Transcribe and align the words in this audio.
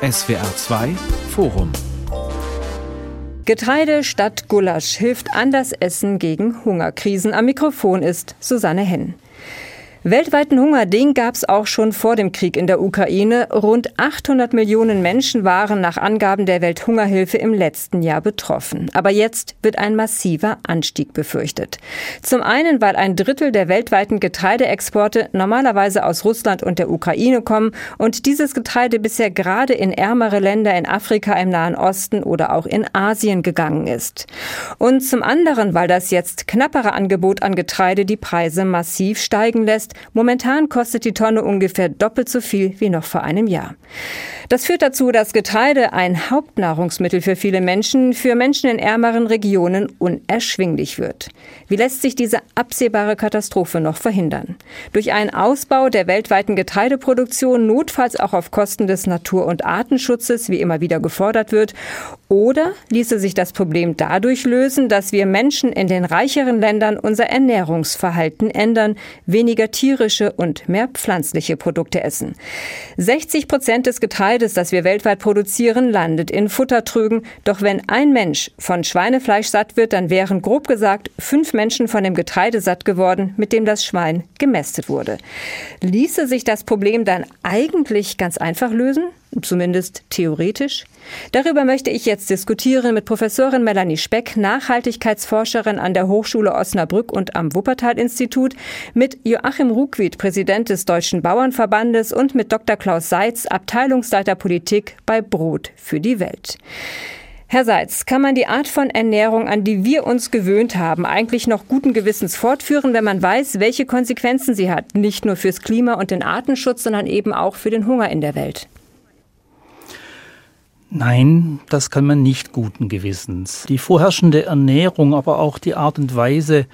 SWR 0.00 0.54
2 0.54 0.94
Forum 1.28 1.72
Getreide 3.44 4.04
statt 4.04 4.46
Gulasch 4.46 4.96
hilft 4.96 5.26
anders 5.32 5.72
Essen 5.72 6.20
gegen 6.20 6.64
Hungerkrisen. 6.64 7.34
Am 7.34 7.46
Mikrofon 7.46 8.04
ist 8.04 8.36
Susanne 8.38 8.82
Henn. 8.82 9.14
Weltweiten 10.04 10.60
Hunger, 10.60 10.86
den 10.86 11.12
gab 11.12 11.34
es 11.34 11.48
auch 11.48 11.66
schon 11.66 11.92
vor 11.92 12.14
dem 12.14 12.30
Krieg 12.30 12.56
in 12.56 12.68
der 12.68 12.80
Ukraine. 12.80 13.48
Rund 13.50 13.98
800 13.98 14.52
Millionen 14.52 15.02
Menschen 15.02 15.42
waren 15.42 15.80
nach 15.80 15.96
Angaben 15.96 16.46
der 16.46 16.62
Welthungerhilfe 16.62 17.36
im 17.36 17.52
letzten 17.52 18.02
Jahr 18.02 18.20
betroffen. 18.20 18.92
Aber 18.94 19.10
jetzt 19.10 19.56
wird 19.60 19.76
ein 19.76 19.96
massiver 19.96 20.58
Anstieg 20.62 21.14
befürchtet. 21.14 21.78
Zum 22.22 22.42
einen, 22.42 22.80
weil 22.80 22.94
ein 22.94 23.16
Drittel 23.16 23.50
der 23.50 23.66
weltweiten 23.66 24.20
Getreideexporte 24.20 25.30
normalerweise 25.32 26.04
aus 26.04 26.24
Russland 26.24 26.62
und 26.62 26.78
der 26.78 26.90
Ukraine 26.90 27.42
kommen 27.42 27.72
und 27.98 28.24
dieses 28.26 28.54
Getreide 28.54 29.00
bisher 29.00 29.32
gerade 29.32 29.74
in 29.74 29.90
ärmere 29.90 30.38
Länder 30.38 30.76
in 30.78 30.86
Afrika, 30.86 31.32
im 31.32 31.50
Nahen 31.50 31.74
Osten 31.74 32.22
oder 32.22 32.52
auch 32.54 32.66
in 32.66 32.86
Asien 32.92 33.42
gegangen 33.42 33.88
ist. 33.88 34.26
Und 34.78 35.00
zum 35.00 35.24
anderen, 35.24 35.74
weil 35.74 35.88
das 35.88 36.12
jetzt 36.12 36.46
knappere 36.46 36.92
Angebot 36.92 37.42
an 37.42 37.56
Getreide 37.56 38.04
die 38.04 38.16
Preise 38.16 38.64
massiv 38.64 39.18
steigen 39.18 39.64
lässt 39.64 39.87
momentan 40.12 40.68
kostet 40.68 41.04
die 41.04 41.12
Tonne 41.12 41.42
ungefähr 41.42 41.88
doppelt 41.88 42.28
so 42.28 42.40
viel 42.40 42.78
wie 42.80 42.90
noch 42.90 43.04
vor 43.04 43.22
einem 43.22 43.46
Jahr. 43.46 43.76
Das 44.48 44.64
führt 44.64 44.80
dazu, 44.80 45.12
dass 45.12 45.34
Getreide 45.34 45.92
ein 45.92 46.30
Hauptnahrungsmittel 46.30 47.20
für 47.20 47.36
viele 47.36 47.60
Menschen, 47.60 48.14
für 48.14 48.34
Menschen 48.34 48.70
in 48.70 48.78
ärmeren 48.78 49.26
Regionen 49.26 49.92
unerschwinglich 49.98 50.98
wird. 50.98 51.28
Wie 51.68 51.76
lässt 51.76 52.00
sich 52.00 52.14
diese 52.14 52.38
absehbare 52.54 53.14
Katastrophe 53.14 53.80
noch 53.80 53.98
verhindern? 53.98 54.56
Durch 54.94 55.12
einen 55.12 55.28
Ausbau 55.28 55.90
der 55.90 56.06
weltweiten 56.06 56.56
Getreideproduktion, 56.56 57.66
notfalls 57.66 58.18
auch 58.18 58.32
auf 58.32 58.50
Kosten 58.50 58.86
des 58.86 59.06
Natur- 59.06 59.44
und 59.44 59.66
Artenschutzes, 59.66 60.48
wie 60.48 60.60
immer 60.60 60.80
wieder 60.80 60.98
gefordert 60.98 61.52
wird, 61.52 61.74
oder 62.30 62.72
ließe 62.90 63.18
sich 63.18 63.34
das 63.34 63.52
Problem 63.52 63.98
dadurch 63.98 64.44
lösen, 64.44 64.88
dass 64.88 65.12
wir 65.12 65.26
Menschen 65.26 65.72
in 65.72 65.88
den 65.88 66.06
reicheren 66.06 66.60
Ländern 66.60 66.98
unser 66.98 67.24
Ernährungsverhalten 67.24 68.50
ändern, 68.50 68.96
weniger 69.26 69.70
tierische 69.70 70.32
und 70.32 70.68
mehr 70.68 70.88
pflanzliche 70.88 71.58
Produkte 71.58 72.02
essen. 72.02 72.34
60 72.96 73.46
Prozent 73.48 73.77
des 73.86 74.00
Getreides, 74.00 74.54
das 74.54 74.72
wir 74.72 74.84
weltweit 74.84 75.18
produzieren, 75.18 75.90
landet 75.90 76.30
in 76.30 76.48
Futtertrügen. 76.48 77.22
Doch 77.44 77.62
wenn 77.62 77.88
ein 77.88 78.12
Mensch 78.12 78.50
von 78.58 78.84
Schweinefleisch 78.84 79.48
satt 79.48 79.76
wird, 79.76 79.92
dann 79.92 80.10
wären 80.10 80.42
grob 80.42 80.66
gesagt 80.66 81.10
fünf 81.18 81.52
Menschen 81.52 81.88
von 81.88 82.04
dem 82.04 82.14
Getreide 82.14 82.60
satt 82.60 82.84
geworden, 82.84 83.34
mit 83.36 83.52
dem 83.52 83.64
das 83.64 83.84
Schwein 83.84 84.24
gemästet 84.38 84.88
wurde. 84.88 85.18
Ließe 85.82 86.26
sich 86.26 86.44
das 86.44 86.64
Problem 86.64 87.04
dann 87.04 87.24
eigentlich 87.42 88.16
ganz 88.16 88.38
einfach 88.38 88.70
lösen? 88.70 89.04
zumindest 89.42 90.02
theoretisch. 90.10 90.84
Darüber 91.32 91.64
möchte 91.64 91.90
ich 91.90 92.06
jetzt 92.06 92.30
diskutieren 92.30 92.94
mit 92.94 93.04
Professorin 93.04 93.64
Melanie 93.64 93.96
Speck, 93.96 94.36
Nachhaltigkeitsforscherin 94.36 95.78
an 95.78 95.94
der 95.94 96.08
Hochschule 96.08 96.54
Osnabrück 96.54 97.12
und 97.12 97.36
am 97.36 97.54
Wuppertal-Institut, 97.54 98.54
mit 98.94 99.18
Joachim 99.24 99.70
Ruckwied, 99.70 100.18
Präsident 100.18 100.68
des 100.68 100.84
Deutschen 100.84 101.22
Bauernverbandes 101.22 102.12
und 102.12 102.34
mit 102.34 102.52
Dr. 102.52 102.76
Klaus 102.76 103.08
Seitz, 103.08 103.46
Abteilungsleiter 103.46 104.34
Politik 104.34 104.96
bei 105.06 105.20
Brot 105.20 105.70
für 105.76 106.00
die 106.00 106.20
Welt. 106.20 106.58
Herr 107.50 107.64
Seitz, 107.64 108.04
kann 108.04 108.20
man 108.20 108.34
die 108.34 108.46
Art 108.46 108.68
von 108.68 108.90
Ernährung, 108.90 109.48
an 109.48 109.64
die 109.64 109.82
wir 109.82 110.06
uns 110.06 110.30
gewöhnt 110.30 110.76
haben, 110.76 111.06
eigentlich 111.06 111.46
noch 111.46 111.66
guten 111.66 111.94
Gewissens 111.94 112.36
fortführen, 112.36 112.92
wenn 112.92 113.04
man 113.04 113.22
weiß, 113.22 113.58
welche 113.58 113.86
Konsequenzen 113.86 114.54
sie 114.54 114.70
hat, 114.70 114.94
nicht 114.94 115.24
nur 115.24 115.34
fürs 115.34 115.62
Klima 115.62 115.94
und 115.94 116.10
den 116.10 116.22
Artenschutz, 116.22 116.82
sondern 116.82 117.06
eben 117.06 117.32
auch 117.32 117.54
für 117.54 117.70
den 117.70 117.86
Hunger 117.86 118.10
in 118.10 118.20
der 118.20 118.34
Welt? 118.34 118.68
Nein, 120.90 121.60
das 121.68 121.90
kann 121.90 122.06
man 122.06 122.22
nicht 122.22 122.52
guten 122.52 122.88
Gewissens. 122.88 123.64
Die 123.68 123.78
vorherrschende 123.78 124.46
Ernährung, 124.46 125.14
aber 125.14 125.38
auch 125.38 125.58
die 125.58 125.74
Art 125.74 125.98
und 125.98 126.16
Weise, 126.16 126.66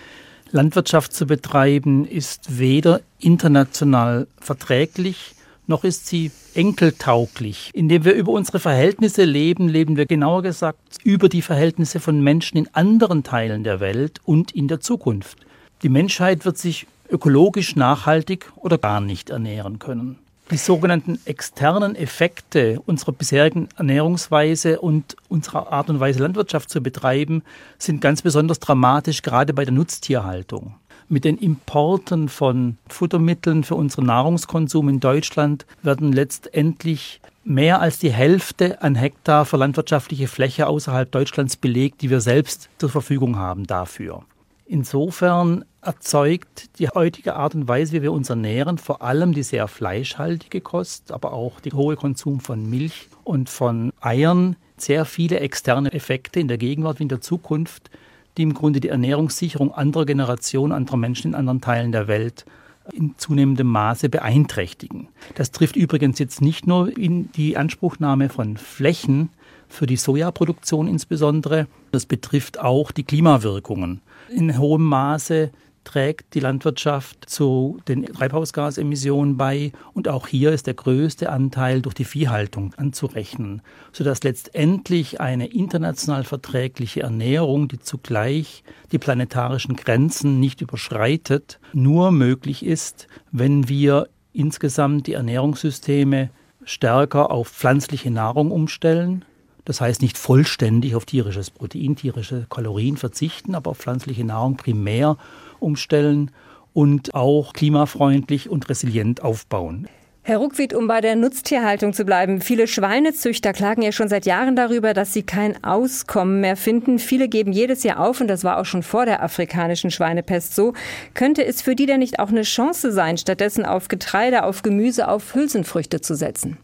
Landwirtschaft 0.52 1.12
zu 1.12 1.26
betreiben, 1.26 2.06
ist 2.06 2.58
weder 2.58 3.00
international 3.18 4.28
verträglich, 4.38 5.34
noch 5.66 5.82
ist 5.82 6.06
sie 6.06 6.30
enkeltauglich. 6.54 7.70
Indem 7.74 8.04
wir 8.04 8.14
über 8.14 8.32
unsere 8.32 8.60
Verhältnisse 8.60 9.24
leben, 9.24 9.68
leben 9.68 9.96
wir 9.96 10.06
genauer 10.06 10.42
gesagt 10.42 10.98
über 11.02 11.28
die 11.28 11.42
Verhältnisse 11.42 11.98
von 11.98 12.22
Menschen 12.22 12.58
in 12.58 12.68
anderen 12.72 13.24
Teilen 13.24 13.64
der 13.64 13.80
Welt 13.80 14.20
und 14.24 14.52
in 14.52 14.68
der 14.68 14.80
Zukunft. 14.80 15.38
Die 15.82 15.88
Menschheit 15.88 16.44
wird 16.44 16.58
sich 16.58 16.86
ökologisch 17.10 17.74
nachhaltig 17.76 18.52
oder 18.56 18.78
gar 18.78 19.00
nicht 19.00 19.30
ernähren 19.30 19.78
können. 19.78 20.18
Die 20.50 20.58
sogenannten 20.58 21.18
externen 21.24 21.96
Effekte 21.96 22.80
unserer 22.84 23.12
bisherigen 23.12 23.68
Ernährungsweise 23.76 24.78
und 24.78 25.16
unserer 25.28 25.72
Art 25.72 25.88
und 25.88 26.00
Weise 26.00 26.20
Landwirtschaft 26.20 26.68
zu 26.68 26.82
betreiben, 26.82 27.42
sind 27.78 28.02
ganz 28.02 28.20
besonders 28.20 28.60
dramatisch, 28.60 29.22
gerade 29.22 29.54
bei 29.54 29.64
der 29.64 29.72
Nutztierhaltung. 29.72 30.74
Mit 31.08 31.24
den 31.24 31.38
Importen 31.38 32.28
von 32.28 32.76
Futtermitteln 32.88 33.64
für 33.64 33.74
unseren 33.74 34.06
Nahrungskonsum 34.06 34.88
in 34.90 35.00
Deutschland 35.00 35.64
werden 35.82 36.12
letztendlich 36.12 37.20
mehr 37.44 37.80
als 37.80 37.98
die 37.98 38.12
Hälfte 38.12 38.82
an 38.82 38.94
Hektar 38.94 39.46
für 39.46 39.56
landwirtschaftliche 39.56 40.28
Fläche 40.28 40.66
außerhalb 40.66 41.10
Deutschlands 41.10 41.56
belegt, 41.56 42.02
die 42.02 42.10
wir 42.10 42.20
selbst 42.20 42.68
zur 42.78 42.90
Verfügung 42.90 43.36
haben 43.36 43.66
dafür. 43.66 44.24
Insofern 44.66 45.64
erzeugt 45.82 46.78
die 46.78 46.88
heutige 46.88 47.36
Art 47.36 47.54
und 47.54 47.68
Weise, 47.68 47.92
wie 47.92 48.02
wir 48.02 48.12
uns 48.12 48.30
ernähren, 48.30 48.78
vor 48.78 49.02
allem 49.02 49.32
die 49.32 49.42
sehr 49.42 49.68
fleischhaltige 49.68 50.62
Kost, 50.62 51.12
aber 51.12 51.32
auch 51.32 51.60
der 51.60 51.72
hohe 51.72 51.96
Konsum 51.96 52.40
von 52.40 52.68
Milch 52.68 53.08
und 53.24 53.50
von 53.50 53.92
Eiern, 54.00 54.56
sehr 54.76 55.04
viele 55.04 55.40
externe 55.40 55.92
Effekte 55.92 56.40
in 56.40 56.48
der 56.48 56.58
Gegenwart 56.58 56.98
wie 56.98 57.04
in 57.04 57.08
der 57.08 57.20
Zukunft, 57.20 57.90
die 58.36 58.42
im 58.42 58.54
Grunde 58.54 58.80
die 58.80 58.88
Ernährungssicherung 58.88 59.72
anderer 59.72 60.06
Generationen, 60.06 60.72
anderer 60.72 60.96
Menschen 60.96 61.32
in 61.32 61.34
anderen 61.34 61.60
Teilen 61.60 61.92
der 61.92 62.08
Welt 62.08 62.44
in 62.92 63.14
zunehmendem 63.16 63.68
Maße 63.68 64.08
beeinträchtigen. 64.08 65.08
Das 65.36 65.50
trifft 65.52 65.76
übrigens 65.76 66.18
jetzt 66.18 66.42
nicht 66.42 66.66
nur 66.66 66.94
in 66.96 67.30
die 67.32 67.56
Anspruchnahme 67.56 68.28
von 68.28 68.56
Flächen 68.56 69.30
für 69.68 69.86
die 69.86 69.96
Sojaproduktion 69.96 70.86
insbesondere, 70.86 71.66
das 71.92 72.06
betrifft 72.06 72.60
auch 72.60 72.92
die 72.92 73.04
Klimawirkungen. 73.04 74.00
In 74.28 74.58
hohem 74.58 74.84
Maße 74.84 75.50
trägt 75.84 76.34
die 76.34 76.40
Landwirtschaft 76.40 77.28
zu 77.28 77.78
den 77.86 78.06
Treibhausgasemissionen 78.06 79.36
bei. 79.36 79.72
Und 79.92 80.08
auch 80.08 80.26
hier 80.26 80.52
ist 80.52 80.66
der 80.66 80.74
größte 80.74 81.30
Anteil 81.30 81.82
durch 81.82 81.94
die 81.94 82.04
Viehhaltung 82.04 82.74
anzurechnen, 82.76 83.62
sodass 83.92 84.22
letztendlich 84.22 85.20
eine 85.20 85.46
international 85.46 86.24
verträgliche 86.24 87.02
Ernährung, 87.02 87.68
die 87.68 87.78
zugleich 87.78 88.64
die 88.92 88.98
planetarischen 88.98 89.76
Grenzen 89.76 90.40
nicht 90.40 90.60
überschreitet, 90.60 91.60
nur 91.72 92.10
möglich 92.10 92.64
ist, 92.64 93.06
wenn 93.30 93.68
wir 93.68 94.08
insgesamt 94.32 95.06
die 95.06 95.12
Ernährungssysteme 95.12 96.30
stärker 96.64 97.30
auf 97.30 97.48
pflanzliche 97.48 98.10
Nahrung 98.10 98.50
umstellen, 98.50 99.24
das 99.64 99.80
heißt 99.80 100.02
nicht 100.02 100.18
vollständig 100.18 100.94
auf 100.94 101.04
tierisches 101.04 101.50
Protein, 101.50 101.96
tierische 101.96 102.46
Kalorien 102.50 102.96
verzichten, 102.96 103.54
aber 103.54 103.70
auf 103.70 103.78
pflanzliche 103.78 104.24
Nahrung 104.24 104.56
primär 104.56 105.16
umstellen 105.60 106.30
und 106.72 107.14
auch 107.14 107.52
klimafreundlich 107.52 108.50
und 108.50 108.68
resilient 108.68 109.22
aufbauen. 109.22 109.88
Herr 110.26 110.38
Ruckwied, 110.38 110.72
um 110.72 110.86
bei 110.86 111.02
der 111.02 111.16
Nutztierhaltung 111.16 111.92
zu 111.92 112.06
bleiben. 112.06 112.40
Viele 112.40 112.66
Schweinezüchter 112.66 113.52
klagen 113.52 113.82
ja 113.82 113.92
schon 113.92 114.08
seit 114.08 114.24
Jahren 114.24 114.56
darüber, 114.56 114.94
dass 114.94 115.12
sie 115.12 115.22
kein 115.22 115.62
Auskommen 115.62 116.40
mehr 116.40 116.56
finden. 116.56 116.98
Viele 116.98 117.28
geben 117.28 117.52
jedes 117.52 117.82
Jahr 117.82 118.00
auf 118.00 118.22
und 118.22 118.28
das 118.28 118.42
war 118.42 118.58
auch 118.58 118.64
schon 118.64 118.82
vor 118.82 119.04
der 119.04 119.22
afrikanischen 119.22 119.90
Schweinepest 119.90 120.54
so. 120.54 120.72
Könnte 121.12 121.44
es 121.44 121.60
für 121.60 121.76
die 121.76 121.84
denn 121.84 121.98
nicht 121.98 122.20
auch 122.20 122.30
eine 122.30 122.40
Chance 122.40 122.90
sein, 122.90 123.18
stattdessen 123.18 123.66
auf 123.66 123.88
Getreide, 123.88 124.44
auf 124.44 124.62
Gemüse, 124.62 125.08
auf 125.08 125.34
Hülsenfrüchte 125.34 126.00
zu 126.00 126.14
setzen? 126.14 126.56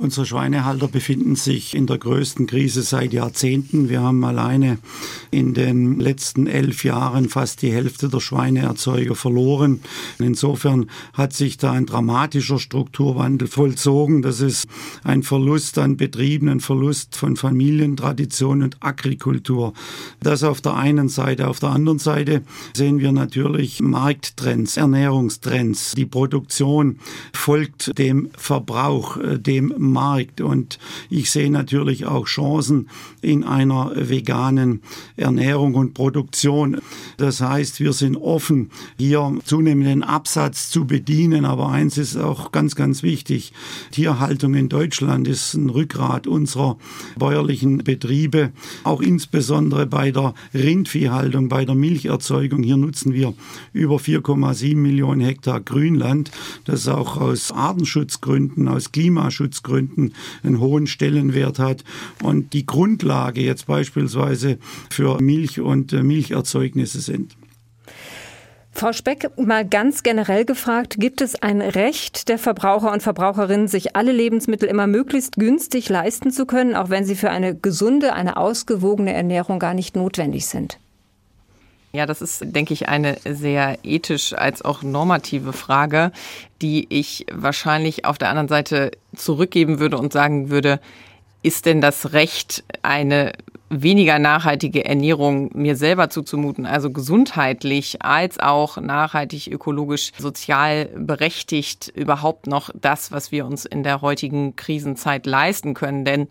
Unsere 0.00 0.24
Schweinehalter 0.24 0.88
befinden 0.88 1.36
sich 1.36 1.74
in 1.74 1.86
der 1.86 1.98
größten 1.98 2.46
Krise 2.46 2.80
seit 2.80 3.12
Jahrzehnten. 3.12 3.90
Wir 3.90 4.00
haben 4.00 4.24
alleine 4.24 4.78
in 5.30 5.52
den 5.52 6.00
letzten 6.00 6.46
elf 6.46 6.84
Jahren 6.84 7.28
fast 7.28 7.60
die 7.60 7.70
Hälfte 7.70 8.08
der 8.08 8.20
Schweineerzeuger 8.20 9.14
verloren. 9.14 9.82
Insofern 10.18 10.86
hat 11.12 11.34
sich 11.34 11.58
da 11.58 11.72
ein 11.72 11.84
dramatischer 11.84 12.58
Strukturwandel 12.58 13.46
vollzogen. 13.46 14.22
Das 14.22 14.40
ist 14.40 14.68
ein 15.04 15.22
Verlust 15.22 15.76
an 15.76 15.98
Betrieben, 15.98 16.48
ein 16.48 16.60
Verlust 16.60 17.14
von 17.14 17.36
Familientradition 17.36 18.62
und 18.62 18.78
Agrikultur. 18.80 19.74
Das 20.20 20.44
auf 20.44 20.62
der 20.62 20.76
einen 20.76 21.10
Seite. 21.10 21.46
Auf 21.46 21.60
der 21.60 21.72
anderen 21.72 21.98
Seite 21.98 22.40
sehen 22.72 23.00
wir 23.00 23.12
natürlich 23.12 23.82
Markttrends, 23.82 24.78
Ernährungstrends. 24.78 25.92
Die 25.94 26.06
Produktion 26.06 27.00
folgt 27.34 27.98
dem 27.98 28.30
Verbrauch, 28.34 29.18
dem 29.36 29.89
Markt. 29.90 30.40
Und 30.40 30.78
ich 31.08 31.30
sehe 31.30 31.50
natürlich 31.50 32.06
auch 32.06 32.26
Chancen 32.26 32.88
in 33.22 33.44
einer 33.44 33.92
veganen 33.94 34.82
Ernährung 35.16 35.74
und 35.74 35.94
Produktion. 35.94 36.80
Das 37.16 37.40
heißt, 37.40 37.80
wir 37.80 37.92
sind 37.92 38.16
offen, 38.16 38.70
hier 38.98 39.38
zunehmenden 39.44 40.02
Absatz 40.02 40.70
zu 40.70 40.86
bedienen. 40.86 41.44
Aber 41.44 41.68
eins 41.70 41.98
ist 41.98 42.16
auch 42.16 42.52
ganz, 42.52 42.74
ganz 42.74 43.02
wichtig. 43.02 43.52
Tierhaltung 43.90 44.54
in 44.54 44.68
Deutschland 44.68 45.28
ist 45.28 45.54
ein 45.54 45.70
Rückgrat 45.70 46.26
unserer 46.26 46.76
bäuerlichen 47.18 47.78
Betriebe, 47.78 48.52
auch 48.84 49.00
insbesondere 49.00 49.86
bei 49.86 50.10
der 50.10 50.34
Rindviehhaltung, 50.54 51.48
bei 51.48 51.64
der 51.64 51.74
Milcherzeugung. 51.74 52.62
Hier 52.62 52.76
nutzen 52.76 53.12
wir 53.12 53.34
über 53.72 53.96
4,7 53.96 54.76
Millionen 54.76 55.20
Hektar 55.20 55.60
Grünland, 55.60 56.30
das 56.64 56.88
auch 56.88 57.16
aus 57.16 57.52
Artenschutzgründen, 57.52 58.68
aus 58.68 58.92
Klimaschutzgründen 58.92 59.79
einen 60.42 60.60
hohen 60.60 60.86
Stellenwert 60.86 61.58
hat. 61.58 61.84
Und 62.22 62.52
die 62.52 62.66
Grundlage 62.66 63.40
jetzt 63.40 63.66
beispielsweise 63.66 64.58
für 64.90 65.20
Milch 65.20 65.60
und 65.60 65.92
äh, 65.92 66.02
Milcherzeugnisse 66.02 67.00
sind. 67.00 67.36
Frau 68.72 68.92
Speck, 68.92 69.30
mal 69.36 69.66
ganz 69.66 70.02
generell 70.02 70.44
gefragt, 70.44 70.96
gibt 70.98 71.20
es 71.20 71.34
ein 71.42 71.60
Recht 71.60 72.28
der 72.28 72.38
Verbraucher 72.38 72.92
und 72.92 73.02
Verbraucherinnen, 73.02 73.68
sich 73.68 73.96
alle 73.96 74.12
Lebensmittel 74.12 74.68
immer 74.68 74.86
möglichst 74.86 75.36
günstig 75.36 75.88
leisten 75.88 76.30
zu 76.30 76.46
können, 76.46 76.76
auch 76.76 76.88
wenn 76.88 77.04
sie 77.04 77.16
für 77.16 77.30
eine 77.30 77.54
gesunde, 77.54 78.14
eine 78.14 78.36
ausgewogene 78.36 79.12
Ernährung 79.12 79.58
gar 79.58 79.74
nicht 79.74 79.96
notwendig 79.96 80.46
sind? 80.46 80.78
Ja, 81.92 82.06
das 82.06 82.22
ist, 82.22 82.42
denke 82.44 82.72
ich, 82.72 82.88
eine 82.88 83.16
sehr 83.24 83.78
ethisch 83.82 84.32
als 84.32 84.62
auch 84.62 84.82
normative 84.82 85.52
Frage, 85.52 86.12
die 86.62 86.86
ich 86.88 87.26
wahrscheinlich 87.32 88.04
auf 88.04 88.16
der 88.16 88.28
anderen 88.28 88.48
Seite 88.48 88.92
zurückgeben 89.16 89.80
würde 89.80 89.98
und 89.98 90.12
sagen 90.12 90.50
würde, 90.50 90.80
ist 91.42 91.66
denn 91.66 91.80
das 91.80 92.12
Recht, 92.12 92.62
eine 92.82 93.32
weniger 93.70 94.18
nachhaltige 94.18 94.84
Ernährung 94.84 95.50
mir 95.54 95.76
selber 95.76 96.10
zuzumuten, 96.10 96.66
also 96.66 96.90
gesundheitlich 96.90 98.02
als 98.02 98.38
auch 98.38 98.76
nachhaltig, 98.76 99.46
ökologisch, 99.46 100.12
sozial 100.18 100.86
berechtigt 100.96 101.88
überhaupt 101.94 102.46
noch 102.46 102.70
das, 102.74 103.12
was 103.12 103.32
wir 103.32 103.46
uns 103.46 103.64
in 103.64 103.82
der 103.82 104.00
heutigen 104.00 104.56
Krisenzeit 104.56 105.24
leisten 105.24 105.74
können. 105.74 106.04
Denn 106.04 106.28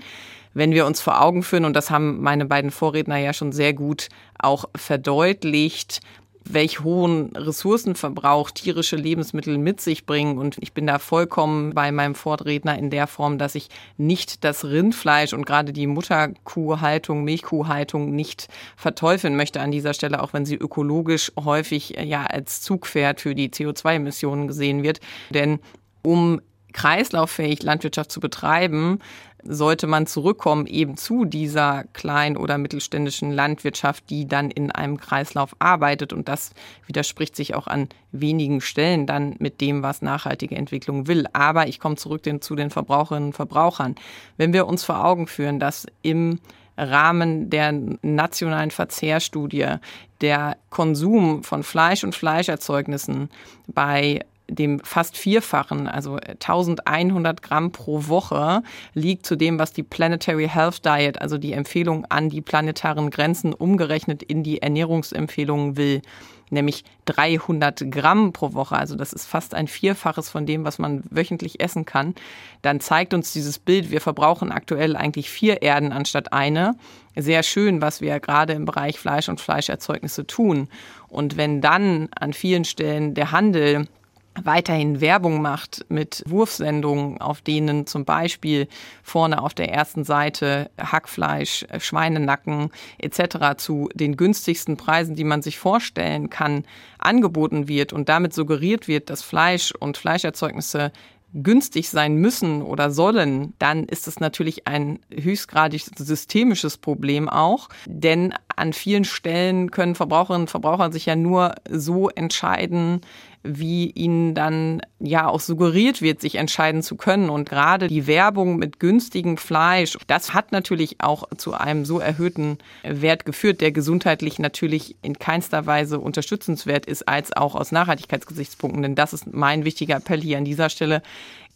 wenn 0.54 0.72
wir 0.72 0.86
uns 0.86 1.02
vor 1.02 1.22
Augen 1.22 1.44
führen, 1.44 1.66
und 1.66 1.74
das 1.74 1.90
haben 1.90 2.22
meine 2.22 2.46
beiden 2.46 2.72
Vorredner 2.72 3.18
ja 3.18 3.34
schon 3.34 3.52
sehr 3.52 3.74
gut 3.74 4.10
auch 4.38 4.66
verdeutlicht, 4.76 6.02
welch 6.46 6.84
hohen 6.84 7.36
Ressourcenverbrauch 7.36 8.52
tierische 8.52 8.96
Lebensmittel 8.96 9.58
mit 9.58 9.82
sich 9.82 10.06
bringen. 10.06 10.38
Und 10.38 10.58
ich 10.60 10.74
bin 10.74 10.88
da 10.88 10.98
vollkommen 10.98 11.74
bei 11.74 11.92
meinem 11.92 12.16
Vorredner 12.16 12.78
in 12.78 12.90
der 12.90 13.08
Form, 13.08 13.38
dass 13.38 13.56
ich 13.56 13.70
nicht 13.98 14.44
das 14.44 14.66
Rindfleisch 14.66 15.34
und 15.34 15.46
gerade 15.46 15.74
die 15.74 15.88
Mutterkuhhaltung, 15.88 17.24
Milchkuhhaltung 17.24 18.16
nicht 18.16 18.48
verteufeln 18.76 19.36
möchte 19.36 19.62
an 19.62 19.72
dieser 19.72 19.94
Stelle, 19.94 20.24
auch 20.24 20.34
wenn 20.34 20.46
sie 20.46 20.56
ökologisch 20.56 21.32
häufig 21.40 21.96
ja 22.04 22.26
als 22.26 22.62
Zugpferd 22.62 23.22
für 23.22 23.36
die 23.36 23.50
CO2-Emissionen 23.50 24.48
gesehen 24.48 24.82
wird. 24.82 25.00
Denn 25.30 25.60
um 26.02 26.42
kreislauffähig 26.74 27.64
Landwirtschaft 27.64 28.12
zu 28.12 28.20
betreiben, 28.20 29.00
sollte 29.44 29.88
man 29.88 30.08
zurückkommen 30.08 30.68
eben 30.68 30.98
zu 30.98 31.26
dieser 31.26 31.84
kleinen 31.94 32.38
oder 32.38 32.58
mittelständischen 32.58 33.32
Landwirtschaft, 33.32 34.10
die 34.10 34.28
dann 34.28 34.52
in 34.52 34.72
einem 34.72 34.98
Kreislauf 34.98 35.56
arbeitet. 35.60 36.14
Und 36.14 36.28
das 36.28 36.52
widerspricht 36.86 37.36
sich 37.36 37.56
auch 37.56 37.68
an 37.68 37.90
wenigen 38.12 38.62
Stellen 38.62 39.06
dann 39.06 39.36
mit 39.40 39.62
dem, 39.62 39.84
was 39.84 40.02
nachhaltige 40.02 40.56
Entwicklung 40.56 41.08
will. 41.08 41.26
Aber 41.34 41.68
ich 41.68 41.80
komme 41.80 41.96
zurück 41.96 42.24
zu 42.42 42.56
den 42.56 42.70
Verbraucherinnen 42.70 43.30
und 43.30 43.34
Verbrauchern. 43.34 43.96
Wenn 44.38 44.54
wir 44.54 44.68
uns 44.68 44.84
vor 44.84 45.04
Augen 45.06 45.28
führen, 45.28 45.60
dass 45.60 45.88
im 46.02 46.40
Rahmen 46.78 47.50
der 47.50 47.74
nationalen 48.02 48.72
Verzehrstudie 48.72 49.76
der 50.22 50.58
Konsum 50.70 51.44
von 51.44 51.64
Fleisch 51.64 52.04
und 52.04 52.16
Fleischerzeugnissen 52.16 53.30
bei 53.68 54.22
dem 54.50 54.80
fast 54.82 55.18
vierfachen, 55.18 55.88
also 55.88 56.16
1100 56.16 57.42
Gramm 57.42 57.72
pro 57.72 58.08
Woche, 58.08 58.64
liegt 58.94 59.26
zu 59.26 59.36
dem, 59.36 59.60
was 59.60 59.74
die 59.74 59.84
Planetary 59.84 60.48
Health 60.48 60.86
Diet, 60.86 61.22
also 61.22 61.38
die 61.38 61.54
Empfehlung 61.54 62.06
an 62.10 62.30
die 62.30 62.42
planetaren 62.42 63.10
Grenzen 63.10 63.54
umgerechnet 63.54 64.24
in 64.24 64.44
die 64.44 64.62
Ernährungsempfehlungen 64.62 65.78
will 65.78 66.02
nämlich 66.52 66.84
300 67.06 67.92
Gramm 67.92 68.34
pro 68.34 68.54
Woche, 68.54 68.76
also 68.76 68.96
das 68.96 69.14
ist 69.14 69.26
fast 69.26 69.54
ein 69.54 69.68
Vierfaches 69.68 70.30
von 70.30 70.46
dem, 70.46 70.64
was 70.66 70.80
man 70.80 71.04
wöchentlich 71.10 71.60
essen 71.60 71.86
kann, 71.86 72.16
dann 72.62 72.80
zeigt 72.80 73.14
uns 73.14 73.34
dieses 73.34 73.60
Bild, 73.60 73.92
wir 73.92 74.02
verbrauchen 74.02 74.52
aktuell 74.52 74.96
eigentlich 74.96 75.30
vier 75.30 75.62
Erden 75.62 75.92
anstatt 75.92 76.34
eine. 76.34 76.76
Sehr 77.16 77.44
schön, 77.44 77.82
was 77.82 78.02
wir 78.02 78.20
gerade 78.20 78.54
im 78.54 78.66
Bereich 78.66 79.00
Fleisch 79.00 79.30
und 79.30 79.42
Fleischerzeugnisse 79.42 80.26
tun. 80.26 80.70
Und 81.08 81.38
wenn 81.38 81.60
dann 81.60 82.10
an 82.18 82.34
vielen 82.34 82.66
Stellen 82.66 83.14
der 83.14 83.32
Handel 83.32 83.88
weiterhin 84.44 85.02
Werbung 85.02 85.42
macht 85.42 85.86
mit 85.90 86.24
Wurfsendungen, 86.28 87.20
auf 87.22 87.42
denen 87.42 87.88
zum 87.88 88.06
Beispiel 88.06 88.68
vorne 89.04 89.42
auf 89.42 89.54
der 89.54 89.72
ersten 89.72 90.04
Seite 90.04 90.70
Hackfleisch, 90.80 91.66
Schweinenacken 91.80 92.72
etc. 92.98 93.58
zu 93.58 93.90
den 93.94 94.18
günstigsten 94.18 94.78
Preisen, 94.78 95.16
die 95.16 95.24
man 95.24 95.42
sich 95.42 95.60
vorstellen 95.60 96.30
kann, 96.30 96.66
angeboten 96.98 97.68
wird 97.68 97.94
und 97.94 98.10
damit 98.10 98.34
suggeriert 98.34 98.88
wird, 98.88 99.10
dass 99.10 99.24
Fleisch 99.24 99.72
und 99.72 99.98
Fleischerzeugnisse 99.98 100.92
günstig 101.34 101.90
sein 101.90 102.16
müssen 102.16 102.62
oder 102.62 102.90
sollen, 102.90 103.54
dann 103.60 103.84
ist 103.84 104.08
es 104.08 104.20
natürlich 104.20 104.68
ein 104.68 105.00
höchstgradig 105.14 105.84
systemisches 105.96 106.78
Problem 106.78 107.30
auch. 107.30 107.70
Denn 107.86 108.34
an 108.56 108.74
vielen 108.74 109.06
Stellen 109.06 109.72
können 109.72 109.96
Verbraucherinnen 109.96 110.44
und 110.44 110.50
Verbraucher 110.50 110.92
sich 110.92 111.06
ja 111.06 111.16
nur 111.16 111.56
so 111.70 112.10
entscheiden, 112.10 113.02
wie 113.44 113.92
ihnen 113.92 114.36
dann 114.36 114.82
ja 115.00 115.28
auch 115.28 115.40
suggeriert 115.40 116.02
wird, 116.02 116.20
sich 116.20 116.36
entscheiden 116.36 116.84
zu 116.84 116.96
können. 116.96 117.30
Und 117.30 117.50
gerade 117.50 117.88
die 117.88 118.06
Werbung 118.06 118.58
mit 118.58 118.80
günstigem 118.80 119.38
Fleisch, 119.38 119.98
das 120.08 120.34
hat 120.34 120.52
natürlich 120.52 120.98
auch 121.00 121.24
zu 121.38 121.54
einem 121.54 121.86
so 121.86 122.00
erhöhten 122.00 122.58
Wert 122.84 123.26
geführt, 123.26 123.62
der 123.62 123.72
gesundheitlich 123.72 124.40
natürlich 124.40 124.96
in 125.02 125.18
keinster 125.18 125.66
Weise 125.66 126.00
unterstützenswert 126.00 126.86
ist, 126.86 127.08
als 127.08 127.36
auch 127.36 127.56
aus 127.56 127.72
Nachhaltigkeitsgesichtspunkten. 127.72 128.82
Denn 128.82 128.96
das 128.96 129.14
ist 129.14 129.34
mein 129.34 129.64
wichtiger 129.64 129.98
Appell 129.98 130.22
hier 130.22 130.38
an 130.38 130.46
dieser 130.46 130.70
Stelle 130.70 131.02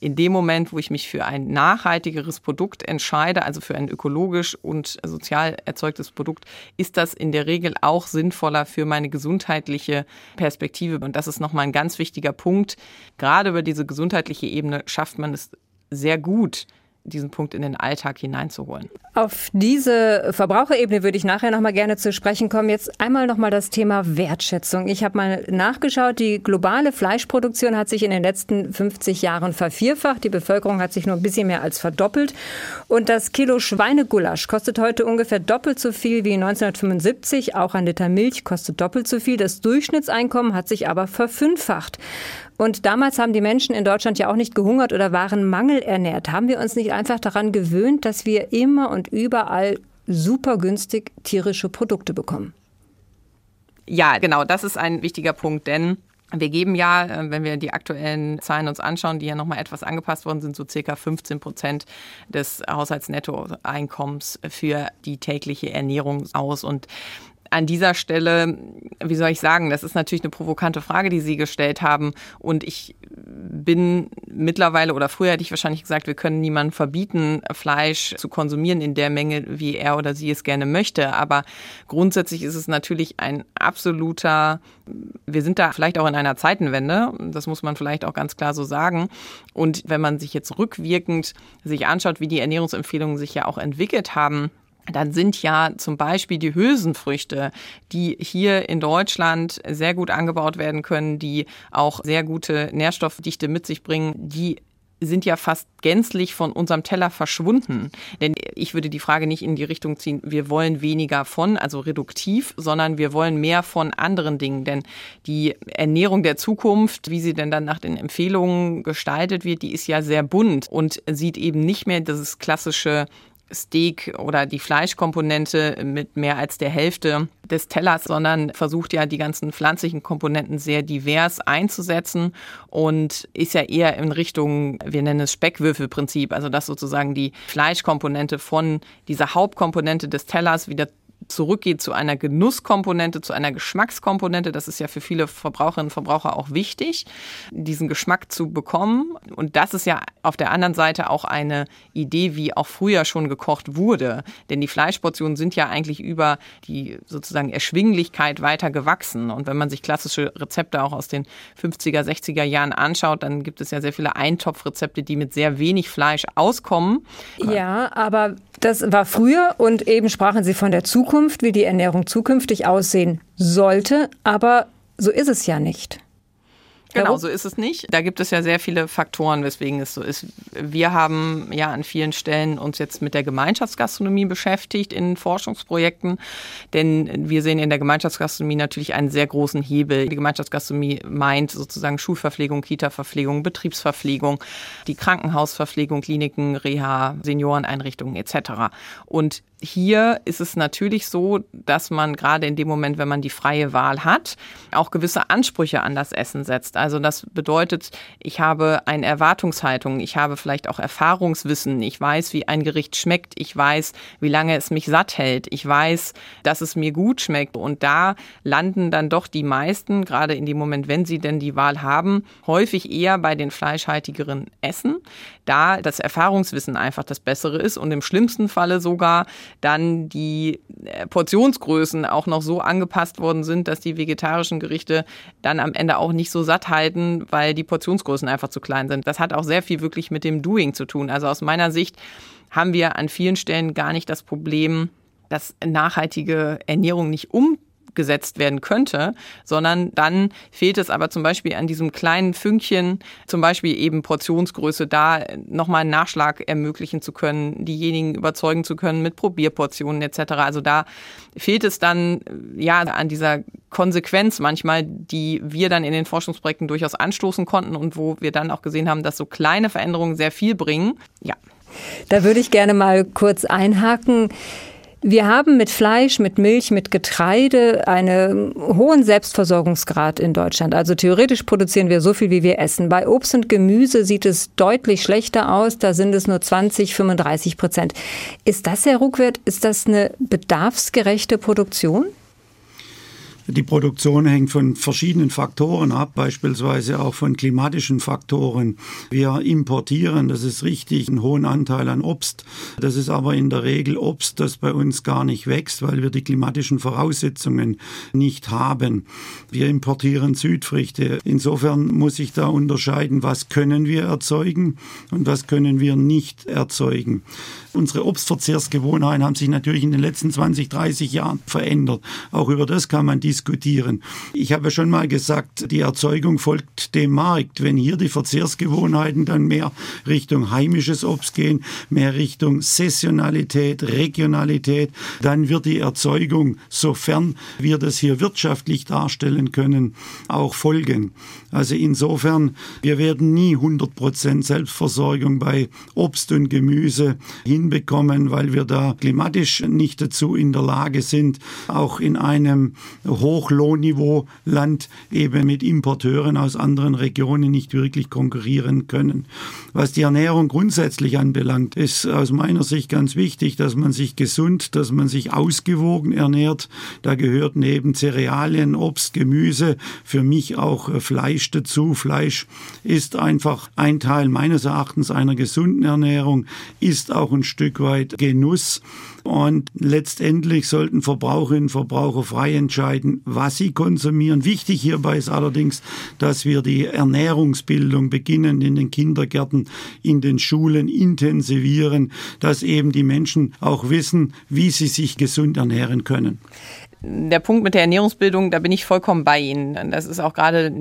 in 0.04 0.18
dem 0.18 0.34
Moment, 0.34 0.74
wo 0.74 0.80
ich 0.80 0.92
mich 0.92 1.08
für 1.08 1.24
ein 1.24 1.48
nachhaltigeres 1.48 2.42
Produkt 2.42 2.84
entscheide, 2.84 3.44
also 3.44 3.62
für 3.62 3.76
ein 3.76 3.88
ökologisch 3.88 4.54
und 4.62 5.00
sozial 5.06 5.56
erzeugtes 5.64 6.12
Produkt, 6.12 6.44
ist 6.76 6.98
das 6.98 7.14
in 7.14 7.32
der 7.32 7.48
Regel 7.48 7.74
auch 7.80 8.08
sinnvoller 8.08 8.66
für 8.66 8.84
meine 8.84 9.08
gesundheitliche 9.08 10.06
Perspektive. 10.36 11.00
Und 11.00 11.16
das 11.16 11.28
ist 11.28 11.40
nochmal 11.40 11.64
ein 11.64 11.72
ganz 11.72 12.00
wichtiger 12.00 12.34
Punkt. 12.34 12.76
Gerade 13.18 13.52
über 13.52 13.62
diese 13.62 13.86
gesundheitliche 13.86 14.46
Ebene 14.46 14.84
schafft 14.88 15.20
man 15.20 15.34
es 15.34 15.52
sehr 15.90 16.18
gut, 16.18 16.68
diesen 17.06 17.30
Punkt 17.30 17.54
in 17.54 17.62
den 17.62 17.76
Alltag 17.76 18.18
hineinzuholen. 18.18 18.90
Auf 19.14 19.50
diese 19.52 20.30
Verbraucherebene 20.32 21.04
würde 21.04 21.18
ich 21.18 21.26
nachher 21.26 21.52
noch 21.52 21.60
mal 21.60 21.74
gerne 21.74 21.98
zu 21.98 22.14
sprechen 22.14 22.50
kommen. 22.50 22.70
Jetzt 22.70 23.02
einmal 23.02 23.28
noch 23.28 23.38
mal 23.38 23.52
das 23.52 23.70
Thema 23.70 24.04
Wertschätzung. 24.06 24.88
Ich 24.88 25.04
habe 25.04 25.18
mal 25.18 25.44
nachgeschaut, 25.50 26.20
die 26.20 26.42
globale 26.42 26.92
Fleischproduktion 26.92 27.76
hat 27.78 27.90
sich 27.90 28.04
in 28.04 28.12
den 28.12 28.24
letzten 28.24 28.74
50 28.74 29.22
Jahren 29.22 29.54
vervierfacht. 29.54 30.24
Die 30.24 30.30
Bevölkerung 30.30 30.80
hat 30.80 30.94
sich 30.94 31.06
nur 31.06 31.18
ein 31.18 31.22
bisschen 31.22 31.48
mehr 31.48 31.62
als 31.62 31.78
verdoppelt 31.80 32.34
und 32.88 33.10
das 33.10 33.34
Kilo 33.34 33.60
Schweinegulasch 33.60 34.48
kostet 34.48 34.80
heute 34.80 35.06
ungefähr 35.06 35.40
doppelt 35.40 35.80
so 35.80 35.92
viel 35.92 36.24
wie 36.24 36.34
1975. 36.34 37.56
Auch 37.56 37.76
ein 37.76 37.86
Liter 37.86 38.10
Milch 38.10 38.44
kostet 38.46 38.80
doppelt 38.80 39.08
so 39.08 39.20
viel. 39.20 39.38
Das 39.38 39.62
Durchschnittseinkommen 39.62 40.54
hat 40.54 40.68
sich 40.68 40.88
aber 40.88 41.08
verfünffacht. 41.08 42.00
Und 42.58 42.86
damals 42.86 43.20
haben 43.20 43.34
die 43.34 43.42
Menschen 43.42 43.76
in 43.76 43.84
Deutschland 43.84 44.20
ja 44.20 44.30
auch 44.30 44.36
nicht 44.36 44.56
gehungert 44.56 44.94
oder 44.94 45.12
waren 45.12 45.50
mangelernährt. 45.50 46.32
Haben 46.32 46.48
wir 46.48 46.60
uns 46.60 46.76
nicht 46.76 46.94
einfach 46.94 47.20
daran 47.20 47.52
gewöhnt, 47.52 48.06
dass 48.06 48.26
wir 48.26 48.54
immer 48.54 48.90
und 48.90 49.08
überall 49.08 49.80
super 50.08 50.58
günstig 50.58 51.12
tierische 51.24 51.70
Produkte 51.70 52.14
bekommen? 52.14 52.54
Ja, 53.88 54.18
genau, 54.18 54.44
das 54.44 54.64
ist 54.64 54.78
ein 54.78 55.02
wichtiger 55.02 55.34
Punkt, 55.34 55.68
denn 55.68 55.98
wir 56.36 56.50
geben 56.50 56.74
ja, 56.74 57.06
äh, 57.06 57.30
wenn 57.30 57.44
wir 57.44 57.58
die 57.58 57.74
aktuellen 57.74 58.42
Zahlen 58.42 58.68
uns 58.68 58.80
anschauen, 58.80 59.20
die 59.20 59.28
ja 59.28 59.36
nochmal 59.36 59.60
etwas 59.60 59.84
angepasst 59.84 60.26
worden 60.26 60.42
sind, 60.42 60.56
so 60.56 60.66
circa 60.68 60.96
15 60.96 61.40
Prozent 61.40 61.86
des 62.28 62.64
Haushaltsnettoeinkommens 62.70 64.40
für 64.50 64.88
die 65.06 65.18
tägliche 65.18 65.72
Ernährung 65.72 66.28
aus. 66.34 66.64
Und 66.64 66.88
an 67.54 67.68
dieser 67.68 67.94
Stelle, 67.94 68.58
wie 69.04 69.16
soll 69.16 69.30
ich 69.30 69.40
sagen, 69.40 69.70
das 69.70 69.84
ist 69.84 69.94
natürlich 69.94 70.24
eine 70.24 70.32
provokante 70.32 70.82
Frage, 70.82 71.10
die 71.10 71.22
Sie 71.22 71.38
gestellt 71.38 71.82
haben. 71.82 72.14
Und 72.40 72.64
ich 72.64 72.96
bin 73.16 74.10
mittlerweile 74.26 74.94
oder 74.94 75.08
früher 75.08 75.32
hätte 75.32 75.44
ich 75.44 75.52
wahrscheinlich 75.52 75.84
gesagt, 75.84 76.08
wir 76.08 76.16
können 76.16 76.42
niemandem 76.42 76.72
verbieten, 76.72 77.42
Fleisch 77.52 78.16
zu 78.18 78.28
konsumieren 78.28 78.82
in 78.82 78.96
der 78.96 79.12
Menge, 79.12 79.46
wie 79.48 79.78
er 79.78 79.98
oder 79.98 80.16
sie 80.16 80.32
es 80.32 80.44
gerne 80.44 80.66
möchte. 80.66 81.14
Aber 81.14 81.44
grundsätzlich 81.88 82.42
ist 82.42 82.56
es 82.56 82.68
natürlich 82.68 83.20
ein 83.20 83.44
absoluter, 83.54 84.60
wir 85.28 85.44
sind 85.44 85.60
da 85.60 85.72
vielleicht 85.72 86.00
auch 86.00 86.08
in 86.08 86.16
einer 86.16 86.36
Zeitenwende. 86.36 87.14
Das 87.32 87.46
muss 87.46 87.62
man 87.62 87.76
vielleicht 87.76 88.04
auch 88.04 88.14
ganz 88.14 88.36
klar 88.36 88.56
so 88.56 88.64
sagen. 88.64 89.10
Und 89.54 89.84
wenn 89.86 90.02
man 90.02 90.20
sich 90.20 90.34
jetzt 90.34 90.58
rückwirkend 90.58 91.34
sich 91.64 91.86
anschaut, 91.86 92.20
wie 92.20 92.28
die 92.28 92.40
Ernährungsempfehlungen 92.40 93.18
sich 93.18 93.36
ja 93.36 93.46
auch 93.46 93.60
entwickelt 93.60 94.16
haben, 94.16 94.50
dann 94.92 95.14
sind 95.14 95.42
ja 95.42 95.72
zum 95.78 95.98
Beispiel 95.98 96.38
die 96.38 96.56
Hülsenfrüchte, 96.56 97.52
die 97.92 98.18
hier 98.20 98.70
in 98.70 98.80
Deutschland 98.80 99.62
sehr 99.68 99.94
gut 99.94 100.10
angebaut 100.10 100.58
werden 100.58 100.82
können, 100.82 101.20
die 101.20 101.46
auch 101.72 102.02
sehr 102.04 102.24
gute 102.24 102.70
Nährstoffdichte 102.74 103.48
mit 103.48 103.66
sich 103.66 103.84
bringen, 103.84 104.14
die 104.16 104.58
sind 105.06 105.26
ja 105.26 105.36
fast 105.36 105.68
gänzlich 105.82 106.34
von 106.34 106.52
unserem 106.52 106.84
Teller 106.84 107.10
verschwunden. 107.10 107.92
Denn 108.22 108.34
ich 108.56 108.74
würde 108.74 108.90
die 108.90 109.00
Frage 109.00 109.28
nicht 109.28 109.42
in 109.42 109.56
die 109.56 109.64
Richtung 109.64 109.98
ziehen, 109.98 110.22
wir 110.24 110.50
wollen 110.50 110.82
weniger 110.82 111.26
von, 111.26 111.58
also 111.58 111.80
reduktiv, 111.80 112.54
sondern 112.58 112.98
wir 112.98 113.14
wollen 113.14 113.38
mehr 113.38 113.64
von 113.64 113.94
anderen 113.94 114.38
Dingen. 114.38 114.64
Denn 114.64 114.84
die 115.26 115.56
Ernährung 115.68 116.24
der 116.24 116.38
Zukunft, 116.38 117.10
wie 117.10 117.20
sie 117.20 117.34
denn 117.34 117.52
dann 117.52 117.66
nach 117.66 117.80
den 117.80 117.98
Empfehlungen 117.98 118.84
gestaltet 118.84 119.46
wird, 119.46 119.62
die 119.62 119.74
ist 119.74 119.88
ja 119.88 120.02
sehr 120.02 120.24
bunt 120.24 120.68
und 120.70 121.02
sieht 121.10 121.38
eben 121.38 121.60
nicht 121.60 121.88
mehr 121.88 122.00
dieses 122.00 122.40
klassische 122.40 123.06
Steak 123.54 124.14
oder 124.18 124.46
die 124.46 124.60
Fleischkomponente 124.60 125.78
mit 125.84 126.18
mehr 126.18 126.38
als 126.38 126.58
der 126.58 126.70
Hälfte 126.70 127.28
des 127.50 127.68
Tellers, 127.68 128.06
sondern 128.06 128.52
versucht 128.54 128.94
ja 128.94 129.06
die 129.06 129.18
ganzen 129.18 129.52
pflanzlichen 129.52 130.02
Komponenten 130.02 130.60
sehr 130.60 130.82
divers 130.82 131.40
einzusetzen 131.40 132.34
und 132.68 133.28
ist 133.34 133.54
ja 133.54 133.62
eher 133.62 133.98
in 133.98 134.12
Richtung, 134.12 134.80
wir 134.86 135.02
nennen 135.02 135.22
es 135.22 135.34
Speckwürfelprinzip, 135.34 136.34
also 136.34 136.50
dass 136.50 136.66
sozusagen 136.66 137.14
die 137.14 137.34
Fleischkomponente 137.48 138.40
von 138.40 138.82
dieser 139.08 139.34
Hauptkomponente 139.34 140.08
des 140.08 140.26
Tellers 140.26 140.68
wieder 140.68 140.88
zurückgeht 141.28 141.82
zu 141.82 141.94
einer 141.94 142.16
Genusskomponente, 142.16 143.22
zu 143.22 143.34
einer 143.34 143.52
Geschmackskomponente. 143.52 144.52
Das 144.52 144.68
ist 144.68 144.80
ja 144.80 144.88
für 144.88 145.02
viele 145.02 145.28
Verbraucherinnen 145.28 145.88
und 145.88 145.92
Verbraucher 145.92 146.38
auch 146.38 146.52
wichtig, 146.52 147.06
diesen 147.52 147.88
Geschmack 147.88 148.32
zu 148.32 148.52
bekommen. 148.52 149.16
Und 149.36 149.56
das 149.56 149.74
ist 149.74 149.86
ja 149.86 150.02
auf 150.22 150.38
der 150.38 150.52
anderen 150.52 150.74
Seite 150.74 151.10
auch 151.10 151.26
eine 151.26 151.66
Idee, 151.94 152.36
wie 152.36 152.56
auch 152.56 152.68
früher 152.68 153.06
schon 153.06 153.30
gekocht 153.30 153.76
wurde. 153.76 154.24
Denn 154.50 154.62
die 154.62 154.68
Fleischportionen 154.68 155.36
sind 155.36 155.56
ja 155.56 155.70
eigentlich 155.70 156.00
über 156.00 156.38
die 156.68 156.98
sozusagen 157.06 157.50
Erschwinglichkeit 157.50 158.42
weiter 158.42 158.72
gewachsen. 158.72 159.32
Und 159.32 159.48
wenn 159.48 159.58
man 159.58 159.70
sich 159.70 159.82
klassische 159.82 160.34
Rezepte 160.36 160.84
auch 160.84 160.94
aus 160.94 161.08
den 161.08 161.26
50er, 161.62 162.02
60er 162.02 162.44
Jahren 162.44 162.74
anschaut, 162.74 163.24
dann 163.24 163.44
gibt 163.44 163.62
es 163.62 163.72
ja 163.72 163.82
sehr 163.82 163.94
viele 163.94 164.16
Eintopfrezepte, 164.16 165.04
die 165.04 165.16
mit 165.16 165.34
sehr 165.34 165.60
wenig 165.60 165.90
Fleisch 165.90 166.24
auskommen. 166.36 167.06
Ja, 167.38 167.92
aber 167.96 168.36
das 168.60 168.92
war 168.92 169.06
früher 169.06 169.56
und 169.58 169.88
eben 169.88 170.10
sprachen 170.10 170.44
Sie 170.44 170.54
von 170.54 170.72
der 170.72 170.84
Zukunft, 170.84 171.13
wie 171.14 171.52
die 171.52 171.64
Ernährung 171.64 172.08
zukünftig 172.08 172.66
aussehen 172.66 173.22
sollte, 173.36 174.10
aber 174.24 174.68
so 174.98 175.12
ist 175.12 175.28
es 175.28 175.46
ja 175.46 175.60
nicht. 175.60 176.00
Genau, 176.94 177.18
so 177.18 177.28
ist 177.28 177.46
es 177.46 177.58
nicht. 177.58 177.88
Da 177.90 178.02
gibt 178.02 178.20
es 178.20 178.30
ja 178.30 178.42
sehr 178.44 178.60
viele 178.60 178.88
Faktoren, 178.88 179.44
weswegen 179.44 179.80
es 179.80 179.94
so 179.94 180.02
ist. 180.02 180.28
Wir 180.52 180.92
haben 180.94 181.50
ja 181.52 181.72
an 181.72 181.84
vielen 181.84 182.14
Stellen 182.14 182.60
uns 182.60 182.78
jetzt 182.78 183.02
mit 183.02 183.14
der 183.14 183.24
Gemeinschaftsgastronomie 183.24 184.26
beschäftigt 184.26 184.94
in 184.94 185.18
Forschungsprojekten, 185.18 186.20
denn 186.74 187.30
wir 187.30 187.42
sehen 187.42 187.60
in 187.60 187.70
der 187.70 187.80
Gemeinschaftsgastronomie 187.80 188.56
natürlich 188.56 188.94
einen 188.94 189.10
sehr 189.10 189.28
großen 189.28 189.64
Hebel. 189.64 190.08
Die 190.08 190.16
Gemeinschaftsgastronomie 190.16 191.00
meint 191.08 191.52
sozusagen 191.52 191.98
Schulverpflegung, 191.98 192.62
Kita-Verpflegung, 192.62 193.44
Betriebsverpflegung, 193.44 194.44
die 194.88 194.96
Krankenhausverpflegung, 194.96 196.02
Kliniken, 196.02 196.56
Reha, 196.56 197.16
Senioreneinrichtungen 197.24 198.16
etc. 198.16 198.72
Und 199.06 199.42
hier 199.64 200.20
ist 200.26 200.42
es 200.42 200.58
natürlich 200.58 201.08
so, 201.08 201.40
dass 201.54 201.90
man 201.90 202.18
gerade 202.18 202.48
in 202.48 202.58
dem 202.58 202.68
Moment, 202.68 202.98
wenn 202.98 203.08
man 203.08 203.22
die 203.22 203.30
freie 203.30 203.72
Wahl 203.72 204.04
hat, 204.04 204.36
auch 204.72 204.92
gewisse 204.92 205.30
Ansprüche 205.30 205.82
an 205.82 205.96
das 205.96 206.12
Essen 206.12 206.44
setzt. 206.44 206.76
Also 206.76 207.00
das 207.00 207.26
bedeutet, 207.34 207.92
ich 208.20 208.42
habe 208.42 208.82
eine 208.86 209.06
Erwartungshaltung, 209.06 210.02
ich 210.02 210.18
habe 210.18 210.36
vielleicht 210.36 210.68
auch 210.68 210.80
Erfahrungswissen, 210.80 211.82
ich 211.82 212.00
weiß, 212.00 212.34
wie 212.34 212.46
ein 212.48 212.64
Gericht 212.64 212.98
schmeckt, 212.98 213.34
ich 213.38 213.56
weiß, 213.56 213.94
wie 214.20 214.28
lange 214.28 214.58
es 214.58 214.70
mich 214.70 214.86
satt 214.86 215.18
hält, 215.18 215.48
ich 215.50 215.66
weiß, 215.66 216.14
dass 216.44 216.60
es 216.60 216.76
mir 216.76 216.92
gut 216.92 217.22
schmeckt. 217.22 217.56
Und 217.56 217.84
da 217.84 218.16
landen 218.44 218.92
dann 218.92 219.08
doch 219.08 219.28
die 219.28 219.44
meisten, 219.44 220.04
gerade 220.04 220.34
in 220.34 220.46
dem 220.46 220.58
Moment, 220.58 220.90
wenn 220.90 221.06
sie 221.06 221.20
denn 221.20 221.40
die 221.40 221.56
Wahl 221.56 221.82
haben, 221.82 222.26
häufig 222.48 222.92
eher 222.92 223.18
bei 223.18 223.36
den 223.36 223.50
fleischhaltigeren 223.50 224.48
Essen, 224.60 224.98
da 225.46 225.82
das 225.82 226.00
Erfahrungswissen 226.00 226.78
einfach 226.78 227.04
das 227.04 227.20
Bessere 227.20 227.58
ist 227.58 227.78
und 227.78 227.92
im 227.92 228.02
schlimmsten 228.02 228.50
Falle 228.50 228.80
sogar 228.80 229.26
dann 229.62 230.10
die 230.10 230.62
äh, 230.86 231.08
Portionsgrößen 231.08 232.06
auch 232.06 232.28
noch 232.28 232.42
so 232.42 232.60
angepasst 232.60 233.20
worden 233.20 233.44
sind, 233.44 233.68
dass 233.68 233.80
die 233.80 233.98
vegetarischen 233.98 234.60
Gerichte 234.60 235.06
dann 235.42 235.60
am 235.60 235.74
Ende 235.74 235.98
auch 235.98 236.14
nicht 236.14 236.32
so 236.32 236.44
satt 236.44 236.70
halten, 236.70 237.26
weil 237.30 237.54
die 237.54 237.64
Portionsgrößen 237.64 238.28
einfach 238.28 238.50
zu 238.50 238.62
klein 238.62 238.88
sind. 238.88 239.08
Das 239.08 239.20
hat 239.20 239.34
auch 239.34 239.44
sehr 239.44 239.62
viel 239.62 239.82
wirklich 239.82 240.12
mit 240.12 240.24
dem 240.24 240.42
Doing 240.42 240.74
zu 240.74 240.86
tun. 240.86 241.10
Also 241.10 241.28
aus 241.28 241.42
meiner 241.42 241.72
Sicht 241.72 241.98
haben 242.50 242.74
wir 242.74 242.98
an 242.98 243.10
vielen 243.10 243.36
Stellen 243.36 243.74
gar 243.74 243.94
nicht 243.94 244.10
das 244.10 244.24
Problem, 244.24 244.90
dass 245.30 245.56
nachhaltige 245.66 246.60
Ernährung 246.68 247.10
nicht 247.10 247.34
um 247.34 247.58
gesetzt 247.96 248.40
werden 248.40 248.62
könnte, 248.62 249.14
sondern 249.44 249.92
dann 249.94 250.30
fehlt 250.52 250.78
es 250.78 250.90
aber 250.90 251.10
zum 251.10 251.24
Beispiel 251.24 251.56
an 251.56 251.68
diesem 251.68 251.92
kleinen 251.92 252.34
Fünkchen, 252.34 253.00
zum 253.28 253.42
Beispiel 253.42 253.78
eben 253.78 254.02
Portionsgröße, 254.02 254.88
da 254.88 255.24
nochmal 255.48 255.82
einen 255.82 255.90
Nachschlag 255.90 256.44
ermöglichen 256.48 257.02
zu 257.02 257.12
können, 257.12 257.66
diejenigen 257.66 258.16
überzeugen 258.16 258.64
zu 258.64 258.76
können 258.76 259.02
mit 259.02 259.16
Probierportionen 259.16 260.02
etc. 260.02 260.34
Also 260.34 260.62
da 260.62 260.86
fehlt 261.38 261.64
es 261.64 261.80
dann 261.80 262.22
ja 262.56 262.82
an 262.82 263.10
dieser 263.10 263.40
Konsequenz 263.70 264.40
manchmal, 264.40 264.84
die 264.84 265.42
wir 265.44 265.70
dann 265.70 265.84
in 265.84 265.94
den 265.94 266.06
Forschungsprojekten 266.06 266.68
durchaus 266.68 266.96
anstoßen 266.96 267.46
konnten 267.46 267.76
und 267.76 267.98
wo 267.98 268.16
wir 268.20 268.32
dann 268.32 268.52
auch 268.52 268.62
gesehen 268.62 268.90
haben, 268.90 269.04
dass 269.04 269.18
so 269.18 269.26
kleine 269.26 269.70
Veränderungen 269.70 270.16
sehr 270.16 270.32
viel 270.32 270.56
bringen. 270.56 271.00
Ja. 271.22 271.36
Da 272.10 272.24
würde 272.24 272.40
ich 272.40 272.52
gerne 272.52 272.74
mal 272.74 273.04
kurz 273.04 273.46
einhaken. 273.46 274.30
Wir 275.06 275.28
haben 275.28 275.58
mit 275.58 275.70
Fleisch, 275.70 276.20
mit 276.20 276.38
Milch, 276.38 276.72
mit 276.72 276.90
Getreide 276.90 277.90
einen 277.90 278.56
hohen 278.56 279.04
Selbstversorgungsgrad 279.04 280.18
in 280.18 280.34
Deutschland. 280.34 280.74
Also 280.74 280.96
theoretisch 280.96 281.44
produzieren 281.44 281.90
wir 281.90 282.00
so 282.00 282.14
viel, 282.14 282.30
wie 282.30 282.42
wir 282.42 282.58
essen. 282.58 282.88
Bei 282.88 283.06
Obst 283.06 283.36
und 283.36 283.50
Gemüse 283.50 284.06
sieht 284.06 284.26
es 284.26 284.56
deutlich 284.56 285.04
schlechter 285.04 285.54
aus. 285.54 285.78
Da 285.78 285.94
sind 285.94 286.16
es 286.16 286.26
nur 286.26 286.40
20, 286.40 286.96
35 286.96 287.58
Prozent. 287.58 287.94
Ist 288.46 288.66
das, 288.66 288.86
Herr 288.86 288.98
Ruckwert, 288.98 289.42
ist 289.44 289.66
das 289.66 289.88
eine 289.88 290.12
bedarfsgerechte 290.20 291.38
Produktion? 291.38 292.06
Die 293.48 293.64
Produktion 293.64 294.26
hängt 294.26 294.52
von 294.52 294.76
verschiedenen 294.78 295.30
Faktoren 295.30 295.92
ab, 295.92 296.14
beispielsweise 296.16 297.00
auch 297.00 297.14
von 297.14 297.36
klimatischen 297.36 298.00
Faktoren. 298.00 298.78
Wir 299.10 299.42
importieren, 299.42 300.30
das 300.30 300.44
ist 300.44 300.64
richtig, 300.64 301.10
einen 301.10 301.22
hohen 301.22 301.44
Anteil 301.44 301.90
an 301.90 302.02
Obst. 302.02 302.46
Das 302.80 302.96
ist 302.96 303.10
aber 303.10 303.34
in 303.36 303.50
der 303.50 303.64
Regel 303.64 303.98
Obst, 303.98 304.40
das 304.40 304.58
bei 304.58 304.74
uns 304.74 305.04
gar 305.04 305.26
nicht 305.26 305.46
wächst, 305.46 305.82
weil 305.82 306.02
wir 306.02 306.10
die 306.10 306.24
klimatischen 306.24 306.80
Voraussetzungen 306.80 307.78
nicht 308.14 308.50
haben. 308.50 309.06
Wir 309.52 309.68
importieren 309.68 310.36
Südfrüchte. 310.36 311.20
Insofern 311.26 311.88
muss 311.88 312.20
ich 312.20 312.32
da 312.32 312.48
unterscheiden, 312.48 313.24
was 313.24 313.50
können 313.50 313.86
wir 313.86 314.04
erzeugen 314.04 314.78
und 315.12 315.26
was 315.26 315.48
können 315.48 315.82
wir 315.82 315.98
nicht 315.98 316.46
erzeugen. 316.46 317.24
Unsere 317.74 318.06
Obstverzehrsgewohnheiten 318.06 319.24
haben 319.24 319.36
sich 319.36 319.50
natürlich 319.50 319.84
in 319.84 319.92
den 319.92 320.00
letzten 320.00 320.32
20, 320.32 320.70
30 320.70 321.12
Jahren 321.12 321.40
verändert. 321.46 322.02
Auch 322.32 322.50
über 322.50 322.68
das 322.68 322.88
kann 322.88 323.06
man 323.06 323.20
diskutieren. 323.34 324.04
Ich 324.34 324.54
habe 324.54 324.70
schon 324.70 324.92
mal 324.92 325.08
gesagt, 325.08 325.72
die 325.72 325.80
Erzeugung 325.80 326.38
folgt 326.38 326.94
dem 326.94 327.12
Markt. 327.12 327.64
Wenn 327.64 327.78
hier 327.78 327.98
die 327.98 328.10
Verzehrsgewohnheiten 328.10 329.26
dann 329.26 329.48
mehr 329.48 329.72
Richtung 330.06 330.52
heimisches 330.52 331.04
Obst 331.04 331.34
gehen, 331.34 331.64
mehr 331.90 332.14
Richtung 332.14 332.62
Saisonalität, 332.62 333.82
Regionalität, 333.82 334.92
dann 335.24 335.50
wird 335.50 335.66
die 335.66 335.80
Erzeugung, 335.80 336.58
sofern 336.70 337.36
wir 337.58 337.80
das 337.80 337.98
hier 337.98 338.20
wirtschaftlich 338.20 338.86
darstellen 338.86 339.52
können, 339.52 339.96
auch 340.28 340.54
folgen. 340.54 341.12
Also 341.50 341.74
insofern, 341.74 342.56
wir 342.84 343.00
werden 343.00 343.34
nie 343.34 343.56
100 343.56 343.96
Prozent 343.96 344.46
Selbstversorgung 344.46 345.40
bei 345.40 345.70
Obst 345.96 346.32
und 346.32 346.50
Gemüse 346.50 347.18
hin 347.46 347.64
hinbekommen, 347.64 348.30
weil 348.30 348.52
wir 348.54 348.66
da 348.66 348.94
klimatisch 349.00 349.62
nicht 349.62 350.02
dazu 350.02 350.36
in 350.36 350.52
der 350.52 350.62
Lage 350.62 351.02
sind, 351.02 351.40
auch 351.68 352.02
in 352.02 352.18
einem 352.18 352.74
Hochlohnniveau 353.24 354.28
Land 354.46 354.90
eben 355.12 355.48
mit 355.48 355.64
Importeuren 355.64 356.38
aus 356.38 356.56
anderen 356.56 356.94
Regionen 356.94 357.50
nicht 357.50 357.74
wirklich 357.74 358.12
konkurrieren 358.12 358.88
können. 358.88 359.26
Was 359.74 359.94
die 359.94 360.04
Ernährung 360.04 360.50
grundsätzlich 360.50 361.18
anbelangt, 361.18 361.76
ist 361.76 362.06
aus 362.06 362.32
meiner 362.32 362.64
Sicht 362.64 362.90
ganz 362.90 363.16
wichtig, 363.16 363.56
dass 363.56 363.76
man 363.76 363.92
sich 363.92 364.16
gesund, 364.16 364.76
dass 364.76 364.92
man 364.92 365.08
sich 365.08 365.34
ausgewogen 365.34 366.12
ernährt. 366.12 366.70
Da 367.02 367.16
gehört 367.16 367.56
neben 367.56 367.96
Cerealien, 367.96 368.76
Obst, 368.76 369.14
Gemüse 369.14 369.78
für 370.04 370.22
mich 370.22 370.58
auch 370.58 370.90
äh, 370.90 371.00
Fleisch 371.00 371.50
dazu. 371.50 371.94
Fleisch 371.96 372.46
ist 372.84 373.16
einfach 373.16 373.72
ein 373.76 374.00
Teil 374.00 374.30
meines 374.30 374.66
Erachtens 374.66 375.10
einer 375.10 375.36
gesunden 375.36 375.84
Ernährung, 375.84 376.46
ist 376.80 377.12
auch 377.12 377.32
ein 377.32 377.44
Stück 377.44 377.80
weit 377.80 378.18
Genuss. 378.18 378.82
Und 379.24 379.72
letztendlich 379.74 380.68
sollten 380.68 381.02
Verbraucherinnen 381.02 381.64
und 381.64 381.70
Verbraucher 381.70 382.24
frei 382.24 382.56
entscheiden, 382.56 383.22
was 383.24 383.58
sie 383.58 383.72
konsumieren. 383.72 384.44
Wichtig 384.44 384.82
hierbei 384.82 385.18
ist 385.18 385.30
allerdings, 385.30 385.82
dass 386.18 386.44
wir 386.44 386.62
die 386.62 386.86
Ernährungsbildung 386.86 388.10
beginnen 388.10 388.62
in 388.62 388.76
den 388.76 388.92
Kindergärten, 388.92 389.70
in 390.02 390.20
den 390.20 390.40
Schulen 390.40 390.90
intensivieren, 390.90 392.12
dass 392.42 392.64
eben 392.64 392.92
die 392.92 393.04
Menschen 393.04 393.54
auch 393.62 393.90
wissen, 393.90 394.34
wie 394.50 394.72
sie 394.72 394.88
sich 394.88 395.16
gesund 395.16 395.56
ernähren 395.56 396.04
können 396.04 396.40
der 397.06 397.40
Punkt 397.40 397.64
mit 397.64 397.74
der 397.74 397.82
Ernährungsbildung, 397.82 398.50
da 398.50 398.60
bin 398.60 398.72
ich 398.72 398.86
vollkommen 398.86 399.26
bei 399.26 399.38
Ihnen. 399.38 399.92
Das 399.92 400.06
ist 400.06 400.22
auch 400.22 400.34
gerade 400.34 400.74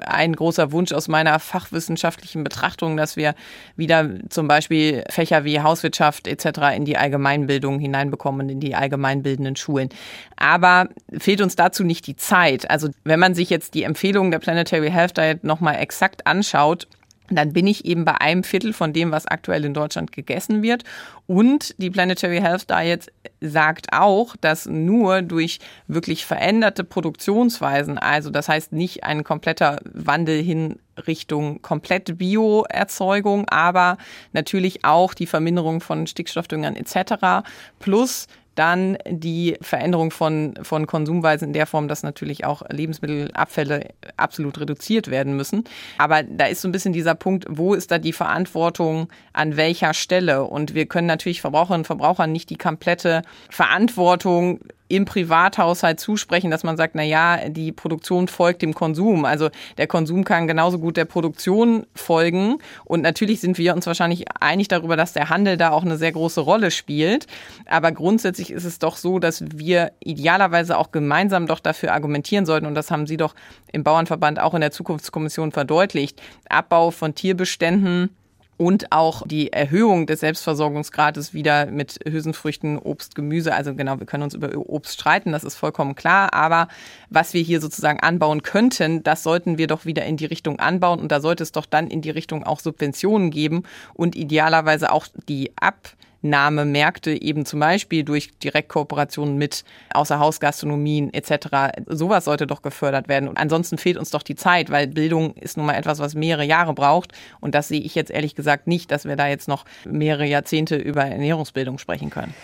ein 0.00 0.34
großer 0.34 0.72
Wunsch 0.72 0.92
aus 0.92 1.08
meiner 1.08 1.38
fachwissenschaftlichen 1.38 2.42
Betrachtung, 2.42 2.96
dass 2.96 3.16
wir 3.16 3.34
wieder 3.76 4.08
zum 4.30 4.48
Beispiel 4.48 5.04
Fächer 5.10 5.44
wie 5.44 5.60
Hauswirtschaft 5.60 6.26
etc. 6.26 6.74
in 6.74 6.86
die 6.86 6.96
Allgemeinbildung 6.96 7.80
hineinbekommen, 7.80 8.48
in 8.48 8.60
die 8.60 8.74
allgemeinbildenden 8.74 9.56
Schulen. 9.56 9.90
Aber 10.36 10.88
fehlt 11.18 11.42
uns 11.42 11.54
dazu 11.54 11.84
nicht 11.84 12.06
die 12.06 12.16
Zeit. 12.16 12.70
Also 12.70 12.88
wenn 13.04 13.20
man 13.20 13.34
sich 13.34 13.50
jetzt 13.50 13.74
die 13.74 13.82
Empfehlungen 13.82 14.30
der 14.30 14.38
Planetary 14.38 14.90
Health 14.90 15.18
Diet 15.18 15.44
nochmal 15.44 15.76
exakt 15.76 16.26
anschaut, 16.26 16.88
dann 17.30 17.52
bin 17.52 17.66
ich 17.66 17.84
eben 17.84 18.04
bei 18.04 18.20
einem 18.20 18.44
Viertel 18.44 18.72
von 18.72 18.92
dem, 18.92 19.10
was 19.10 19.26
aktuell 19.26 19.64
in 19.64 19.74
Deutschland 19.74 20.12
gegessen 20.12 20.62
wird. 20.62 20.84
Und 21.26 21.74
die 21.78 21.90
Planetary 21.90 22.40
Health 22.40 22.70
Diet 22.70 23.12
sagt 23.40 23.92
auch, 23.92 24.34
dass 24.36 24.66
nur 24.66 25.22
durch 25.22 25.58
wirklich 25.86 26.24
veränderte 26.24 26.84
Produktionsweisen, 26.84 27.98
also 27.98 28.30
das 28.30 28.48
heißt 28.48 28.72
nicht 28.72 29.04
ein 29.04 29.24
kompletter 29.24 29.80
Wandel 29.84 30.42
hin 30.42 30.78
Richtung 31.06 31.62
komplette 31.62 32.14
Bioerzeugung, 32.14 33.48
aber 33.48 33.98
natürlich 34.32 34.84
auch 34.84 35.14
die 35.14 35.26
Verminderung 35.26 35.80
von 35.80 36.06
Stickstoffdüngern 36.06 36.74
etc. 36.74 37.46
plus 37.78 38.26
dann 38.58 38.98
die 39.08 39.56
Veränderung 39.60 40.10
von, 40.10 40.54
von 40.62 40.86
Konsumweisen 40.86 41.48
in 41.48 41.52
der 41.52 41.66
Form, 41.66 41.86
dass 41.86 42.02
natürlich 42.02 42.44
auch 42.44 42.62
Lebensmittelabfälle 42.68 43.90
absolut 44.16 44.58
reduziert 44.58 45.08
werden 45.08 45.36
müssen. 45.36 45.64
Aber 45.98 46.22
da 46.24 46.46
ist 46.46 46.62
so 46.62 46.68
ein 46.68 46.72
bisschen 46.72 46.92
dieser 46.92 47.14
Punkt, 47.14 47.46
wo 47.48 47.74
ist 47.74 47.90
da 47.90 47.98
die 47.98 48.12
Verantwortung 48.12 49.08
an 49.32 49.56
welcher 49.56 49.94
Stelle? 49.94 50.44
Und 50.44 50.74
wir 50.74 50.86
können 50.86 51.06
natürlich 51.06 51.40
Verbraucherinnen 51.40 51.80
und 51.80 51.86
Verbrauchern 51.86 52.32
nicht 52.32 52.50
die 52.50 52.58
komplette 52.58 53.22
Verantwortung 53.48 54.60
im 54.88 55.04
Privathaushalt 55.04 56.00
zusprechen, 56.00 56.50
dass 56.50 56.64
man 56.64 56.76
sagt, 56.76 56.94
na 56.94 57.02
ja, 57.02 57.48
die 57.48 57.72
Produktion 57.72 58.26
folgt 58.28 58.62
dem 58.62 58.74
Konsum. 58.74 59.24
Also 59.24 59.50
der 59.76 59.86
Konsum 59.86 60.24
kann 60.24 60.48
genauso 60.48 60.78
gut 60.78 60.96
der 60.96 61.04
Produktion 61.04 61.86
folgen. 61.94 62.58
Und 62.84 63.02
natürlich 63.02 63.40
sind 63.40 63.58
wir 63.58 63.74
uns 63.74 63.86
wahrscheinlich 63.86 64.24
einig 64.40 64.68
darüber, 64.68 64.96
dass 64.96 65.12
der 65.12 65.28
Handel 65.28 65.56
da 65.56 65.70
auch 65.70 65.84
eine 65.84 65.96
sehr 65.98 66.12
große 66.12 66.40
Rolle 66.40 66.70
spielt. 66.70 67.26
Aber 67.66 67.92
grundsätzlich 67.92 68.50
ist 68.50 68.64
es 68.64 68.78
doch 68.78 68.96
so, 68.96 69.18
dass 69.18 69.44
wir 69.54 69.92
idealerweise 70.00 70.78
auch 70.78 70.90
gemeinsam 70.90 71.46
doch 71.46 71.60
dafür 71.60 71.92
argumentieren 71.92 72.46
sollten. 72.46 72.66
Und 72.66 72.74
das 72.74 72.90
haben 72.90 73.06
Sie 73.06 73.16
doch 73.16 73.34
im 73.72 73.84
Bauernverband 73.84 74.40
auch 74.40 74.54
in 74.54 74.60
der 74.60 74.70
Zukunftskommission 74.70 75.52
verdeutlicht. 75.52 76.22
Abbau 76.48 76.90
von 76.90 77.14
Tierbeständen 77.14 78.10
und 78.58 78.90
auch 78.92 79.26
die 79.26 79.52
Erhöhung 79.52 80.06
des 80.06 80.20
Selbstversorgungsgrades 80.20 81.32
wieder 81.32 81.66
mit 81.66 82.00
Hülsenfrüchten, 82.06 82.76
Obst, 82.76 83.14
Gemüse. 83.14 83.54
Also 83.54 83.74
genau, 83.74 84.00
wir 84.00 84.06
können 84.06 84.24
uns 84.24 84.34
über 84.34 84.54
Obst 84.56 84.94
streiten, 84.94 85.32
das 85.32 85.44
ist 85.44 85.54
vollkommen 85.54 85.94
klar. 85.94 86.34
Aber 86.34 86.68
was 87.08 87.32
wir 87.32 87.40
hier 87.40 87.60
sozusagen 87.60 88.00
anbauen 88.00 88.42
könnten, 88.42 89.04
das 89.04 89.22
sollten 89.22 89.58
wir 89.58 89.68
doch 89.68 89.86
wieder 89.86 90.04
in 90.04 90.16
die 90.16 90.26
Richtung 90.26 90.58
anbauen. 90.58 90.98
Und 90.98 91.12
da 91.12 91.20
sollte 91.20 91.44
es 91.44 91.52
doch 91.52 91.66
dann 91.66 91.88
in 91.88 92.02
die 92.02 92.10
Richtung 92.10 92.42
auch 92.42 92.58
Subventionen 92.58 93.30
geben 93.30 93.62
und 93.94 94.16
idealerweise 94.16 94.92
auch 94.92 95.06
die 95.28 95.52
Ab 95.56 95.90
Märkte 96.22 97.20
eben 97.20 97.46
zum 97.46 97.60
Beispiel 97.60 98.04
durch 98.04 98.30
Direktkooperationen 98.38 99.36
mit 99.36 99.64
Außerhausgastronomien 99.94 101.12
etc. 101.14 101.78
Sowas 101.86 102.24
sollte 102.24 102.46
doch 102.46 102.62
gefördert 102.62 103.08
werden. 103.08 103.28
Und 103.28 103.38
ansonsten 103.38 103.78
fehlt 103.78 103.96
uns 103.96 104.10
doch 104.10 104.22
die 104.22 104.34
Zeit, 104.34 104.70
weil 104.70 104.88
Bildung 104.88 105.34
ist 105.34 105.56
nun 105.56 105.66
mal 105.66 105.74
etwas, 105.74 105.98
was 105.98 106.14
mehrere 106.14 106.44
Jahre 106.44 106.74
braucht. 106.74 107.12
Und 107.40 107.54
das 107.54 107.68
sehe 107.68 107.80
ich 107.80 107.94
jetzt 107.94 108.10
ehrlich 108.10 108.34
gesagt 108.34 108.66
nicht, 108.66 108.90
dass 108.90 109.04
wir 109.04 109.16
da 109.16 109.28
jetzt 109.28 109.48
noch 109.48 109.64
mehrere 109.84 110.26
Jahrzehnte 110.26 110.76
über 110.76 111.04
Ernährungsbildung 111.04 111.78
sprechen 111.78 112.10
können. 112.10 112.34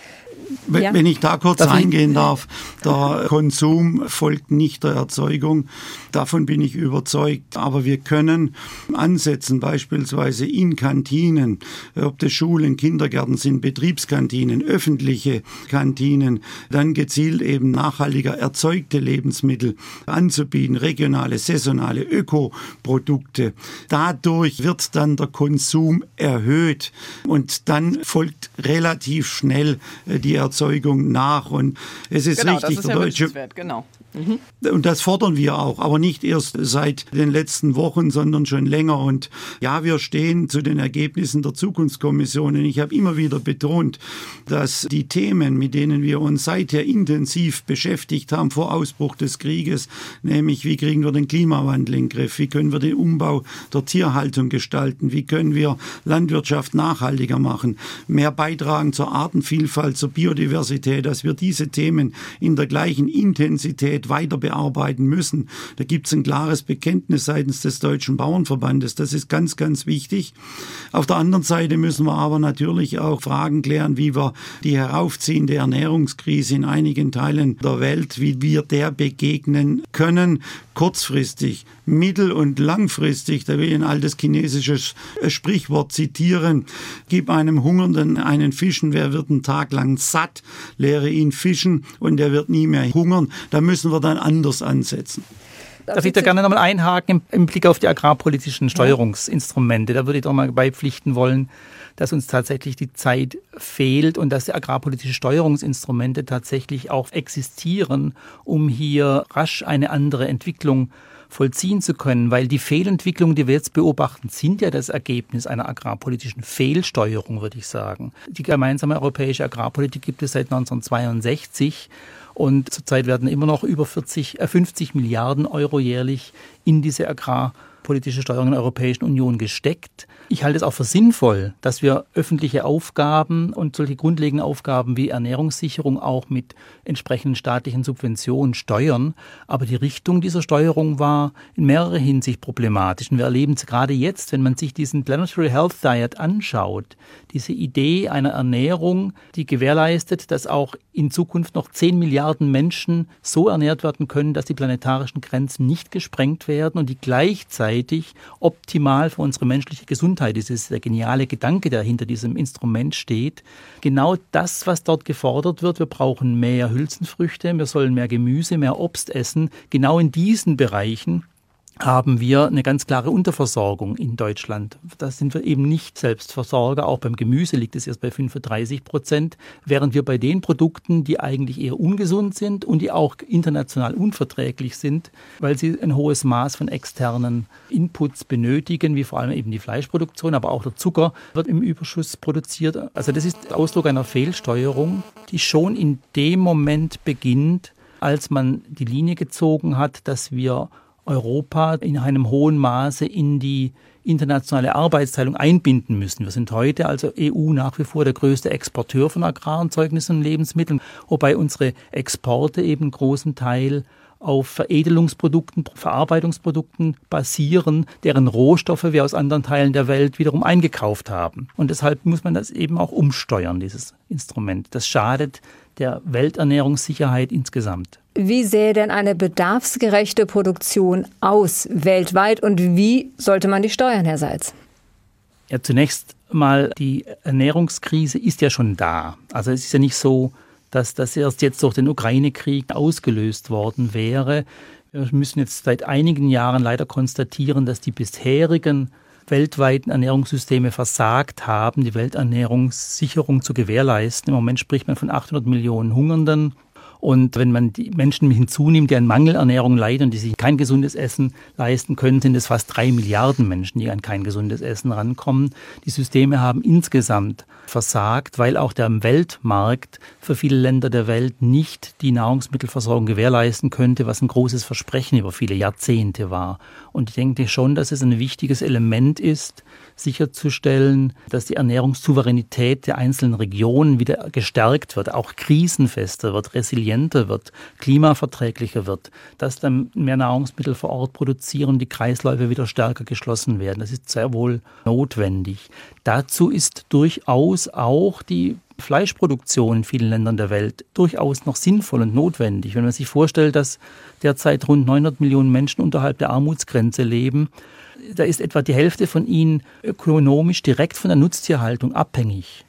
Wenn, 0.67 0.83
ja. 0.83 0.93
wenn 0.93 1.05
ich 1.05 1.19
da 1.19 1.37
kurz 1.37 1.59
darf 1.59 1.71
eingehen 1.71 2.11
ich? 2.11 2.15
darf, 2.15 2.47
der 2.83 3.25
Konsum 3.27 4.03
folgt 4.07 4.51
nicht 4.51 4.83
der 4.83 4.93
Erzeugung. 4.93 5.67
Davon 6.11 6.45
bin 6.45 6.61
ich 6.61 6.75
überzeugt. 6.75 7.57
Aber 7.57 7.85
wir 7.85 7.97
können 7.97 8.55
ansetzen, 8.93 9.59
beispielsweise 9.59 10.45
in 10.45 10.75
Kantinen, 10.75 11.59
ob 11.95 12.19
das 12.19 12.31
Schulen, 12.31 12.77
Kindergärten 12.77 13.37
sind, 13.37 13.61
Betriebskantinen, 13.61 14.63
öffentliche 14.63 15.41
Kantinen, 15.69 16.41
dann 16.69 16.93
gezielt 16.93 17.41
eben 17.41 17.71
nachhaltiger 17.71 18.37
erzeugte 18.37 18.99
Lebensmittel 18.99 19.75
anzubieten, 20.05 20.75
regionale, 20.75 21.37
saisonale 21.37 22.03
Ökoprodukte. 22.03 23.53
Dadurch 23.89 24.63
wird 24.63 24.95
dann 24.95 25.15
der 25.15 25.27
Konsum 25.27 26.03
erhöht 26.15 26.91
und 27.27 27.69
dann 27.69 27.99
folgt 28.03 28.49
relativ 28.57 29.27
schnell 29.27 29.79
äh, 30.05 30.19
die 30.19 30.34
Erzeugung 30.35 31.11
nach. 31.11 31.51
Und 31.51 31.77
es 32.09 32.27
ist 32.27 32.41
genau, 32.41 32.53
richtig, 32.53 32.79
ist 32.79 32.87
der 32.87 32.95
deutsche. 32.95 33.31
Genau. 33.55 33.85
Mhm. 34.15 34.39
Und 34.71 34.85
das 34.85 35.01
fordern 35.01 35.37
wir 35.37 35.57
auch, 35.57 35.79
aber 35.79 35.99
nicht 35.99 36.23
erst 36.23 36.57
seit 36.59 37.13
den 37.13 37.31
letzten 37.31 37.75
Wochen, 37.75 38.11
sondern 38.11 38.45
schon 38.45 38.65
länger. 38.65 38.99
Und 38.99 39.29
ja, 39.61 39.83
wir 39.83 39.99
stehen 39.99 40.49
zu 40.49 40.61
den 40.61 40.79
Ergebnissen 40.79 41.41
der 41.41 41.53
Zukunftskommission. 41.53 42.55
Und 42.55 42.65
ich 42.65 42.79
habe 42.79 42.95
immer 42.95 43.17
wieder 43.17 43.39
betont, 43.39 43.99
dass 44.47 44.87
die 44.89 45.07
Themen, 45.07 45.57
mit 45.57 45.73
denen 45.73 46.01
wir 46.01 46.21
uns 46.21 46.45
seither 46.45 46.85
intensiv 46.85 47.63
beschäftigt 47.63 48.31
haben 48.31 48.51
vor 48.51 48.73
Ausbruch 48.73 49.15
des 49.15 49.39
Krieges, 49.39 49.87
nämlich 50.23 50.65
wie 50.65 50.77
kriegen 50.77 51.03
wir 51.03 51.11
den 51.11 51.27
Klimawandel 51.27 51.95
in 51.95 52.03
den 52.03 52.09
Griff, 52.09 52.39
wie 52.39 52.47
können 52.47 52.71
wir 52.71 52.79
den 52.79 52.95
Umbau 52.95 53.43
der 53.73 53.85
Tierhaltung 53.85 54.49
gestalten, 54.49 55.11
wie 55.11 55.23
können 55.23 55.55
wir 55.55 55.77
Landwirtschaft 56.05 56.73
nachhaltiger 56.73 57.39
machen, 57.39 57.77
mehr 58.07 58.31
beitragen 58.31 58.93
zur 58.93 59.11
Artenvielfalt, 59.11 59.97
zur 59.97 60.09
Biodiversität, 60.09 61.05
dass 61.05 61.23
wir 61.23 61.33
diese 61.33 61.69
Themen 61.69 62.13
in 62.39 62.55
der 62.55 62.67
gleichen 62.67 63.07
Intensität 63.07 64.04
weiter 64.09 64.37
bearbeiten 64.37 65.05
müssen. 65.05 65.49
Da 65.77 65.83
gibt 65.83 66.07
es 66.07 66.13
ein 66.13 66.23
klares 66.23 66.61
Bekenntnis 66.61 67.25
seitens 67.25 67.61
des 67.61 67.79
Deutschen 67.79 68.17
Bauernverbandes. 68.17 68.95
Das 68.95 69.13
ist 69.13 69.29
ganz, 69.29 69.55
ganz 69.55 69.85
wichtig. 69.85 70.33
Auf 70.91 71.05
der 71.05 71.17
anderen 71.17 71.43
Seite 71.43 71.77
müssen 71.77 72.05
wir 72.05 72.13
aber 72.13 72.39
natürlich 72.39 72.99
auch 72.99 73.21
Fragen 73.21 73.61
klären, 73.61 73.97
wie 73.97 74.15
wir 74.15 74.33
die 74.63 74.77
heraufziehende 74.77 75.55
Ernährungskrise 75.55 76.55
in 76.55 76.65
einigen 76.65 77.11
Teilen 77.11 77.57
der 77.57 77.79
Welt, 77.79 78.19
wie 78.19 78.41
wir 78.41 78.61
der 78.61 78.91
begegnen 78.91 79.83
können, 79.91 80.41
kurzfristig, 80.73 81.65
mittel- 81.85 82.31
und 82.31 82.59
langfristig. 82.59 83.45
Da 83.45 83.57
will 83.57 83.69
ich 83.69 83.75
ein 83.75 83.83
altes 83.83 84.17
chinesisches 84.19 84.93
Sprichwort 85.27 85.91
zitieren. 85.91 86.65
Gib 87.09 87.29
einem 87.29 87.63
Hungernden 87.63 88.17
einen 88.17 88.51
Fischen, 88.51 88.93
wer 88.93 89.13
wird 89.13 89.29
einen 89.29 89.43
Tag 89.43 89.71
lang 89.71 89.97
satt? 89.97 90.43
Lehre 90.77 91.09
ihn 91.09 91.31
fischen 91.31 91.85
und 91.99 92.19
er 92.19 92.31
wird 92.31 92.49
nie 92.49 92.67
mehr 92.67 92.89
hungern. 92.93 93.31
Da 93.49 93.61
müssen 93.61 93.91
wir 93.91 93.94
dann 93.99 94.17
anders 94.17 94.61
ansetzen. 94.61 95.23
Darf 95.85 96.03
ich 96.03 96.13
da 96.13 96.21
gerne 96.21 96.41
nochmal 96.41 96.57
einhaken 96.57 97.21
im, 97.29 97.41
im, 97.41 97.45
Blick 97.45 97.67
auf 97.67 97.77
die 97.77 97.87
agrarpolitischen 97.87 98.69
Steuerungsinstrumente? 98.69 99.93
Da 99.93 100.07
würde 100.07 100.17
ich 100.17 100.23
doch 100.23 100.33
mal 100.33 100.51
beipflichten 100.51 101.13
wollen, 101.13 101.49
dass 101.95 102.11
uns 102.11 102.27
tatsächlich 102.27 102.75
die 102.75 102.91
Zeit 102.91 103.37
fehlt 103.55 104.17
und 104.17 104.29
dass 104.29 104.45
die 104.45 104.53
agrarpolitischen 104.53 105.13
Steuerungsinstrumente 105.13 106.25
tatsächlich 106.25 106.89
auch 106.89 107.11
existieren, 107.11 108.15
um 108.43 108.67
hier 108.67 109.25
rasch 109.31 109.63
eine 109.63 109.91
andere 109.91 110.27
Entwicklung 110.27 110.89
vollziehen 111.29 111.81
zu 111.81 111.93
können, 111.93 112.31
weil 112.31 112.47
die 112.47 112.59
Fehlentwicklungen, 112.59 113.35
die 113.35 113.47
wir 113.47 113.55
jetzt 113.55 113.73
beobachten, 113.73 114.29
sind 114.29 114.61
ja 114.61 114.71
das 114.71 114.89
Ergebnis 114.89 115.47
einer 115.47 115.67
agrarpolitischen 115.67 116.43
Fehlsteuerung, 116.43 117.41
würde 117.41 117.57
ich 117.57 117.67
sagen. 117.67 118.13
Die 118.27 118.43
gemeinsame 118.43 118.95
europäische 118.95 119.43
Agrarpolitik 119.43 120.01
gibt 120.01 120.23
es 120.23 120.31
seit 120.31 120.45
1962 120.45 121.89
und 122.35 122.71
zurzeit 122.71 123.07
werden 123.07 123.27
immer 123.27 123.47
noch 123.47 123.63
über 123.63 123.85
40, 123.85 124.39
äh 124.39 124.47
50 124.47 124.93
Milliarden 124.93 125.47
Euro 125.47 125.79
jährlich 125.79 126.33
in 126.65 126.83
diese 126.83 127.07
Agrarpolitik 127.07 127.74
politische 127.85 128.23
Steuerung 128.23 128.47
in 128.47 128.51
der 128.51 128.61
Europäischen 128.61 129.05
Union 129.05 129.37
gesteckt. 129.37 130.07
Ich 130.27 130.43
halte 130.43 130.57
es 130.57 130.63
auch 130.63 130.71
für 130.71 130.83
sinnvoll, 130.83 131.53
dass 131.61 131.83
wir 131.83 132.05
öffentliche 132.15 132.65
Aufgaben 132.65 133.53
und 133.53 133.75
solche 133.75 133.95
grundlegenden 133.95 134.43
Aufgaben 134.43 134.97
wie 134.97 135.09
Ernährungssicherung 135.09 135.99
auch 135.99 136.29
mit 136.29 136.55
entsprechenden 136.83 137.35
staatlichen 137.35 137.83
Subventionen 137.83 138.55
steuern. 138.55 139.13
Aber 139.45 139.67
die 139.67 139.75
Richtung 139.75 140.19
dieser 140.19 140.41
Steuerung 140.41 140.97
war 140.97 141.33
in 141.53 141.65
mehrerer 141.65 141.99
Hinsicht 141.99 142.41
problematisch. 142.41 143.11
Und 143.11 143.19
wir 143.19 143.25
erleben 143.25 143.53
es 143.53 143.67
gerade 143.67 143.93
jetzt, 143.93 144.31
wenn 144.31 144.41
man 144.41 144.57
sich 144.57 144.73
diesen 144.73 145.03
Planetary 145.03 145.49
Health 145.49 145.75
Diet 145.83 146.19
anschaut, 146.19 146.97
diese 147.31 147.53
Idee 147.53 148.09
einer 148.09 148.31
Ernährung, 148.31 149.13
die 149.35 149.45
gewährleistet, 149.45 150.31
dass 150.31 150.47
auch 150.47 150.75
in 150.91 151.11
Zukunft 151.11 151.53
noch 151.53 151.69
10 151.69 151.99
Milliarden 151.99 152.49
Menschen 152.49 153.09
so 153.21 153.47
ernährt 153.47 153.83
werden 153.83 154.07
können, 154.07 154.33
dass 154.33 154.45
die 154.45 154.53
planetarischen 154.55 155.21
Grenzen 155.21 155.67
nicht 155.67 155.91
gesprengt 155.91 156.47
werden 156.47 156.79
und 156.79 156.89
die 156.89 156.97
gleichzeitig 156.97 157.74
optimal 158.39 159.09
für 159.09 159.21
unsere 159.21 159.45
menschliche 159.45 159.85
Gesundheit, 159.85 160.37
das 160.37 160.49
ist 160.49 160.71
der 160.71 160.79
geniale 160.79 161.27
Gedanke, 161.27 161.69
der 161.69 161.81
hinter 161.81 162.05
diesem 162.05 162.37
Instrument 162.37 162.95
steht. 162.95 163.43
Genau 163.81 164.15
das, 164.31 164.67
was 164.67 164.83
dort 164.83 165.05
gefordert 165.05 165.61
wird, 165.61 165.79
wir 165.79 165.85
brauchen 165.85 166.39
mehr 166.39 166.69
Hülsenfrüchte, 166.69 167.57
wir 167.57 167.65
sollen 167.65 167.93
mehr 167.93 168.07
Gemüse, 168.07 168.57
mehr 168.57 168.79
Obst 168.79 169.13
essen, 169.13 169.49
genau 169.69 169.99
in 169.99 170.11
diesen 170.11 170.57
Bereichen 170.57 171.23
haben 171.79 172.19
wir 172.19 172.47
eine 172.47 172.63
ganz 172.63 172.87
klare 172.87 173.09
Unterversorgung 173.09 173.97
in 173.97 174.15
Deutschland. 174.15 174.77
Da 174.97 175.11
sind 175.11 175.33
wir 175.33 175.43
eben 175.43 175.63
nicht 175.63 175.97
Selbstversorger. 175.97 176.87
Auch 176.87 176.99
beim 176.99 177.15
Gemüse 177.15 177.57
liegt 177.57 177.75
es 177.75 177.85
erst 177.85 178.01
bei 178.01 178.11
35 178.11 178.83
Prozent, 178.83 179.37
während 179.65 179.93
wir 179.93 180.05
bei 180.05 180.17
den 180.17 180.41
Produkten, 180.41 181.03
die 181.03 181.19
eigentlich 181.19 181.59
eher 181.59 181.79
ungesund 181.79 182.35
sind 182.35 182.63
und 182.63 182.81
die 182.81 182.91
auch 182.91 183.17
international 183.27 183.93
unverträglich 183.93 184.77
sind, 184.77 185.11
weil 185.39 185.57
sie 185.57 185.77
ein 185.81 185.95
hohes 185.95 186.23
Maß 186.23 186.55
von 186.55 186.69
externen 186.69 187.47
Inputs 187.69 188.23
benötigen, 188.23 188.95
wie 188.95 189.03
vor 189.03 189.19
allem 189.19 189.31
eben 189.31 189.51
die 189.51 189.59
Fleischproduktion, 189.59 190.33
aber 190.33 190.51
auch 190.51 190.63
der 190.63 190.75
Zucker 190.75 191.13
wird 191.33 191.47
im 191.47 191.61
Überschuss 191.61 192.15
produziert. 192.15 192.77
Also 192.95 193.11
das 193.11 193.25
ist 193.25 193.53
Ausdruck 193.53 193.87
einer 193.87 194.05
Fehlsteuerung, 194.05 195.03
die 195.29 195.39
schon 195.39 195.75
in 195.75 195.99
dem 196.15 196.39
Moment 196.39 197.03
beginnt, 197.03 197.73
als 197.99 198.29
man 198.29 198.63
die 198.69 198.85
Linie 198.85 199.15
gezogen 199.15 199.77
hat, 199.77 200.07
dass 200.07 200.31
wir 200.31 200.69
Europa 201.05 201.75
in 201.75 201.97
einem 201.97 202.29
hohen 202.29 202.57
Maße 202.57 203.05
in 203.05 203.39
die 203.39 203.73
internationale 204.03 204.75
Arbeitsteilung 204.75 205.35
einbinden 205.35 205.97
müssen. 205.97 206.25
Wir 206.25 206.31
sind 206.31 206.51
heute 206.51 206.85
also 206.85 207.11
EU 207.19 207.53
nach 207.53 207.77
wie 207.79 207.83
vor 207.83 208.03
der 208.03 208.13
größte 208.13 208.51
Exporteur 208.51 209.09
von 209.09 209.23
Agrarerzeugnissen 209.23 210.17
und 210.17 210.23
Lebensmitteln, 210.23 210.81
wobei 211.07 211.35
unsere 211.35 211.73
Exporte 211.91 212.61
eben 212.61 212.91
großen 212.91 213.35
Teil 213.35 213.83
auf 214.19 214.47
Veredelungsprodukten, 214.47 215.65
Verarbeitungsprodukten 215.75 216.97
basieren, 217.09 217.85
deren 218.03 218.27
Rohstoffe 218.27 218.85
wir 218.91 219.03
aus 219.03 219.13
anderen 219.13 219.43
Teilen 219.43 219.73
der 219.73 219.87
Welt 219.87 220.19
wiederum 220.19 220.43
eingekauft 220.43 221.09
haben. 221.09 221.47
Und 221.55 221.69
deshalb 221.69 222.05
muss 222.05 222.23
man 222.23 222.33
das 222.33 222.49
eben 222.49 222.77
auch 222.77 222.91
umsteuern, 222.91 223.59
dieses 223.59 223.93
Instrument. 224.09 224.67
Das 224.71 224.87
schadet 224.87 225.41
der 225.77 226.01
Welternährungssicherheit 226.05 227.31
insgesamt. 227.31 227.99
Wie 228.15 228.43
sähe 228.43 228.73
denn 228.73 228.91
eine 228.91 229.13
bedarfsgerechte 229.13 230.25
Produktion 230.25 231.05
aus 231.19 231.67
weltweit 231.71 232.41
und 232.41 232.61
wie 232.77 233.11
sollte 233.17 233.47
man 233.47 233.61
die 233.61 233.69
steuern, 233.69 234.05
Herr 234.05 234.17
Seitz? 234.17 234.53
Ja, 235.49 235.61
zunächst 235.61 236.15
mal, 236.31 236.71
die 236.77 237.05
Ernährungskrise 237.23 238.17
ist 238.17 238.41
ja 238.41 238.49
schon 238.49 238.77
da. 238.77 239.17
Also 239.31 239.51
es 239.51 239.65
ist 239.65 239.73
ja 239.73 239.79
nicht 239.79 239.95
so, 239.95 240.31
dass 240.71 240.93
das 240.93 241.15
erst 241.15 241.41
jetzt 241.41 241.61
durch 241.61 241.73
den 241.73 241.87
Ukraine-Krieg 241.87 242.71
ausgelöst 242.73 243.49
worden 243.49 243.93
wäre. 243.93 244.45
Wir 244.91 245.07
müssen 245.11 245.39
jetzt 245.39 245.65
seit 245.65 245.83
einigen 245.83 246.29
Jahren 246.29 246.63
leider 246.63 246.85
konstatieren, 246.85 247.65
dass 247.65 247.81
die 247.81 247.91
bisherigen 247.91 248.91
weltweiten 249.27 249.91
Ernährungssysteme 249.91 250.71
versagt 250.71 251.47
haben, 251.47 251.83
die 251.83 251.93
Welternährungssicherung 251.93 253.41
zu 253.41 253.53
gewährleisten. 253.53 254.29
Im 254.29 254.35
Moment 254.35 254.59
spricht 254.59 254.87
man 254.87 254.95
von 254.95 255.09
800 255.09 255.45
Millionen 255.45 255.95
Hungernden. 255.95 256.55
Und 257.05 257.35
wenn 257.35 257.51
man 257.51 257.71
die 257.71 257.91
Menschen 257.91 258.31
hinzunimmt, 258.31 258.89
die 258.89 258.95
an 258.95 259.05
Mangelernährung 259.05 259.77
leiden 259.77 260.05
und 260.05 260.11
die 260.11 260.17
sich 260.17 260.35
kein 260.37 260.57
gesundes 260.57 260.95
Essen 260.95 261.35
leisten 261.55 261.95
können, 261.95 262.19
sind 262.19 262.33
es 262.33 262.47
fast 262.47 262.75
drei 262.75 262.91
Milliarden 262.91 263.47
Menschen, 263.47 263.77
die 263.77 263.91
an 263.91 264.01
kein 264.01 264.23
gesundes 264.23 264.61
Essen 264.61 264.91
rankommen. 264.91 265.53
Die 265.85 265.91
Systeme 265.91 266.41
haben 266.41 266.63
insgesamt 266.63 267.45
versagt, 267.67 268.39
weil 268.39 268.57
auch 268.57 268.73
der 268.73 269.03
Weltmarkt 269.03 269.99
für 270.19 270.35
viele 270.35 270.55
Länder 270.55 270.89
der 270.89 271.05
Welt 271.05 271.43
nicht 271.43 272.01
die 272.01 272.11
Nahrungsmittelversorgung 272.11 273.05
gewährleisten 273.05 273.69
könnte, 273.69 274.07
was 274.07 274.23
ein 274.23 274.27
großes 274.27 274.63
Versprechen 274.63 275.19
über 275.19 275.31
viele 275.31 275.53
Jahrzehnte 275.53 276.31
war. 276.31 276.57
Und 276.91 277.11
ich 277.11 277.15
denke 277.15 277.47
schon, 277.47 277.75
dass 277.75 277.91
es 277.91 278.01
ein 278.01 278.17
wichtiges 278.17 278.63
Element 278.63 279.19
ist, 279.19 279.63
sicherzustellen, 279.95 281.13
dass 281.29 281.45
die 281.45 281.55
Ernährungssouveränität 281.55 282.87
der 282.87 282.97
einzelnen 282.97 283.33
Regionen 283.33 283.99
wieder 283.99 284.29
gestärkt 284.31 284.95
wird, 284.95 285.13
auch 285.13 285.35
krisenfester 285.35 286.33
wird, 286.33 286.53
resilienter 286.53 287.27
wird, 287.27 287.51
klimaverträglicher 287.79 288.85
wird, 288.85 289.11
dass 289.37 289.59
dann 289.59 289.91
mehr 289.93 290.17
Nahrungsmittel 290.17 290.75
vor 290.75 290.89
Ort 290.89 291.13
produzieren, 291.13 291.79
die 291.79 291.85
Kreisläufe 291.87 292.49
wieder 292.49 292.67
stärker 292.67 293.03
geschlossen 293.03 293.59
werden. 293.59 293.79
Das 293.79 293.91
ist 293.91 294.09
sehr 294.09 294.33
wohl 294.33 294.61
notwendig. 294.83 295.69
Dazu 296.03 296.49
ist 296.49 296.85
durchaus 296.89 297.67
auch 297.67 298.21
die 298.21 298.57
Fleischproduktion 298.77 299.77
in 299.77 299.83
vielen 299.83 300.09
Ländern 300.09 300.37
der 300.37 300.49
Welt 300.49 300.85
durchaus 300.93 301.45
noch 301.45 301.55
sinnvoll 301.55 302.01
und 302.01 302.13
notwendig. 302.13 302.75
Wenn 302.75 302.83
man 302.83 302.91
sich 302.91 303.07
vorstellt, 303.07 303.55
dass 303.55 303.79
derzeit 304.21 304.67
rund 304.67 304.85
900 304.85 305.21
Millionen 305.21 305.51
Menschen 305.51 305.81
unterhalb 305.81 306.17
der 306.17 306.29
Armutsgrenze 306.29 307.03
leben, 307.03 307.49
da 308.13 308.23
ist 308.23 308.41
etwa 308.41 308.61
die 308.61 308.73
Hälfte 308.73 309.07
von 309.07 309.25
ihnen 309.25 309.63
ökonomisch 309.83 310.61
direkt 310.61 310.97
von 310.97 311.09
der 311.09 311.15
Nutztierhaltung 311.15 311.93
abhängig. 311.93 312.65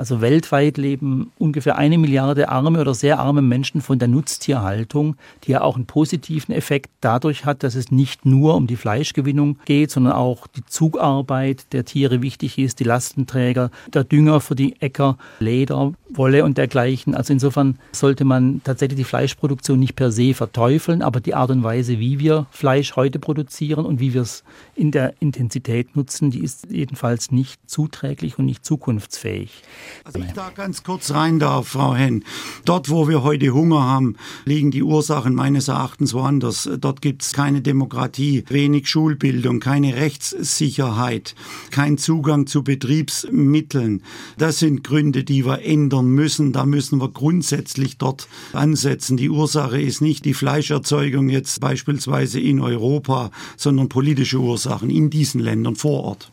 Also 0.00 0.22
weltweit 0.22 0.78
leben 0.78 1.30
ungefähr 1.36 1.76
eine 1.76 1.98
Milliarde 1.98 2.48
arme 2.48 2.80
oder 2.80 2.94
sehr 2.94 3.18
arme 3.18 3.42
Menschen 3.42 3.82
von 3.82 3.98
der 3.98 4.08
Nutztierhaltung, 4.08 5.16
die 5.44 5.50
ja 5.50 5.60
auch 5.60 5.76
einen 5.76 5.84
positiven 5.84 6.54
Effekt 6.54 6.88
dadurch 7.02 7.44
hat, 7.44 7.62
dass 7.62 7.74
es 7.74 7.90
nicht 7.90 8.24
nur 8.24 8.54
um 8.54 8.66
die 8.66 8.76
Fleischgewinnung 8.76 9.58
geht, 9.66 9.90
sondern 9.90 10.14
auch 10.14 10.46
die 10.46 10.64
Zugarbeit 10.64 11.70
der 11.74 11.84
Tiere 11.84 12.22
wichtig 12.22 12.56
ist, 12.56 12.80
die 12.80 12.84
Lastenträger, 12.84 13.70
der 13.92 14.04
Dünger 14.04 14.40
für 14.40 14.54
die 14.54 14.80
Äcker, 14.80 15.18
Leder, 15.38 15.92
Wolle 16.08 16.44
und 16.46 16.56
dergleichen. 16.56 17.14
Also 17.14 17.34
insofern 17.34 17.78
sollte 17.92 18.24
man 18.24 18.62
tatsächlich 18.64 18.96
die 18.96 19.04
Fleischproduktion 19.04 19.78
nicht 19.78 19.96
per 19.96 20.10
se 20.10 20.32
verteufeln, 20.32 21.02
aber 21.02 21.20
die 21.20 21.34
Art 21.34 21.50
und 21.50 21.62
Weise, 21.62 21.98
wie 21.98 22.18
wir 22.18 22.46
Fleisch 22.52 22.96
heute 22.96 23.18
produzieren 23.18 23.84
und 23.84 24.00
wie 24.00 24.14
wir 24.14 24.22
es 24.22 24.44
in 24.74 24.92
der 24.92 25.12
Intensität 25.20 25.94
nutzen, 25.94 26.30
die 26.30 26.42
ist 26.42 26.68
jedenfalls 26.70 27.30
nicht 27.30 27.60
zuträglich 27.68 28.38
und 28.38 28.46
nicht 28.46 28.64
zukunftsfähig. 28.64 29.62
Also 30.04 30.18
ich 30.18 30.32
da 30.32 30.50
ganz 30.50 30.82
kurz 30.82 31.10
rein 31.10 31.38
darf, 31.38 31.68
Frau 31.68 31.94
Henn. 31.94 32.24
Dort, 32.64 32.90
wo 32.90 33.08
wir 33.08 33.22
heute 33.22 33.50
Hunger 33.50 33.82
haben, 33.82 34.16
liegen 34.44 34.70
die 34.70 34.82
Ursachen 34.82 35.34
meines 35.34 35.68
Erachtens 35.68 36.14
woanders. 36.14 36.68
Dort 36.80 37.02
gibt 37.02 37.22
es 37.22 37.32
keine 37.32 37.60
Demokratie, 37.60 38.44
wenig 38.48 38.88
Schulbildung, 38.88 39.60
keine 39.60 39.96
Rechtssicherheit, 39.96 41.34
kein 41.70 41.98
Zugang 41.98 42.46
zu 42.46 42.62
Betriebsmitteln. 42.62 44.02
Das 44.38 44.58
sind 44.58 44.84
Gründe, 44.84 45.24
die 45.24 45.44
wir 45.44 45.62
ändern 45.62 46.08
müssen. 46.08 46.52
Da 46.52 46.66
müssen 46.66 47.00
wir 47.00 47.08
grundsätzlich 47.08 47.98
dort 47.98 48.28
ansetzen. 48.52 49.16
Die 49.16 49.30
Ursache 49.30 49.80
ist 49.80 50.00
nicht 50.00 50.24
die 50.24 50.34
Fleischerzeugung 50.34 51.28
jetzt 51.28 51.60
beispielsweise 51.60 52.40
in 52.40 52.60
Europa, 52.60 53.30
sondern 53.56 53.88
politische 53.88 54.38
Ursachen 54.38 54.90
in 54.90 55.10
diesen 55.10 55.40
Ländern 55.40 55.76
vor 55.76 56.04
Ort. 56.04 56.30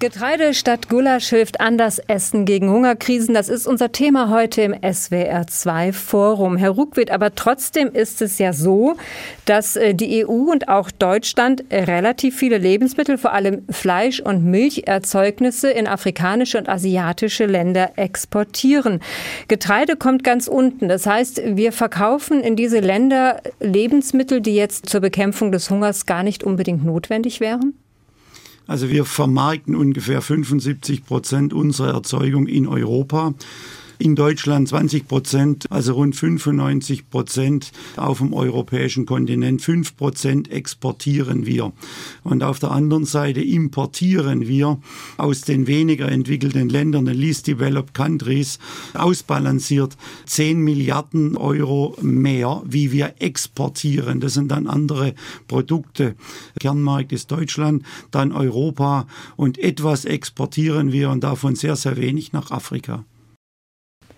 Getreide 0.00 0.54
statt 0.54 0.88
Gulasch 0.88 1.30
hilft 1.30 1.60
anders 1.60 1.98
Essen 1.98 2.44
gegen 2.44 2.70
Hungerkrisen. 2.70 3.34
Das 3.34 3.48
ist 3.48 3.66
unser 3.66 3.90
Thema 3.90 4.30
heute 4.30 4.62
im 4.62 4.72
SWR2 4.72 5.92
Forum. 5.92 6.56
Herr 6.56 6.70
Ruckwitt, 6.70 7.10
aber 7.10 7.34
trotzdem 7.34 7.90
ist 7.92 8.22
es 8.22 8.38
ja 8.38 8.52
so, 8.52 8.94
dass 9.44 9.74
äh, 9.74 9.94
die 9.94 10.24
EU 10.24 10.52
und 10.52 10.68
auch 10.68 10.92
Deutschland 10.92 11.64
relativ 11.72 12.36
viele 12.36 12.58
Lebensmittel, 12.58 13.18
vor 13.18 13.32
allem 13.32 13.64
Fleisch- 13.70 14.20
und 14.20 14.44
Milcherzeugnisse 14.44 15.70
in 15.70 15.88
afrikanische 15.88 16.58
und 16.58 16.68
asiatische 16.68 17.46
Länder 17.46 17.90
exportieren. 17.96 19.00
Getreide 19.48 19.96
kommt 19.96 20.22
ganz 20.22 20.46
unten. 20.46 20.88
Das 20.88 21.06
heißt, 21.06 21.42
wir 21.44 21.72
verkaufen 21.72 22.40
in 22.44 22.54
diese 22.54 22.78
Länder 22.78 23.42
Lebensmittel, 23.58 24.40
die 24.40 24.54
jetzt 24.54 24.88
zur 24.88 25.00
Bekämpfung 25.00 25.50
des 25.50 25.70
Hungers 25.70 26.06
gar 26.06 26.22
nicht 26.22 26.44
unbedingt 26.44 26.84
notwendig 26.84 27.40
wären? 27.40 27.74
Also 28.68 28.90
wir 28.90 29.06
vermarkten 29.06 29.74
ungefähr 29.74 30.20
75 30.20 31.06
Prozent 31.06 31.54
unserer 31.54 31.94
Erzeugung 31.94 32.46
in 32.46 32.68
Europa. 32.68 33.32
In 33.98 34.14
Deutschland 34.14 34.68
20 34.68 35.08
Prozent, 35.08 35.70
also 35.70 35.94
rund 35.94 36.14
95 36.14 37.10
Prozent 37.10 37.72
auf 37.96 38.18
dem 38.18 38.32
europäischen 38.32 39.06
Kontinent. 39.06 39.60
5 39.60 39.96
Prozent 39.96 40.50
exportieren 40.50 41.46
wir. 41.46 41.72
Und 42.22 42.42
auf 42.42 42.58
der 42.58 42.70
anderen 42.70 43.04
Seite 43.04 43.42
importieren 43.42 44.46
wir 44.46 44.78
aus 45.16 45.42
den 45.42 45.66
weniger 45.66 46.10
entwickelten 46.10 46.68
Ländern, 46.68 47.06
den 47.06 47.18
least 47.18 47.46
developed 47.46 47.94
countries, 47.94 48.58
ausbalanciert 48.94 49.96
10 50.26 50.60
Milliarden 50.60 51.36
Euro 51.36 51.96
mehr, 52.00 52.62
wie 52.64 52.92
wir 52.92 53.14
exportieren. 53.18 54.20
Das 54.20 54.34
sind 54.34 54.50
dann 54.50 54.66
andere 54.66 55.14
Produkte. 55.48 56.14
Kernmarkt 56.60 57.12
ist 57.12 57.30
Deutschland, 57.30 57.82
dann 58.10 58.32
Europa 58.32 59.06
und 59.36 59.58
etwas 59.58 60.04
exportieren 60.04 60.92
wir 60.92 61.10
und 61.10 61.24
davon 61.24 61.56
sehr, 61.56 61.76
sehr 61.76 61.96
wenig 61.96 62.32
nach 62.32 62.50
Afrika. 62.50 63.04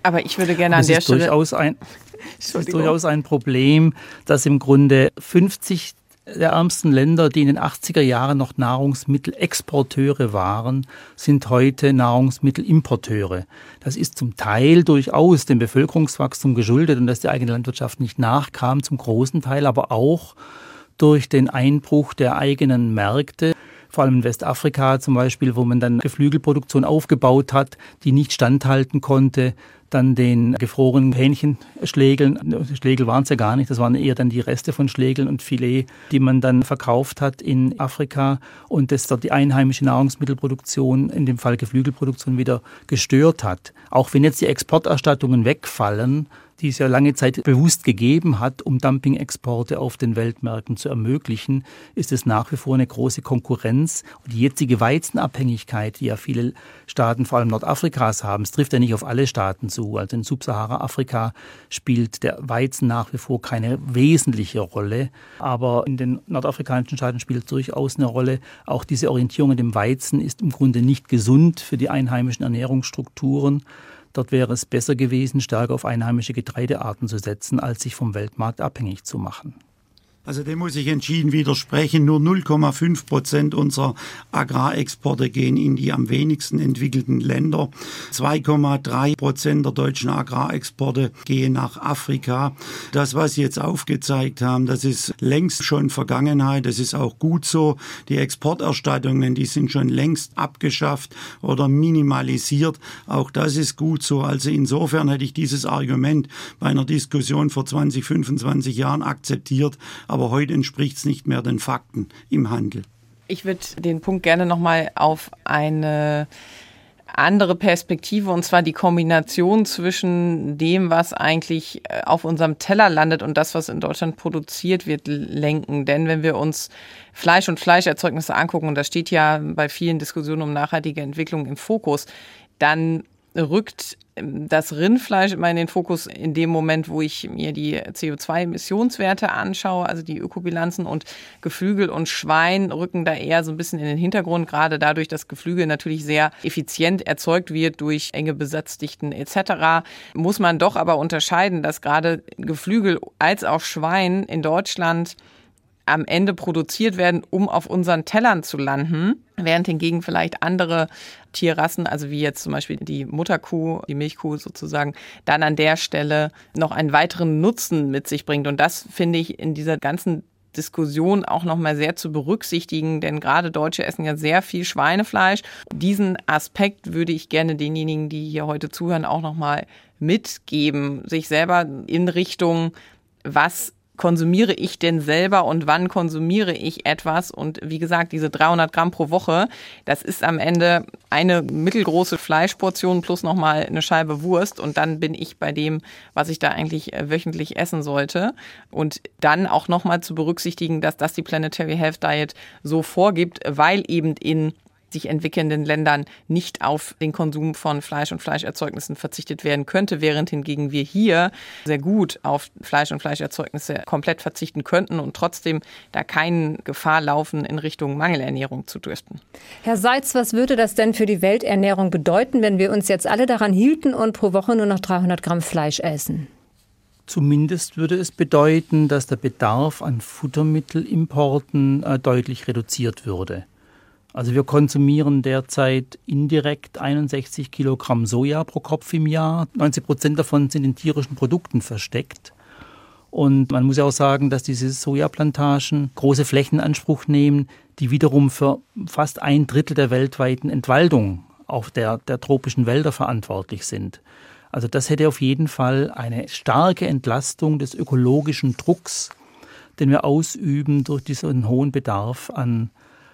Aber 0.02 0.24
ich 0.24 0.38
würde 0.38 0.54
gerne 0.54 0.76
an 0.76 0.86
der 0.86 1.00
Stelle. 1.00 1.20
Durchaus 1.20 1.52
ein, 1.52 1.76
das 2.38 2.54
ist 2.54 2.72
durchaus 2.72 3.04
ein 3.04 3.22
Problem, 3.22 3.92
dass 4.24 4.46
im 4.46 4.58
Grunde 4.58 5.12
50 5.18 5.94
der 6.26 6.50
ärmsten 6.50 6.92
Länder, 6.92 7.28
die 7.28 7.40
in 7.40 7.48
den 7.48 7.58
80er 7.58 8.00
Jahren 8.00 8.38
noch 8.38 8.56
Nahrungsmittelexporteure 8.56 10.32
waren, 10.32 10.86
sind 11.16 11.48
heute 11.48 11.92
Nahrungsmittelimporteure. 11.92 13.46
Das 13.80 13.96
ist 13.96 14.16
zum 14.16 14.36
Teil 14.36 14.84
durchaus 14.84 15.46
dem 15.46 15.58
Bevölkerungswachstum 15.58 16.54
geschuldet 16.54 16.98
und 16.98 17.06
dass 17.06 17.20
die 17.20 17.28
eigene 17.28 17.52
Landwirtschaft 17.52 18.00
nicht 18.00 18.18
nachkam, 18.18 18.82
zum 18.82 18.98
großen 18.98 19.42
Teil 19.42 19.66
aber 19.66 19.90
auch 19.90 20.36
durch 20.98 21.28
den 21.28 21.48
Einbruch 21.48 22.14
der 22.14 22.36
eigenen 22.36 22.94
Märkte 22.94 23.54
vor 23.90 24.04
allem 24.04 24.16
in 24.16 24.24
Westafrika 24.24 25.00
zum 25.00 25.14
Beispiel, 25.14 25.56
wo 25.56 25.64
man 25.64 25.80
dann 25.80 25.98
Geflügelproduktion 25.98 26.84
aufgebaut 26.84 27.52
hat, 27.52 27.76
die 28.04 28.12
nicht 28.12 28.32
standhalten 28.32 29.00
konnte, 29.00 29.54
dann 29.90 30.14
den 30.14 30.54
gefrorenen 30.54 31.12
Hähnchenschlägeln, 31.12 32.66
Schlägel 32.74 33.06
waren 33.06 33.24
es 33.24 33.28
ja 33.28 33.36
gar 33.36 33.56
nicht, 33.56 33.70
das 33.70 33.78
waren 33.78 33.94
eher 33.94 34.14
dann 34.14 34.30
die 34.30 34.40
Reste 34.40 34.72
von 34.72 34.88
Schlägeln 34.88 35.28
und 35.28 35.42
Filet, 35.42 35.86
die 36.10 36.20
man 36.20 36.40
dann 36.40 36.62
verkauft 36.62 37.20
hat 37.20 37.42
in 37.42 37.78
Afrika 37.78 38.38
und 38.68 38.92
das 38.92 39.06
dort 39.06 39.24
die 39.24 39.32
einheimische 39.32 39.84
Nahrungsmittelproduktion, 39.84 41.10
in 41.10 41.26
dem 41.26 41.38
Fall 41.38 41.56
Geflügelproduktion, 41.56 42.38
wieder 42.38 42.62
gestört 42.86 43.44
hat. 43.44 43.72
Auch 43.90 44.12
wenn 44.14 44.24
jetzt 44.24 44.40
die 44.40 44.46
Exporterstattungen 44.46 45.44
wegfallen, 45.44 46.26
die 46.60 46.68
es 46.68 46.78
ja 46.78 46.86
lange 46.86 47.14
Zeit 47.14 47.42
bewusst 47.42 47.84
gegeben 47.84 48.38
hat, 48.38 48.62
um 48.62 48.78
Dumping-Exporte 48.78 49.78
auf 49.78 49.96
den 49.96 50.16
Weltmärkten 50.16 50.76
zu 50.76 50.88
ermöglichen, 50.88 51.64
ist 51.94 52.12
es 52.12 52.26
nach 52.26 52.52
wie 52.52 52.56
vor 52.56 52.74
eine 52.74 52.86
große 52.86 53.22
Konkurrenz. 53.22 54.02
Und 54.24 54.32
die 54.32 54.40
jetzige 54.40 54.80
Weizenabhängigkeit, 54.80 56.00
die 56.00 56.06
ja 56.06 56.16
viele 56.16 56.52
Staaten, 56.86 57.26
vor 57.26 57.38
allem 57.38 57.48
Nordafrikas 57.48 58.24
haben, 58.24 58.42
es 58.42 58.50
trifft 58.50 58.72
ja 58.72 58.78
nicht 58.78 58.94
auf 58.94 59.04
alle 59.04 59.26
Staaten 59.26 59.68
zu. 59.68 59.96
Also 59.96 60.16
in 60.16 60.22
Subsahara-Afrika 60.22 61.32
spielt 61.68 62.22
der 62.22 62.38
Weizen 62.40 62.88
nach 62.88 63.12
wie 63.12 63.18
vor 63.18 63.40
keine 63.40 63.78
wesentliche 63.86 64.60
Rolle. 64.60 65.10
Aber 65.38 65.84
in 65.86 65.96
den 65.96 66.20
nordafrikanischen 66.26 66.96
Staaten 66.98 67.20
spielt 67.20 67.40
es 67.40 67.46
durchaus 67.46 67.96
eine 67.96 68.06
Rolle. 68.06 68.40
Auch 68.66 68.84
diese 68.84 69.10
Orientierung 69.10 69.52
an 69.52 69.56
dem 69.56 69.74
Weizen 69.74 70.20
ist 70.20 70.42
im 70.42 70.50
Grunde 70.50 70.82
nicht 70.82 71.08
gesund 71.08 71.60
für 71.60 71.76
die 71.76 71.90
einheimischen 71.90 72.42
Ernährungsstrukturen. 72.42 73.64
Dort 74.12 74.32
wäre 74.32 74.52
es 74.52 74.66
besser 74.66 74.96
gewesen, 74.96 75.40
stärker 75.40 75.74
auf 75.74 75.84
einheimische 75.84 76.32
Getreidearten 76.32 77.08
zu 77.08 77.18
setzen, 77.18 77.60
als 77.60 77.82
sich 77.82 77.94
vom 77.94 78.14
Weltmarkt 78.14 78.60
abhängig 78.60 79.04
zu 79.04 79.18
machen. 79.18 79.54
Also 80.26 80.42
dem 80.42 80.58
muss 80.58 80.76
ich 80.76 80.86
entschieden 80.88 81.32
widersprechen. 81.32 82.04
Nur 82.04 82.20
0,5 82.20 83.06
Prozent 83.06 83.54
unserer 83.54 83.94
Agrarexporte 84.32 85.30
gehen 85.30 85.56
in 85.56 85.76
die 85.76 85.92
am 85.92 86.10
wenigsten 86.10 86.60
entwickelten 86.60 87.20
Länder. 87.20 87.70
2,3 88.12 89.16
Prozent 89.16 89.64
der 89.64 89.72
deutschen 89.72 90.10
Agrarexporte 90.10 91.10
gehen 91.24 91.54
nach 91.54 91.78
Afrika. 91.78 92.54
Das, 92.92 93.14
was 93.14 93.34
Sie 93.34 93.40
jetzt 93.40 93.58
aufgezeigt 93.58 94.42
haben, 94.42 94.66
das 94.66 94.84
ist 94.84 95.14
längst 95.20 95.64
schon 95.64 95.88
Vergangenheit. 95.88 96.66
Das 96.66 96.78
ist 96.78 96.94
auch 96.94 97.18
gut 97.18 97.46
so. 97.46 97.78
Die 98.10 98.18
Exporterstattungen, 98.18 99.34
die 99.34 99.46
sind 99.46 99.72
schon 99.72 99.88
längst 99.88 100.36
abgeschafft 100.36 101.16
oder 101.40 101.66
minimalisiert. 101.66 102.78
Auch 103.06 103.30
das 103.30 103.56
ist 103.56 103.76
gut 103.76 104.02
so. 104.02 104.20
Also 104.20 104.50
insofern 104.50 105.08
hätte 105.08 105.24
ich 105.24 105.32
dieses 105.32 105.64
Argument 105.64 106.28
bei 106.58 106.66
einer 106.66 106.84
Diskussion 106.84 107.48
vor 107.48 107.64
20, 107.64 108.04
25 108.04 108.76
Jahren 108.76 109.02
akzeptiert 109.02 109.78
aber 110.10 110.30
heute 110.30 110.54
entspricht 110.54 110.96
es 110.98 111.04
nicht 111.04 111.26
mehr 111.26 111.42
den 111.42 111.58
Fakten 111.58 112.08
im 112.28 112.50
Handel. 112.50 112.82
Ich 113.28 113.44
würde 113.44 113.60
den 113.78 114.00
Punkt 114.00 114.24
gerne 114.24 114.44
nochmal 114.44 114.90
auf 114.96 115.30
eine 115.44 116.26
andere 117.06 117.54
Perspektive 117.54 118.30
und 118.30 118.44
zwar 118.44 118.62
die 118.62 118.72
Kombination 118.72 119.66
zwischen 119.66 120.58
dem, 120.58 120.90
was 120.90 121.12
eigentlich 121.12 121.82
äh, 121.88 122.02
auf 122.04 122.24
unserem 122.24 122.58
Teller 122.58 122.88
landet 122.88 123.22
und 123.22 123.36
das, 123.36 123.54
was 123.54 123.68
in 123.68 123.80
Deutschland 123.80 124.16
produziert 124.16 124.86
wird, 124.86 125.02
lenken. 125.06 125.84
Denn 125.84 126.06
wenn 126.06 126.22
wir 126.22 126.36
uns 126.36 126.70
Fleisch 127.12 127.48
und 127.48 127.60
Fleischerzeugnisse 127.60 128.34
angucken, 128.34 128.68
und 128.68 128.74
das 128.74 128.86
steht 128.86 129.10
ja 129.10 129.40
bei 129.42 129.68
vielen 129.68 129.98
Diskussionen 129.98 130.42
um 130.42 130.52
nachhaltige 130.52 131.00
Entwicklung 131.00 131.46
im 131.46 131.56
Fokus, 131.56 132.06
dann 132.58 133.04
rückt 133.36 133.96
das 134.22 134.72
Rindfleisch 134.72 135.32
immer 135.32 135.50
in 135.50 135.56
den 135.56 135.68
Fokus 135.68 136.06
in 136.06 136.34
dem 136.34 136.50
Moment, 136.50 136.88
wo 136.88 137.02
ich 137.02 137.28
mir 137.30 137.52
die 137.52 137.78
CO2-Emissionswerte 137.80 139.30
anschaue, 139.30 139.88
also 139.88 140.02
die 140.02 140.18
Ökobilanzen 140.18 140.86
und 140.86 141.04
Geflügel 141.40 141.88
und 141.88 142.08
Schwein 142.08 142.72
rücken 142.72 143.04
da 143.04 143.14
eher 143.14 143.44
so 143.44 143.50
ein 143.50 143.56
bisschen 143.56 143.78
in 143.78 143.86
den 143.86 143.98
Hintergrund, 143.98 144.48
gerade 144.48 144.78
dadurch, 144.78 145.08
dass 145.08 145.28
Geflügel 145.28 145.66
natürlich 145.66 146.04
sehr 146.04 146.30
effizient 146.42 147.06
erzeugt 147.06 147.52
wird 147.52 147.80
durch 147.80 148.10
enge 148.12 148.34
Besatzdichten 148.34 149.12
etc. 149.12 149.84
Muss 150.14 150.38
man 150.38 150.58
doch 150.58 150.76
aber 150.76 150.98
unterscheiden, 150.98 151.62
dass 151.62 151.80
gerade 151.80 152.22
Geflügel 152.36 152.98
als 153.18 153.44
auch 153.44 153.60
Schwein 153.60 154.24
in 154.24 154.42
Deutschland 154.42 155.16
am 155.86 156.04
Ende 156.04 156.34
produziert 156.34 156.96
werden, 156.96 157.22
um 157.30 157.48
auf 157.48 157.66
unseren 157.66 158.04
Tellern 158.04 158.42
zu 158.42 158.56
landen, 158.56 159.24
während 159.44 159.66
hingegen 159.66 160.02
vielleicht 160.02 160.42
andere 160.42 160.88
Tierrassen, 161.32 161.86
also 161.86 162.10
wie 162.10 162.20
jetzt 162.20 162.42
zum 162.42 162.52
Beispiel 162.52 162.76
die 162.76 163.04
Mutterkuh, 163.04 163.82
die 163.88 163.94
Milchkuh 163.94 164.36
sozusagen, 164.36 164.94
dann 165.24 165.42
an 165.42 165.56
der 165.56 165.76
Stelle 165.76 166.32
noch 166.56 166.72
einen 166.72 166.92
weiteren 166.92 167.40
Nutzen 167.40 167.90
mit 167.90 168.08
sich 168.08 168.26
bringt. 168.26 168.46
Und 168.46 168.58
das 168.58 168.86
finde 168.90 169.18
ich 169.18 169.38
in 169.38 169.54
dieser 169.54 169.76
ganzen 169.76 170.24
Diskussion 170.56 171.24
auch 171.24 171.44
nochmal 171.44 171.76
sehr 171.76 171.96
zu 171.96 172.10
berücksichtigen, 172.10 173.00
denn 173.00 173.20
gerade 173.20 173.50
Deutsche 173.50 173.84
essen 173.84 174.04
ja 174.04 174.16
sehr 174.16 174.42
viel 174.42 174.64
Schweinefleisch. 174.64 175.42
Diesen 175.72 176.16
Aspekt 176.26 176.92
würde 176.92 177.12
ich 177.12 177.28
gerne 177.28 177.54
denjenigen, 177.54 178.08
die 178.08 178.28
hier 178.28 178.46
heute 178.46 178.68
zuhören, 178.68 179.04
auch 179.04 179.20
nochmal 179.20 179.66
mitgeben, 179.98 181.02
sich 181.06 181.28
selber 181.28 181.66
in 181.86 182.08
Richtung, 182.08 182.72
was 183.22 183.74
konsumiere 184.00 184.54
ich 184.54 184.78
denn 184.78 185.02
selber 185.02 185.44
und 185.44 185.66
wann 185.66 185.90
konsumiere 185.90 186.54
ich 186.54 186.86
etwas? 186.86 187.30
Und 187.30 187.60
wie 187.62 187.78
gesagt, 187.78 188.12
diese 188.12 188.30
300 188.30 188.72
Gramm 188.72 188.90
pro 188.90 189.10
Woche, 189.10 189.46
das 189.84 190.00
ist 190.00 190.24
am 190.24 190.38
Ende 190.38 190.86
eine 191.10 191.42
mittelgroße 191.42 192.16
Fleischportion 192.16 193.02
plus 193.02 193.22
nochmal 193.22 193.66
eine 193.66 193.82
Scheibe 193.82 194.22
Wurst. 194.22 194.58
Und 194.58 194.78
dann 194.78 195.00
bin 195.00 195.12
ich 195.12 195.36
bei 195.36 195.52
dem, 195.52 195.82
was 196.14 196.30
ich 196.30 196.38
da 196.38 196.48
eigentlich 196.48 196.94
äh, 196.94 197.10
wöchentlich 197.10 197.58
essen 197.58 197.82
sollte. 197.82 198.32
Und 198.70 199.02
dann 199.20 199.46
auch 199.46 199.68
nochmal 199.68 200.00
zu 200.00 200.14
berücksichtigen, 200.14 200.80
dass 200.80 200.96
das 200.96 201.12
die 201.12 201.22
Planetary 201.22 201.76
Health 201.76 202.02
Diet 202.02 202.32
so 202.62 202.82
vorgibt, 202.82 203.40
weil 203.46 203.84
eben 203.86 204.14
in 204.16 204.54
sich 204.92 205.08
entwickelnden 205.08 205.64
Ländern 205.64 206.04
nicht 206.28 206.62
auf 206.62 206.94
den 207.00 207.12
Konsum 207.12 207.54
von 207.54 207.82
Fleisch 207.82 208.12
und 208.12 208.22
Fleischerzeugnissen 208.22 208.96
verzichtet 208.96 209.44
werden 209.44 209.66
könnte, 209.66 210.00
während 210.00 210.30
hingegen 210.30 210.70
wir 210.70 210.82
hier 210.82 211.30
sehr 211.64 211.78
gut 211.78 212.18
auf 212.22 212.50
Fleisch 212.60 212.92
und 212.92 213.00
Fleischerzeugnisse 213.00 213.82
komplett 213.86 214.22
verzichten 214.22 214.64
könnten 214.64 215.00
und 215.00 215.14
trotzdem 215.14 215.60
da 215.92 216.04
keine 216.04 216.58
Gefahr 216.64 217.00
laufen, 217.00 217.44
in 217.44 217.58
Richtung 217.58 217.96
Mangelernährung 217.96 218.66
zu 218.66 218.78
driften. 218.78 219.20
Herr 219.62 219.76
Seitz, 219.76 220.14
was 220.14 220.32
würde 220.32 220.56
das 220.56 220.74
denn 220.74 220.94
für 220.94 221.06
die 221.06 221.22
Welternährung 221.22 221.90
bedeuten, 221.90 222.42
wenn 222.42 222.58
wir 222.58 222.70
uns 222.70 222.88
jetzt 222.88 223.06
alle 223.06 223.26
daran 223.26 223.52
hielten 223.52 223.94
und 223.94 224.12
pro 224.12 224.32
Woche 224.32 224.56
nur 224.56 224.66
noch 224.66 224.80
300 224.80 225.22
Gramm 225.22 225.42
Fleisch 225.42 225.80
essen? 225.80 226.28
Zumindest 227.10 227.76
würde 227.76 227.96
es 227.96 228.12
bedeuten, 228.12 228.86
dass 228.86 229.08
der 229.08 229.16
Bedarf 229.16 229.82
an 229.82 230.00
Futtermittelimporten 230.00 231.82
äh, 231.82 231.98
deutlich 231.98 232.46
reduziert 232.46 233.04
würde. 233.04 233.46
Also 234.12 234.34
wir 234.34 234.42
konsumieren 234.42 235.22
derzeit 235.22 235.98
indirekt 236.06 236.80
61 236.80 237.50
Kilogramm 237.50 238.06
Soja 238.06 238.42
pro 238.44 238.60
Kopf 238.60 238.92
im 238.92 239.06
Jahr. 239.06 239.46
90 239.54 239.84
Prozent 239.84 240.18
davon 240.18 240.50
sind 240.50 240.64
in 240.64 240.74
tierischen 240.74 241.14
Produkten 241.14 241.60
versteckt. 241.60 242.32
Und 243.10 243.52
man 243.52 243.64
muss 243.64 243.76
ja 243.76 243.84
auch 243.84 243.92
sagen, 243.92 244.30
dass 244.30 244.42
diese 244.42 244.70
Sojaplantagen 244.70 245.90
große 245.94 246.24
Flächen 246.24 246.60
Anspruch 246.60 247.06
nehmen, 247.06 247.48
die 247.78 247.90
wiederum 247.90 248.30
für 248.30 248.58
fast 248.86 249.22
ein 249.22 249.46
Drittel 249.46 249.74
der 249.74 249.90
weltweiten 249.90 250.50
Entwaldung 250.50 251.24
auf 251.46 251.70
der, 251.70 251.98
der 251.98 252.20
tropischen 252.20 252.66
Wälder 252.66 252.92
verantwortlich 252.92 253.66
sind. 253.66 254.00
Also 254.52 254.68
das 254.68 254.90
hätte 254.90 255.08
auf 255.08 255.20
jeden 255.20 255.48
Fall 255.48 255.90
eine 255.94 256.28
starke 256.28 256.86
Entlastung 256.86 257.58
des 257.58 257.74
ökologischen 257.74 258.56
Drucks, 258.56 259.10
den 259.78 259.90
wir 259.90 260.04
ausüben 260.04 260.84
durch 260.84 261.02
diesen 261.02 261.48
hohen 261.48 261.72
Bedarf 261.72 262.30
an 262.30 262.70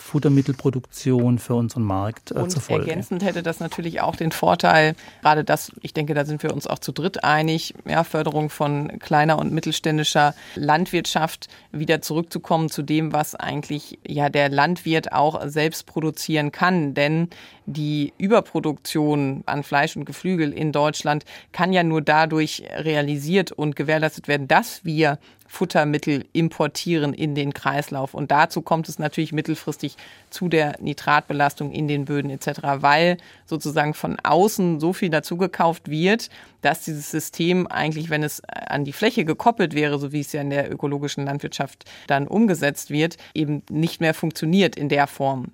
Futtermittelproduktion 0.06 1.38
für 1.38 1.54
unseren 1.54 1.82
Markt 1.82 2.30
äh, 2.30 2.34
Und 2.34 2.50
zur 2.50 2.62
Folge. 2.62 2.88
ergänzend 2.88 3.24
hätte 3.24 3.42
das 3.42 3.60
natürlich 3.60 4.00
auch 4.00 4.16
den 4.16 4.32
Vorteil, 4.32 4.94
gerade 5.20 5.44
das, 5.44 5.72
ich 5.82 5.92
denke, 5.92 6.14
da 6.14 6.24
sind 6.24 6.42
wir 6.42 6.52
uns 6.52 6.66
auch 6.66 6.78
zu 6.78 6.92
dritt 6.92 7.24
einig, 7.24 7.74
ja, 7.84 8.04
Förderung 8.04 8.48
von 8.48 8.98
kleiner 9.00 9.38
und 9.38 9.52
mittelständischer 9.52 10.34
Landwirtschaft 10.54 11.48
wieder 11.72 12.00
zurückzukommen 12.00 12.70
zu 12.70 12.82
dem, 12.82 13.12
was 13.12 13.34
eigentlich 13.34 13.98
ja 14.06 14.28
der 14.28 14.48
Landwirt 14.48 15.12
auch 15.12 15.46
selbst 15.48 15.86
produzieren 15.86 16.52
kann. 16.52 16.94
Denn 16.94 17.28
die 17.66 18.12
Überproduktion 18.16 19.42
an 19.46 19.64
Fleisch 19.64 19.96
und 19.96 20.04
Geflügel 20.04 20.52
in 20.52 20.70
Deutschland 20.70 21.24
kann 21.52 21.72
ja 21.72 21.82
nur 21.82 22.00
dadurch 22.00 22.62
realisiert 22.76 23.50
und 23.50 23.74
gewährleistet 23.74 24.28
werden, 24.28 24.46
dass 24.46 24.84
wir 24.84 25.18
Futtermittel 25.56 26.26
importieren 26.34 27.14
in 27.14 27.34
den 27.34 27.54
Kreislauf. 27.54 28.12
Und 28.12 28.30
dazu 28.30 28.60
kommt 28.60 28.90
es 28.90 28.98
natürlich 28.98 29.32
mittelfristig 29.32 29.96
zu 30.28 30.50
der 30.50 30.76
Nitratbelastung 30.80 31.72
in 31.72 31.88
den 31.88 32.04
Böden 32.04 32.30
etc., 32.30 32.60
weil 32.80 33.16
sozusagen 33.46 33.94
von 33.94 34.18
außen 34.22 34.80
so 34.80 34.92
viel 34.92 35.08
dazugekauft 35.08 35.88
wird, 35.88 36.28
dass 36.60 36.84
dieses 36.84 37.10
System 37.10 37.66
eigentlich, 37.68 38.10
wenn 38.10 38.22
es 38.22 38.42
an 38.44 38.84
die 38.84 38.92
Fläche 38.92 39.24
gekoppelt 39.24 39.74
wäre, 39.74 39.98
so 39.98 40.12
wie 40.12 40.20
es 40.20 40.32
ja 40.32 40.42
in 40.42 40.50
der 40.50 40.70
ökologischen 40.70 41.24
Landwirtschaft 41.24 41.84
dann 42.06 42.28
umgesetzt 42.28 42.90
wird, 42.90 43.16
eben 43.32 43.62
nicht 43.70 44.02
mehr 44.02 44.12
funktioniert 44.12 44.76
in 44.76 44.90
der 44.90 45.06
Form. 45.06 45.52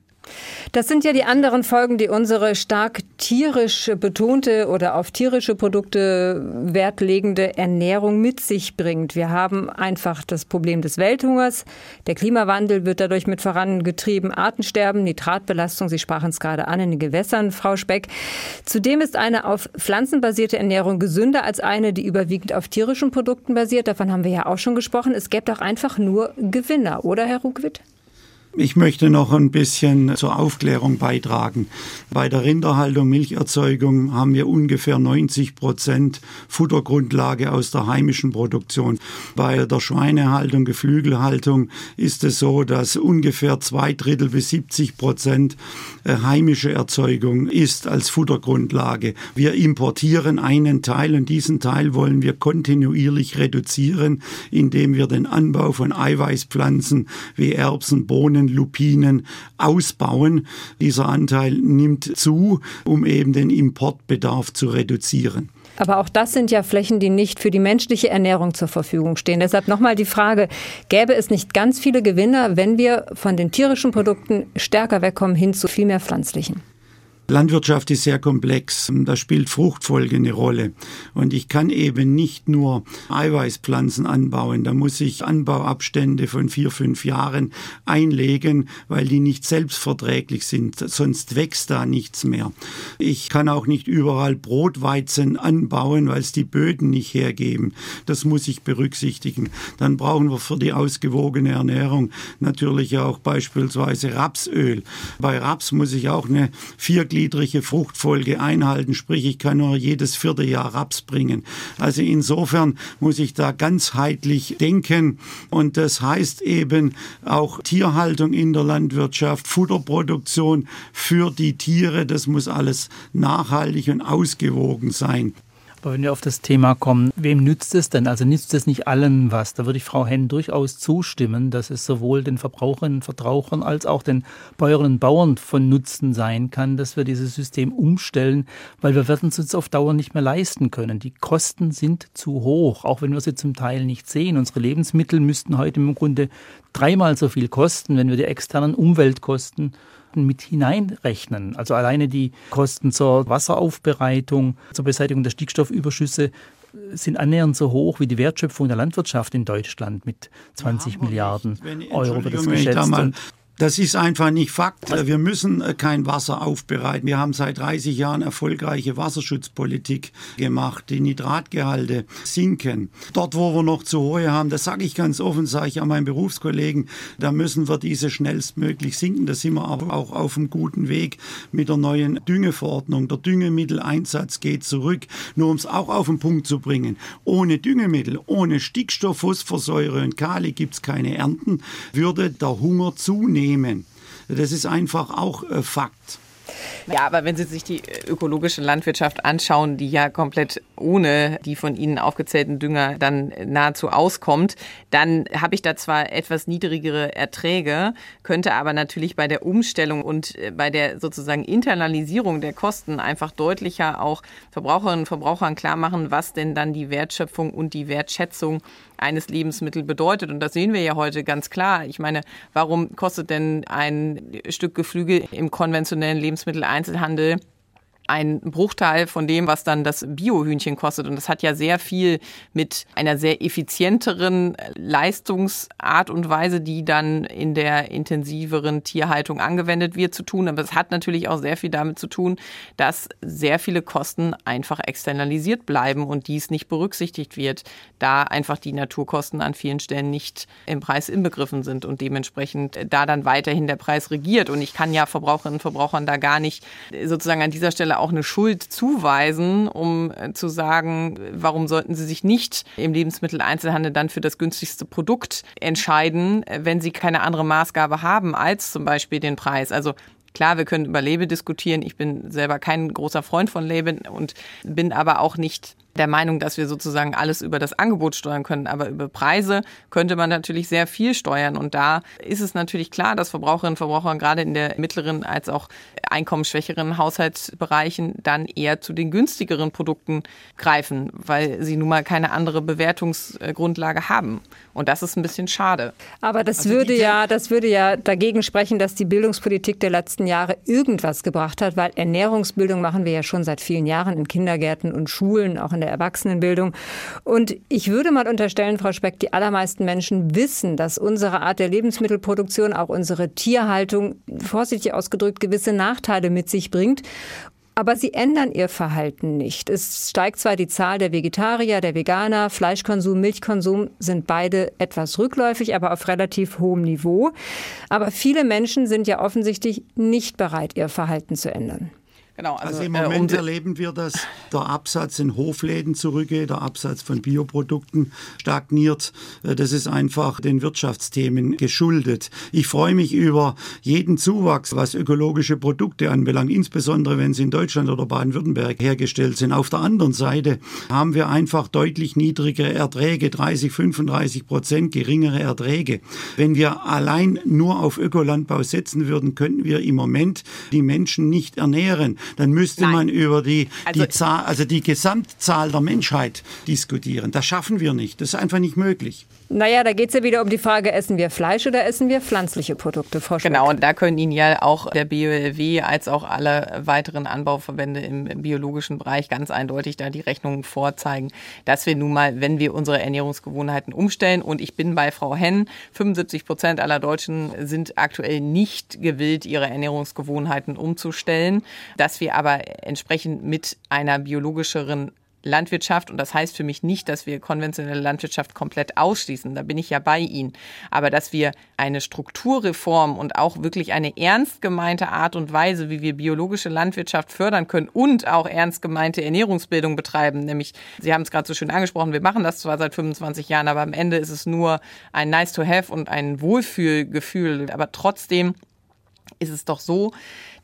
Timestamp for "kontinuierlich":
52.34-53.38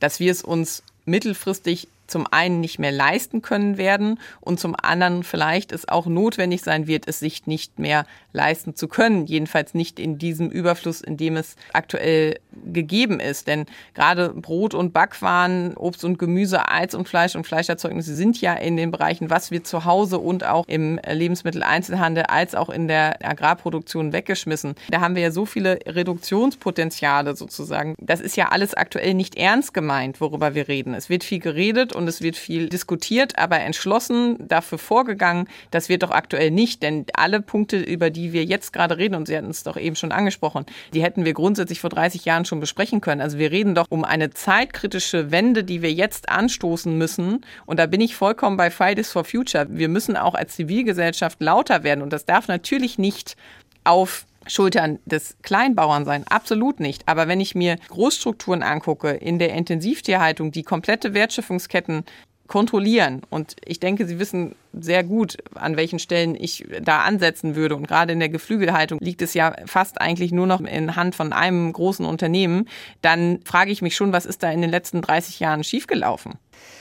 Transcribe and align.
dass 0.01 0.21
wir 0.21 0.31
es 0.31 0.43
uns 0.43 0.83
mittelfristig 1.05 1.89
zum 2.09 2.27
einen 2.31 2.61
nicht 2.61 2.79
mehr 2.79 2.93
leisten 2.93 3.43
können 3.43 3.79
werden 3.79 4.19
und 4.41 4.59
zum 4.59 4.75
anderen 4.81 5.23
vielleicht 5.23 5.73
es 5.73 5.89
auch 5.89 6.07
notwendig 6.07 6.63
sein 6.63 6.87
wird, 6.87 7.07
es 7.07 7.21
sich 7.21 7.47
nicht 7.47 7.79
mehr 7.79 8.07
leisten 8.33 8.75
zu 8.75 8.89
können. 8.89 9.27
Jedenfalls 9.27 9.75
nicht 9.75 9.99
in 9.99 10.19
diesem 10.19 10.51
Überfluss, 10.51 11.01
in 11.01 11.17
dem 11.17 11.37
es 11.37 11.57
aktuell 11.73 12.39
gegeben 12.73 13.21
ist. 13.21 13.47
Denn 13.47 13.67
gerade 13.95 14.31
Brot 14.31 14.75
und 14.75 14.93
Backwaren, 14.93 15.77
Obst 15.77 16.05
und 16.05 16.19
Gemüse, 16.19 16.69
Eis 16.69 16.95
und 16.95 17.09
Fleisch 17.09 17.37
und 17.37 17.47
Fleischerzeugnisse 17.47 18.15
sind 18.15 18.41
ja 18.41 18.55
in 18.55 18.77
den 18.77 18.91
Bereichen, 18.91 19.31
was 19.31 19.51
wir 19.51 19.65
zu 19.65 19.85
Hause 19.85 20.19
und 20.19 20.45
auch 20.45 20.67
im 20.67 20.99
Lebensmitteleinzelhandel 21.07 22.25
als 22.25 22.55
auch 22.55 22.71
in 22.71 22.89
der 22.89 23.25
Agrarproduktion 23.25 24.13
weggeschmissen. 24.13 24.75
Da 24.91 25.01
haben 25.01 25.15
wir 25.15 25.23
ja 25.23 25.31
so 25.31 25.47
viele 25.47 25.79
Reduktionspotenziale 25.87 27.37
sozusagen. 27.37 27.95
Das 27.99 28.21
ist 28.21 28.37
ja 28.37 28.49
alles 28.49 28.75
aktuell 28.75 29.15
nicht 29.15 29.37
ernst 29.37 29.75
gemeint, 29.75 30.21
worüber 30.21 30.55
wir 30.55 30.69
reden. 30.69 30.95
Es 30.95 31.09
wird 31.09 31.25
viel 31.25 31.41
geredet 31.41 31.93
und 31.99 32.09
es 32.09 32.23
wird 32.23 32.37
viel 32.37 32.69
diskutiert, 32.69 33.39
aber 33.39 33.61
entschlossen 33.61 34.37
dafür 34.49 34.79
vorgegangen, 34.79 35.49
das 35.71 35.89
wird 35.89 36.03
doch 36.03 36.11
aktuell 36.11 36.51
nicht, 36.51 36.83
denn 36.83 37.05
alle 37.13 37.43
Punkte, 37.43 37.77
über 37.77 38.09
die 38.09 38.33
wir 38.33 38.45
jetzt 38.45 38.73
gerade 38.73 38.97
reden, 38.97 39.17
und 39.17 39.27
Sie 39.27 39.37
hatten 39.37 39.51
es 39.51 39.65
doch 39.65 39.77
eben 39.77 39.97
schon 39.97 40.13
angesprochen, 40.13 40.65
die 40.95 41.03
hätten 41.03 41.25
wir 41.25 41.35
grundsätzlich 41.35 41.81
vor 41.81 41.91
30 41.91 42.25
Jahren 42.25 42.45
schon 42.45 42.61
besprechen 42.61 43.01
können. 43.01 43.21
Also 43.21 43.39
wir 43.39 43.51
reden 43.51 43.75
doch 43.75 43.87
um 43.91 44.05
eine 44.05 44.31
zeitkritische 44.31 45.31
Wende, 45.31 45.65
die 45.65 45.83
wir 45.83 45.93
jetzt 45.93 46.29
anstoßen 46.29 46.97
müssen. 46.97 47.45
Und 47.67 47.79
da 47.79 47.87
bin 47.87 48.01
ich 48.01 48.15
vollkommen 48.15 48.57
bei 48.57 48.71
Fridays 48.71 49.11
for 49.11 49.25
Future. 49.25 49.67
Wir 49.69 49.89
müssen 49.89 50.17
auch 50.17 50.35
als 50.35 50.55
Zivilgesellschaft 50.55 51.41
lauter 51.41 51.83
werden. 51.83 52.03
Und 52.03 52.13
das 52.13 52.25
darf 52.25 52.49
natürlich 52.49 52.99
nicht 52.99 53.37
auf 53.85 54.25
Schultern 54.49 54.99
des 55.05 55.37
Kleinbauern 55.43 56.05
sein. 56.05 56.25
Absolut 56.29 56.81
nicht. 56.81 57.07
Aber 57.07 57.29
wenn 57.29 57.41
ich 57.41 57.55
mir 57.55 57.77
Großstrukturen 57.89 58.63
angucke, 58.63 59.11
in 59.11 59.39
der 59.39 59.55
Intensivtierhaltung, 59.55 60.51
die 60.51 60.63
komplette 60.63 61.15
Wertschöpfungsketten 61.15 62.05
kontrollieren. 62.49 63.23
Und 63.31 63.57
ich 63.65 63.79
denke, 63.79 64.07
Sie 64.07 64.19
wissen 64.19 64.57
sehr 64.73 65.05
gut, 65.05 65.37
an 65.55 65.77
welchen 65.77 65.99
Stellen 65.99 66.35
ich 66.35 66.67
da 66.83 67.01
ansetzen 67.01 67.55
würde. 67.55 67.77
Und 67.77 67.87
gerade 67.87 68.15
in 68.15 68.19
der 68.19 68.31
Geflügelhaltung 68.31 68.99
liegt 69.01 69.23
es 69.23 69.35
ja 69.35 69.55
fast 69.67 70.01
eigentlich 70.01 70.33
nur 70.33 70.47
noch 70.47 70.61
in 70.61 70.97
Hand 70.97 71.15
von 71.15 71.33
einem 71.33 71.73
großen 71.73 72.05
Unternehmen. 72.05 72.67
Dann 73.03 73.41
frage 73.45 73.71
ich 73.71 73.83
mich 73.83 73.95
schon, 73.95 74.13
was 74.13 74.27
ist 74.27 74.43
da 74.43 74.51
in 74.51 74.63
den 74.63 74.71
letzten 74.71 75.03
30 75.03 75.39
Jahren 75.39 75.63
schiefgelaufen? 75.63 76.35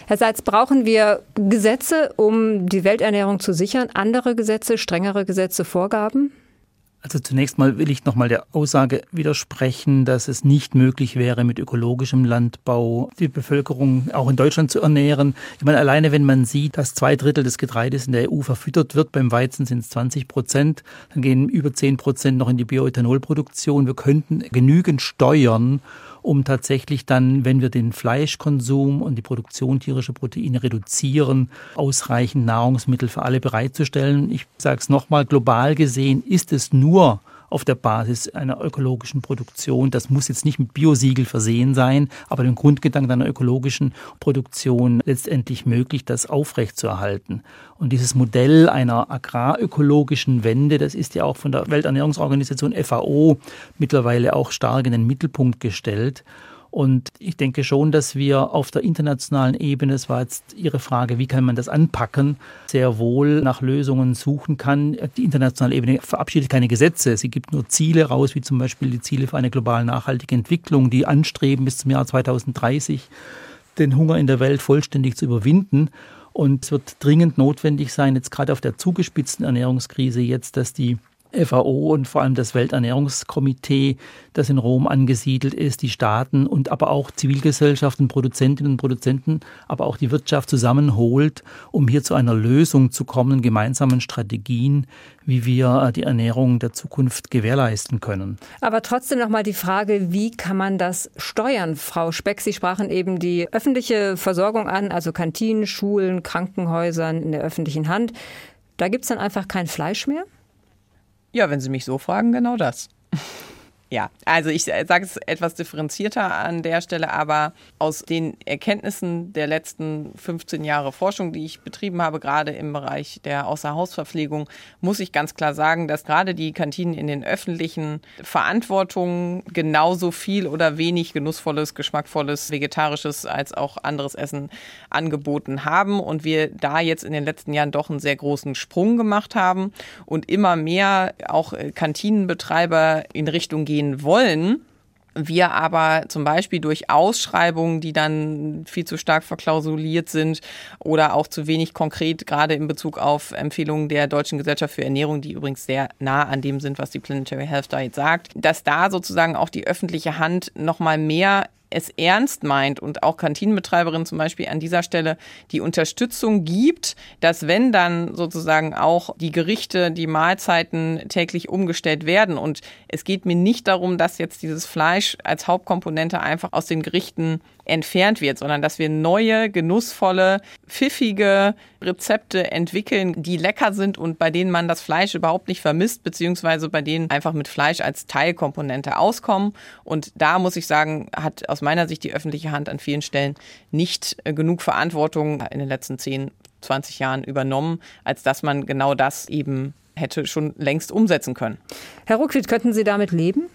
Herr 0.07 0.17
Seitz, 0.17 0.41
brauchen 0.41 0.85
wir 0.85 1.21
Gesetze, 1.35 2.13
um 2.15 2.67
die 2.67 2.83
Welternährung 2.83 3.39
zu 3.39 3.53
sichern? 3.53 3.89
Andere 3.93 4.35
Gesetze, 4.35 4.77
strengere 4.77 5.25
Gesetze, 5.25 5.65
Vorgaben? 5.65 6.31
Also 7.01 7.19
zunächst 7.19 7.57
mal 7.57 7.77
will 7.77 7.91
ich 7.91 8.05
nochmal 8.05 8.27
der 8.27 8.47
Aussage 8.51 9.03
widersprechen, 9.11 10.03
dass 10.03 10.27
es 10.27 10.43
nicht 10.43 10.73
möglich 10.73 11.15
wäre, 11.15 11.43
mit 11.43 11.59
ökologischem 11.59 12.25
Landbau 12.25 13.11
die 13.19 13.27
Bevölkerung 13.27 14.09
auch 14.13 14.29
in 14.29 14.35
Deutschland 14.35 14.71
zu 14.71 14.81
ernähren. 14.81 15.35
Ich 15.57 15.63
meine, 15.63 15.77
alleine 15.77 16.11
wenn 16.11 16.25
man 16.25 16.45
sieht, 16.45 16.75
dass 16.77 16.95
zwei 16.95 17.15
Drittel 17.15 17.43
des 17.43 17.59
Getreides 17.59 18.07
in 18.07 18.13
der 18.13 18.31
EU 18.31 18.41
verfüttert 18.41 18.95
wird, 18.95 19.11
beim 19.11 19.31
Weizen 19.31 19.65
sind 19.65 19.79
es 19.79 19.89
20 19.89 20.27
Prozent, 20.27 20.83
dann 21.13 21.21
gehen 21.21 21.49
über 21.49 21.71
10 21.71 21.97
Prozent 21.97 22.37
noch 22.39 22.49
in 22.49 22.57
die 22.57 22.65
Bioethanolproduktion. 22.65 23.85
Wir 23.85 23.95
könnten 23.95 24.39
genügend 24.51 25.01
steuern, 25.01 25.81
um 26.27 26.43
tatsächlich 26.43 27.05
dann, 27.05 27.45
wenn 27.45 27.61
wir 27.61 27.69
den 27.69 27.93
Fleischkonsum 27.93 29.01
und 29.01 29.15
die 29.15 29.21
Produktion 29.21 29.79
tierischer 29.79 30.13
Proteine 30.13 30.61
reduzieren, 30.61 31.49
ausreichend 31.75 32.45
Nahrungsmittel 32.45 33.07
für 33.07 33.23
alle 33.23 33.39
bereitzustellen. 33.39 34.29
Ich 34.29 34.45
sage 34.57 34.81
es 34.81 34.89
nochmal, 34.89 35.25
global 35.25 35.73
gesehen 35.73 36.21
ist 36.23 36.51
es 36.51 36.73
nur 36.73 37.21
auf 37.49 37.65
der 37.65 37.75
Basis 37.75 38.27
einer 38.29 38.61
ökologischen 38.63 39.21
Produktion. 39.21 39.91
Das 39.91 40.09
muss 40.09 40.27
jetzt 40.27 40.45
nicht 40.45 40.59
mit 40.59 40.73
Biosiegel 40.73 41.25
versehen 41.25 41.73
sein, 41.73 42.09
aber 42.29 42.43
den 42.43 42.55
Grundgedanken 42.55 43.11
einer 43.11 43.27
ökologischen 43.27 43.93
Produktion 44.19 45.01
letztendlich 45.05 45.65
möglich, 45.65 46.05
das 46.05 46.25
aufrechtzuerhalten. 46.25 47.43
Und 47.77 47.93
dieses 47.93 48.15
Modell 48.15 48.69
einer 48.69 49.11
agrarökologischen 49.11 50.43
Wende, 50.43 50.77
das 50.77 50.95
ist 50.95 51.15
ja 51.15 51.23
auch 51.23 51.37
von 51.37 51.51
der 51.51 51.69
Welternährungsorganisation 51.69 52.73
FAO 52.73 53.37
mittlerweile 53.77 54.35
auch 54.35 54.51
stark 54.51 54.85
in 54.85 54.91
den 54.91 55.07
Mittelpunkt 55.07 55.59
gestellt. 55.59 56.23
Und 56.77 57.09
ich 57.17 57.35
denke 57.35 57.63
schon, 57.63 57.91
dass 57.91 58.15
wir 58.15 58.51
auf 58.51 58.69
der 58.69 58.83
internationalen 58.83 59.55
Ebene, 59.55 59.95
es 59.95 60.09
war 60.09 60.21
jetzt 60.21 60.53
Ihre 60.53 60.77
Frage, 60.77 61.17
wie 61.17 61.25
kann 61.25 61.43
man 61.43 61.55
das 61.55 61.69
anpacken, 61.69 62.37
sehr 62.67 62.99
wohl 62.99 63.41
nach 63.41 63.61
Lösungen 63.61 64.13
suchen 64.13 64.57
kann. 64.57 64.95
Die 65.17 65.23
internationale 65.23 65.73
Ebene 65.73 65.97
verabschiedet 66.03 66.51
keine 66.51 66.67
Gesetze. 66.67 67.17
Sie 67.17 67.29
gibt 67.29 67.51
nur 67.51 67.67
Ziele 67.67 68.05
raus, 68.05 68.35
wie 68.35 68.41
zum 68.41 68.59
Beispiel 68.59 68.91
die 68.91 69.01
Ziele 69.01 69.25
für 69.25 69.37
eine 69.37 69.49
global 69.49 69.85
nachhaltige 69.85 70.35
Entwicklung, 70.35 70.91
die 70.91 71.07
anstreben, 71.07 71.65
bis 71.65 71.79
zum 71.79 71.89
Jahr 71.89 72.05
2030 72.05 73.09
den 73.79 73.97
Hunger 73.97 74.19
in 74.19 74.27
der 74.27 74.39
Welt 74.39 74.61
vollständig 74.61 75.17
zu 75.17 75.25
überwinden. 75.25 75.89
Und 76.31 76.65
es 76.65 76.71
wird 76.71 76.97
dringend 76.99 77.39
notwendig 77.39 77.91
sein, 77.91 78.13
jetzt 78.13 78.29
gerade 78.29 78.53
auf 78.53 78.61
der 78.61 78.77
zugespitzten 78.77 79.45
Ernährungskrise 79.45 80.21
jetzt, 80.21 80.57
dass 80.57 80.73
die 80.73 80.99
FAO 81.31 81.93
und 81.93 82.07
vor 82.07 82.21
allem 82.21 82.35
das 82.35 82.55
Welternährungskomitee, 82.55 83.97
das 84.33 84.49
in 84.49 84.57
Rom 84.57 84.87
angesiedelt 84.87 85.53
ist, 85.53 85.81
die 85.81 85.89
Staaten 85.89 86.47
und 86.47 86.69
aber 86.69 86.89
auch 86.89 87.11
Zivilgesellschaften, 87.11 88.07
Produzentinnen 88.07 88.73
und 88.73 88.77
Produzenten, 88.77 89.39
aber 89.67 89.85
auch 89.85 89.97
die 89.97 90.11
Wirtschaft 90.11 90.49
zusammenholt, 90.49 91.43
um 91.71 91.87
hier 91.87 92.03
zu 92.03 92.13
einer 92.13 92.33
Lösung 92.33 92.91
zu 92.91 93.05
kommen, 93.05 93.41
gemeinsamen 93.41 94.01
Strategien, 94.01 94.87
wie 95.25 95.45
wir 95.45 95.83
äh, 95.87 95.91
die 95.91 96.03
Ernährung 96.03 96.59
der 96.59 96.73
Zukunft 96.73 97.29
gewährleisten 97.29 97.99
können. 97.99 98.37
Aber 98.61 98.81
trotzdem 98.81 99.19
noch 99.19 99.29
mal 99.29 99.43
die 99.43 99.53
Frage, 99.53 100.11
wie 100.11 100.31
kann 100.31 100.57
man 100.57 100.77
das 100.77 101.11
steuern? 101.17 101.75
Frau 101.75 102.11
Speck, 102.11 102.41
Sie 102.41 102.53
sprachen 102.53 102.89
eben 102.89 103.19
die 103.19 103.51
öffentliche 103.51 104.17
Versorgung 104.17 104.67
an, 104.67 104.91
also 104.91 105.11
Kantinen, 105.11 105.67
Schulen, 105.67 106.23
Krankenhäusern 106.23 107.21
in 107.21 107.31
der 107.31 107.41
öffentlichen 107.41 107.87
Hand. 107.87 108.13
Da 108.77 108.87
gibt 108.87 109.03
es 109.03 109.09
dann 109.09 109.17
einfach 109.17 109.47
kein 109.47 109.67
Fleisch 109.67 110.07
mehr? 110.07 110.23
Ja, 111.37 111.51
wenn 111.51 111.61
Sie 111.61 111.69
mich 111.69 111.85
so 111.85 111.99
fragen, 111.99 112.31
genau 112.31 112.57
das. 112.57 112.89
Ja, 113.89 114.09
also 114.25 114.49
ich 114.49 114.65
sage 114.65 115.05
es 115.05 115.15
etwas 115.15 115.55
differenzierter 115.55 116.33
an 116.33 116.61
der 116.61 116.81
Stelle, 116.81 117.13
aber 117.13 117.53
aus 117.79 117.99
den 117.99 118.35
Erkenntnissen 118.45 119.31
der 119.31 119.47
letzten 119.47 120.11
15 120.17 120.65
Jahre 120.65 120.91
Forschung, 120.91 121.31
die 121.31 121.45
ich 121.45 121.61
betrieben 121.61 122.01
habe, 122.01 122.19
gerade 122.19 122.51
im 122.51 122.73
Bereich 122.73 123.21
der 123.23 123.47
Außerhausverpflegung, 123.47 124.49
muss 124.81 124.99
ich 124.99 125.13
ganz 125.13 125.35
klar 125.35 125.53
sagen, 125.53 125.87
dass 125.87 126.03
gerade 126.03 126.35
die 126.35 126.51
Kantinen 126.51 126.95
in 126.95 127.07
den 127.07 127.23
öffentlichen 127.23 128.01
Verantwortungen 128.21 129.45
genauso 129.53 130.11
viel 130.11 130.47
oder 130.47 130.77
wenig 130.77 131.13
genussvolles, 131.13 131.73
geschmackvolles, 131.73 132.51
vegetarisches 132.51 133.25
als 133.25 133.53
auch 133.53 133.77
anderes 133.77 134.15
Essen 134.15 134.49
angeboten 134.89 135.63
haben 135.63 136.01
und 136.01 136.25
wir 136.25 136.49
da 136.49 136.81
jetzt 136.81 137.05
in 137.05 137.13
den 137.13 137.23
letzten 137.23 137.53
Jahren 137.53 137.71
doch 137.71 137.89
einen 137.89 137.99
sehr 137.99 138.17
großen 138.17 138.53
Sprung 138.53 138.97
gemacht 138.97 139.33
haben 139.33 139.71
und 140.05 140.29
immer 140.29 140.57
mehr 140.57 141.13
auch 141.29 141.53
Kantinenbetreiber 141.73 143.05
in 143.13 143.29
Richtung 143.29 143.63
gehen 143.63 143.76
gehen 143.77 144.01
wollen, 144.01 144.61
wir 145.13 145.51
aber 145.51 146.05
zum 146.09 146.23
Beispiel 146.23 146.59
durch 146.59 146.89
Ausschreibungen, 146.89 147.81
die 147.81 147.93
dann 147.93 148.65
viel 148.67 148.85
zu 148.85 148.97
stark 148.97 149.23
verklausuliert 149.23 150.09
sind 150.09 150.41
oder 150.79 151.15
auch 151.15 151.27
zu 151.27 151.47
wenig 151.47 151.73
konkret, 151.73 152.27
gerade 152.27 152.53
in 152.53 152.67
Bezug 152.67 152.97
auf 152.99 153.31
Empfehlungen 153.31 153.89
der 153.89 154.07
Deutschen 154.07 154.37
Gesellschaft 154.37 154.75
für 154.75 154.83
Ernährung, 154.83 155.21
die 155.21 155.33
übrigens 155.33 155.65
sehr 155.65 155.89
nah 155.99 156.23
an 156.23 156.41
dem 156.41 156.59
sind, 156.59 156.77
was 156.77 156.91
die 156.91 156.99
Planetary 156.99 157.47
Health 157.47 157.71
Diet 157.71 157.95
sagt, 157.95 158.31
dass 158.35 158.63
da 158.63 158.91
sozusagen 158.91 159.35
auch 159.35 159.49
die 159.49 159.65
öffentliche 159.65 160.19
Hand 160.19 160.51
nochmal 160.55 160.97
mehr 160.97 161.49
es 161.69 161.89
ernst 161.89 162.43
meint 162.43 162.79
und 162.79 163.03
auch 163.03 163.17
Kantinenbetreiberin 163.17 164.05
zum 164.05 164.17
Beispiel 164.17 164.47
an 164.47 164.59
dieser 164.59 164.83
Stelle 164.83 165.17
die 165.51 165.61
Unterstützung 165.61 166.45
gibt, 166.45 166.95
dass 167.19 167.47
wenn 167.47 167.71
dann 167.71 168.15
sozusagen 168.15 168.73
auch 168.73 169.15
die 169.17 169.31
Gerichte, 169.31 169.91
die 169.91 170.07
Mahlzeiten 170.07 171.03
täglich 171.09 171.49
umgestellt 171.49 172.05
werden. 172.05 172.37
Und 172.37 172.61
es 172.87 173.03
geht 173.03 173.25
mir 173.25 173.35
nicht 173.35 173.67
darum, 173.67 173.97
dass 173.97 174.17
jetzt 174.17 174.41
dieses 174.41 174.65
Fleisch 174.65 175.17
als 175.23 175.47
Hauptkomponente 175.47 176.19
einfach 176.19 176.53
aus 176.53 176.67
den 176.67 176.81
Gerichten 176.81 177.41
entfernt 177.67 178.21
wird, 178.21 178.39
sondern 178.39 178.61
dass 178.61 178.79
wir 178.79 178.89
neue, 178.89 179.49
genussvolle, 179.49 180.41
pfiffige 180.67 181.55
Rezepte 181.81 182.51
entwickeln, 182.51 183.21
die 183.21 183.37
lecker 183.37 183.73
sind 183.73 183.97
und 183.97 184.17
bei 184.17 184.31
denen 184.31 184.51
man 184.51 184.67
das 184.67 184.81
Fleisch 184.81 185.15
überhaupt 185.15 185.47
nicht 185.47 185.61
vermisst, 185.61 186.03
beziehungsweise 186.03 186.69
bei 186.69 186.81
denen 186.81 187.09
einfach 187.09 187.33
mit 187.33 187.47
Fleisch 187.47 187.81
als 187.81 188.07
Teilkomponente 188.07 188.97
auskommen. 188.97 189.53
Und 189.83 190.11
da 190.15 190.39
muss 190.39 190.55
ich 190.55 190.67
sagen, 190.67 191.09
hat 191.15 191.47
aus 191.49 191.61
meiner 191.61 191.87
Sicht 191.87 192.03
die 192.03 192.13
öffentliche 192.13 192.51
Hand 192.51 192.69
an 192.69 192.79
vielen 192.79 193.01
Stellen 193.01 193.35
nicht 193.71 194.17
äh, 194.23 194.33
genug 194.33 194.61
Verantwortung 194.61 195.41
in 195.51 195.59
den 195.59 195.67
letzten 195.67 195.99
10, 195.99 196.31
20 196.61 196.99
Jahren 196.99 197.23
übernommen, 197.23 197.79
als 198.03 198.23
dass 198.23 198.43
man 198.43 198.65
genau 198.65 198.95
das 198.95 199.29
eben 199.29 199.73
hätte 199.95 200.27
schon 200.27 200.53
längst 200.57 200.91
umsetzen 200.91 201.33
können. 201.33 201.57
Herr 202.05 202.17
Ruckwied, 202.17 202.47
könnten 202.47 202.73
Sie 202.73 202.83
damit 202.83 203.11
leben? 203.11 203.49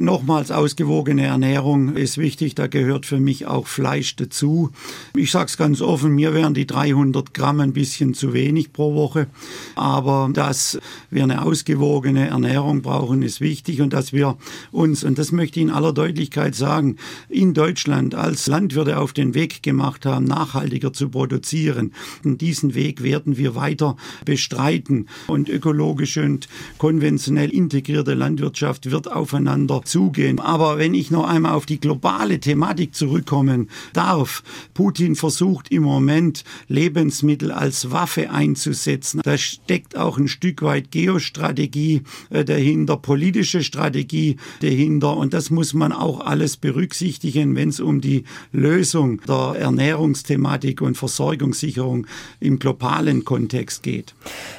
Nochmals 0.00 0.50
ausgewogene 0.50 1.24
Ernährung 1.26 1.96
ist 1.96 2.18
wichtig, 2.18 2.54
da 2.54 2.68
gehört 2.68 3.04
für 3.04 3.18
mich 3.18 3.46
auch 3.46 3.66
Fleisch 3.66 4.14
dazu. 4.16 4.70
Ich 5.16 5.32
sage 5.32 5.46
es 5.46 5.56
ganz 5.56 5.80
offen, 5.80 6.14
mir 6.14 6.34
wären 6.34 6.54
die 6.54 6.66
300 6.66 7.34
Gramm 7.34 7.60
ein 7.60 7.72
bisschen 7.72 8.14
zu 8.14 8.32
wenig 8.32 8.72
pro 8.72 8.94
Woche, 8.94 9.26
aber 9.74 10.30
dass 10.32 10.78
wir 11.10 11.24
eine 11.24 11.42
ausgewogene 11.42 12.28
Ernährung 12.28 12.82
brauchen, 12.82 13.22
ist 13.22 13.40
wichtig 13.40 13.80
und 13.80 13.92
dass 13.92 14.12
wir 14.12 14.36
uns, 14.70 15.02
und 15.02 15.18
das 15.18 15.32
möchte 15.32 15.58
ich 15.58 15.66
in 15.66 15.72
aller 15.72 15.92
Deutlichkeit 15.92 16.54
sagen, 16.54 16.96
in 17.28 17.52
Deutschland 17.54 18.14
als 18.14 18.46
Landwirte 18.46 18.98
auf 18.98 19.12
den 19.12 19.34
Weg 19.34 19.62
gemacht 19.62 20.06
haben, 20.06 20.26
nachhaltiger 20.26 20.92
zu 20.92 21.08
produzieren. 21.08 21.92
Und 22.24 22.40
diesen 22.40 22.74
Weg 22.74 23.02
werden 23.02 23.36
wir 23.36 23.56
weiter 23.56 23.96
bestreiten 24.24 25.08
und 25.26 25.48
ökologische 25.48 26.22
und 26.22 26.48
konventionell 26.78 27.50
integrierte 27.50 28.14
Landwirtschaft 28.14 28.90
wird 28.90 29.10
aufeinander 29.10 29.82
zugehen. 29.88 30.38
Aber 30.38 30.78
wenn 30.78 30.94
ich 30.94 31.10
noch 31.10 31.26
einmal 31.26 31.54
auf 31.54 31.66
die 31.66 31.80
globale 31.80 32.40
Thematik 32.40 32.94
zurückkommen 32.94 33.70
darf, 33.92 34.42
Putin 34.74 35.16
versucht 35.16 35.70
im 35.70 35.82
Moment 35.82 36.44
Lebensmittel 36.68 37.50
als 37.50 37.90
Waffe 37.90 38.30
einzusetzen. 38.30 39.20
Da 39.24 39.36
steckt 39.36 39.96
auch 39.96 40.18
ein 40.18 40.28
Stück 40.28 40.62
weit 40.62 40.90
Geostrategie 40.90 42.02
äh, 42.30 42.44
dahinter, 42.44 42.96
politische 42.96 43.62
Strategie 43.62 44.36
dahinter 44.60 45.16
und 45.16 45.34
das 45.34 45.50
muss 45.50 45.74
man 45.74 45.92
auch 45.92 46.20
alles 46.20 46.56
berücksichtigen, 46.56 47.56
wenn 47.56 47.70
es 47.70 47.80
um 47.80 48.00
die 48.00 48.24
Lösung 48.52 49.20
der 49.26 49.56
Ernährungsthematik 49.58 50.80
und 50.80 50.96
Versorgungssicherung 50.96 52.06
im 52.40 52.58
globalen 52.58 53.24
Kontext 53.24 53.82
geht. 53.82 54.14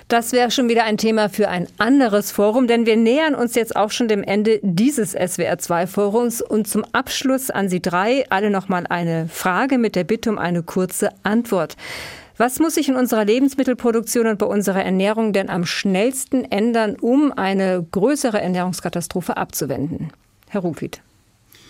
Das 0.08 0.32
wäre 0.32 0.52
schon 0.52 0.70
wieder 0.70 0.84
ein 0.86 0.98
Thema 0.98 1.30
für 1.30 1.50
ein 1.50 1.68
anderes 1.78 2.32
Forum, 2.32 2.68
denn 2.68 2.86
wir 2.86 2.98
nähern 2.98 3.36
uns 3.36 3.56
jetzt 3.56 3.76
auch 3.76 3.92
schon 3.92 4.08
dem 4.08 4.24
Ende 4.24 4.60
dieses 4.64 5.09
SWR2-Forums. 5.16 6.42
Und 6.42 6.68
zum 6.68 6.84
Abschluss 6.92 7.50
an 7.50 7.70
Sie 7.70 7.82
drei 7.82 8.26
alle 8.30 8.50
nochmal 8.50 8.86
eine 8.88 9.28
Frage 9.28 9.78
mit 9.78 9.96
der 9.96 10.04
Bitte 10.04 10.30
um 10.30 10.38
eine 10.38 10.64
kurze 10.64 11.10
Antwort. 11.24 11.76
Was 12.38 12.60
muss 12.60 12.76
sich 12.76 12.88
in 12.88 12.96
unserer 12.96 13.26
Lebensmittelproduktion 13.26 14.28
und 14.28 14.40
bei 14.40 14.46
unserer 14.46 14.84
Ernährung 14.84 15.34
denn 15.34 15.50
am 15.50 15.66
schnellsten 15.66 16.50
ändern, 16.50 16.96
um 16.96 17.34
eine 17.34 17.86
größere 17.92 18.40
Ernährungskatastrophe 18.42 19.36
abzuwenden? 19.36 20.14
Herr 20.48 20.62
Ruckwied. 20.62 21.02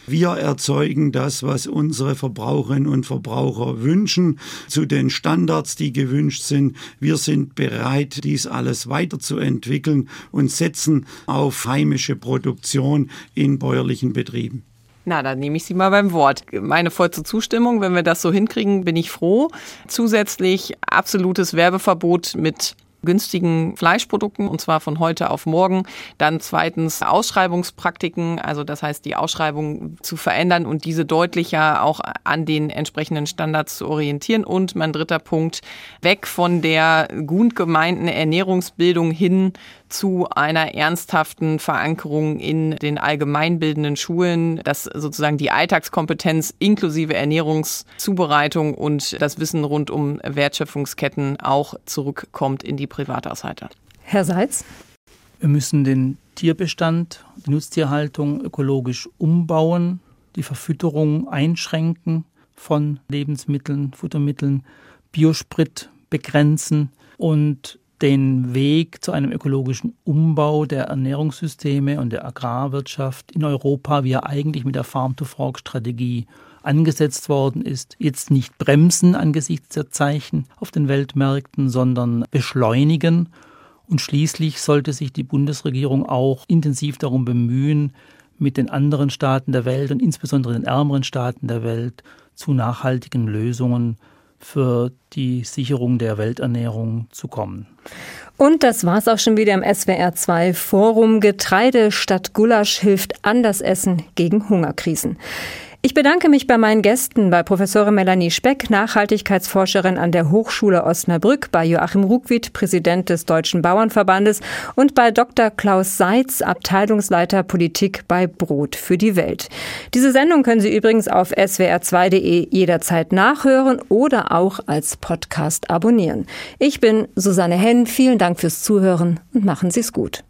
Wir 0.09 0.29
erzeugen 0.29 1.11
das, 1.11 1.43
was 1.43 1.67
unsere 1.67 2.15
Verbraucherinnen 2.15 2.87
und 2.87 3.05
Verbraucher 3.05 3.83
wünschen, 3.83 4.39
zu 4.67 4.87
den 4.87 5.11
Standards, 5.11 5.75
die 5.75 5.93
gewünscht 5.93 6.41
sind. 6.41 6.75
Wir 6.99 7.17
sind 7.17 7.53
bereit, 7.53 8.23
dies 8.23 8.47
alles 8.47 8.89
weiterzuentwickeln 8.89 10.09
und 10.31 10.49
setzen 10.49 11.05
auf 11.27 11.65
heimische 11.65 12.15
Produktion 12.15 13.11
in 13.35 13.59
bäuerlichen 13.59 14.13
Betrieben. 14.13 14.63
Na, 15.05 15.21
dann 15.21 15.37
nehme 15.37 15.57
ich 15.57 15.65
Sie 15.65 15.75
mal 15.75 15.91
beim 15.91 16.11
Wort. 16.11 16.43
Meine 16.51 16.89
vollste 16.89 17.21
Zustimmung, 17.21 17.79
wenn 17.79 17.93
wir 17.93 18.03
das 18.03 18.23
so 18.23 18.31
hinkriegen, 18.31 18.85
bin 18.85 18.95
ich 18.95 19.11
froh. 19.11 19.49
Zusätzlich 19.87 20.73
absolutes 20.81 21.53
Werbeverbot 21.53 22.33
mit 22.35 22.75
günstigen 23.03 23.75
Fleischprodukten 23.77 24.47
und 24.47 24.61
zwar 24.61 24.79
von 24.79 24.99
heute 24.99 25.29
auf 25.29 25.45
morgen. 25.45 25.83
Dann 26.17 26.39
zweitens 26.39 27.01
Ausschreibungspraktiken, 27.01 28.39
also 28.39 28.63
das 28.63 28.83
heißt 28.83 29.05
die 29.05 29.15
Ausschreibung 29.15 29.97
zu 30.01 30.17
verändern 30.17 30.65
und 30.65 30.85
diese 30.85 31.05
deutlicher 31.05 31.83
auch 31.83 31.99
an 32.23 32.45
den 32.45 32.69
entsprechenden 32.69 33.27
Standards 33.27 33.77
zu 33.77 33.87
orientieren. 33.87 34.43
Und 34.43 34.75
mein 34.75 34.93
dritter 34.93 35.19
Punkt, 35.19 35.61
weg 36.01 36.27
von 36.27 36.61
der 36.61 37.07
gut 37.25 37.55
gemeinten 37.55 38.07
Ernährungsbildung 38.07 39.11
hin 39.11 39.53
zu 39.89 40.29
einer 40.29 40.75
ernsthaften 40.75 41.59
Verankerung 41.59 42.39
in 42.39 42.75
den 42.75 42.97
allgemeinbildenden 42.97 43.95
Schulen, 43.95 44.57
dass 44.63 44.83
sozusagen 44.83 45.37
die 45.37 45.51
Alltagskompetenz 45.51 46.53
inklusive 46.59 47.15
Ernährungszubereitung 47.15 48.75
und 48.75 49.19
das 49.21 49.39
Wissen 49.39 49.63
rund 49.63 49.89
um 49.89 50.19
Wertschöpfungsketten 50.23 51.39
auch 51.39 51.73
zurückkommt 51.85 52.63
in 52.63 52.77
die 52.77 52.87
Privathaushalte. 52.87 53.69
Herr 54.01 54.23
Seitz? 54.23 54.63
Wir 55.39 55.49
müssen 55.49 55.83
den 55.83 56.17
Tierbestand, 56.35 57.23
die 57.45 57.51
Nutztierhaltung 57.51 58.41
ökologisch 58.41 59.09
umbauen, 59.17 59.99
die 60.35 60.43
Verfütterung 60.43 61.27
einschränken 61.29 62.25
von 62.55 62.99
Lebensmitteln, 63.07 63.93
Futtermitteln, 63.93 64.63
Biosprit 65.11 65.89
begrenzen 66.09 66.91
und 67.17 67.78
den 68.01 68.53
Weg 68.53 69.03
zu 69.03 69.11
einem 69.11 69.31
ökologischen 69.31 69.95
Umbau 70.05 70.65
der 70.65 70.85
Ernährungssysteme 70.85 71.99
und 71.99 72.11
der 72.11 72.25
Agrarwirtschaft 72.25 73.31
in 73.31 73.43
Europa, 73.43 74.03
wie 74.03 74.13
er 74.13 74.25
eigentlich 74.25 74.63
mit 74.65 74.75
der 74.75 74.83
Farm-to-Fork-Strategie 74.83 76.25
angesetzt 76.63 77.29
worden 77.29 77.61
ist, 77.61 77.95
jetzt 77.99 78.31
nicht 78.31 78.57
bremsen 78.57 79.15
angesichts 79.15 79.75
der 79.75 79.89
Zeichen 79.89 80.45
auf 80.57 80.71
den 80.71 80.87
Weltmärkten, 80.87 81.69
sondern 81.69 82.25
beschleunigen. 82.31 83.29
Und 83.87 84.01
schließlich 84.01 84.61
sollte 84.61 84.93
sich 84.93 85.11
die 85.11 85.23
Bundesregierung 85.23 86.05
auch 86.05 86.45
intensiv 86.47 86.97
darum 86.97 87.25
bemühen, 87.25 87.93
mit 88.37 88.55
den 88.55 88.69
anderen 88.69 89.09
Staaten 89.09 89.51
der 89.51 89.65
Welt 89.65 89.91
und 89.91 90.01
insbesondere 90.01 90.53
den 90.53 90.63
ärmeren 90.63 91.03
Staaten 91.03 91.47
der 91.47 91.63
Welt 91.63 92.03
zu 92.35 92.53
nachhaltigen 92.53 93.27
Lösungen 93.27 93.97
für 94.39 94.91
die 95.13 95.43
Sicherung 95.43 95.97
der 95.97 96.17
Welternährung 96.17 97.07
zu 97.11 97.27
kommen. 97.27 97.67
Und 98.37 98.63
das 98.63 98.85
war's 98.85 99.07
auch 99.07 99.19
schon 99.19 99.35
wieder 99.35 99.53
im 99.53 99.63
SWR 99.63 100.15
2 100.15 100.53
Forum. 100.53 101.19
Getreide 101.19 101.91
statt 101.91 102.33
Gulasch 102.33 102.79
hilft 102.79 103.25
anders 103.25 103.59
essen 103.59 104.03
gegen 104.15 104.47
Hungerkrisen. 104.47 105.17
Ich 105.81 105.93
bedanke 105.93 106.27
mich 106.27 106.45
bei 106.45 106.57
meinen 106.57 106.81
Gästen, 106.81 107.29
bei 107.29 107.41
Professorin 107.41 107.95
Melanie 107.95 108.31
Speck, 108.31 108.69
Nachhaltigkeitsforscherin 108.69 109.97
an 109.97 110.11
der 110.11 110.29
Hochschule 110.29 110.83
Osnabrück, 110.83 111.51
bei 111.53 111.63
Joachim 111.63 112.03
Ruckwied, 112.03 112.51
Präsident 112.51 113.07
des 113.07 113.25
Deutschen 113.25 113.61
Bauernverbandes 113.61 114.41
und 114.75 114.93
bei 114.93 115.11
Dr. 115.11 115.51
Klaus 115.51 115.95
Seitz, 115.95 116.41
Abteilungsleiter 116.41 117.43
Politik 117.43 118.03
bei 118.09 118.27
Brot 118.27 118.75
für 118.75 118.97
die 118.97 119.15
Welt. 119.15 119.47
Diese 119.93 120.11
Sendung 120.11 120.43
können 120.43 120.59
Sie 120.59 120.75
übrigens 120.75 121.07
auf 121.07 121.31
swr2.de 121.31 122.49
jederzeit 122.51 123.13
nachhören 123.13 123.79
oder 123.87 124.33
auch 124.33 124.59
als 124.65 124.97
Podcast 124.97 125.69
abonnieren. 125.69 126.27
Ich 126.57 126.81
bin 126.81 127.07
Susanne 127.15 127.55
Henn. 127.55 127.85
Vielen 127.85 128.17
Dank 128.17 128.41
fürs 128.41 128.63
Zuhören 128.63 129.21
und 129.33 129.45
machen 129.45 129.71
Sie 129.71 129.79
es 129.79 129.93
gut. 129.93 130.25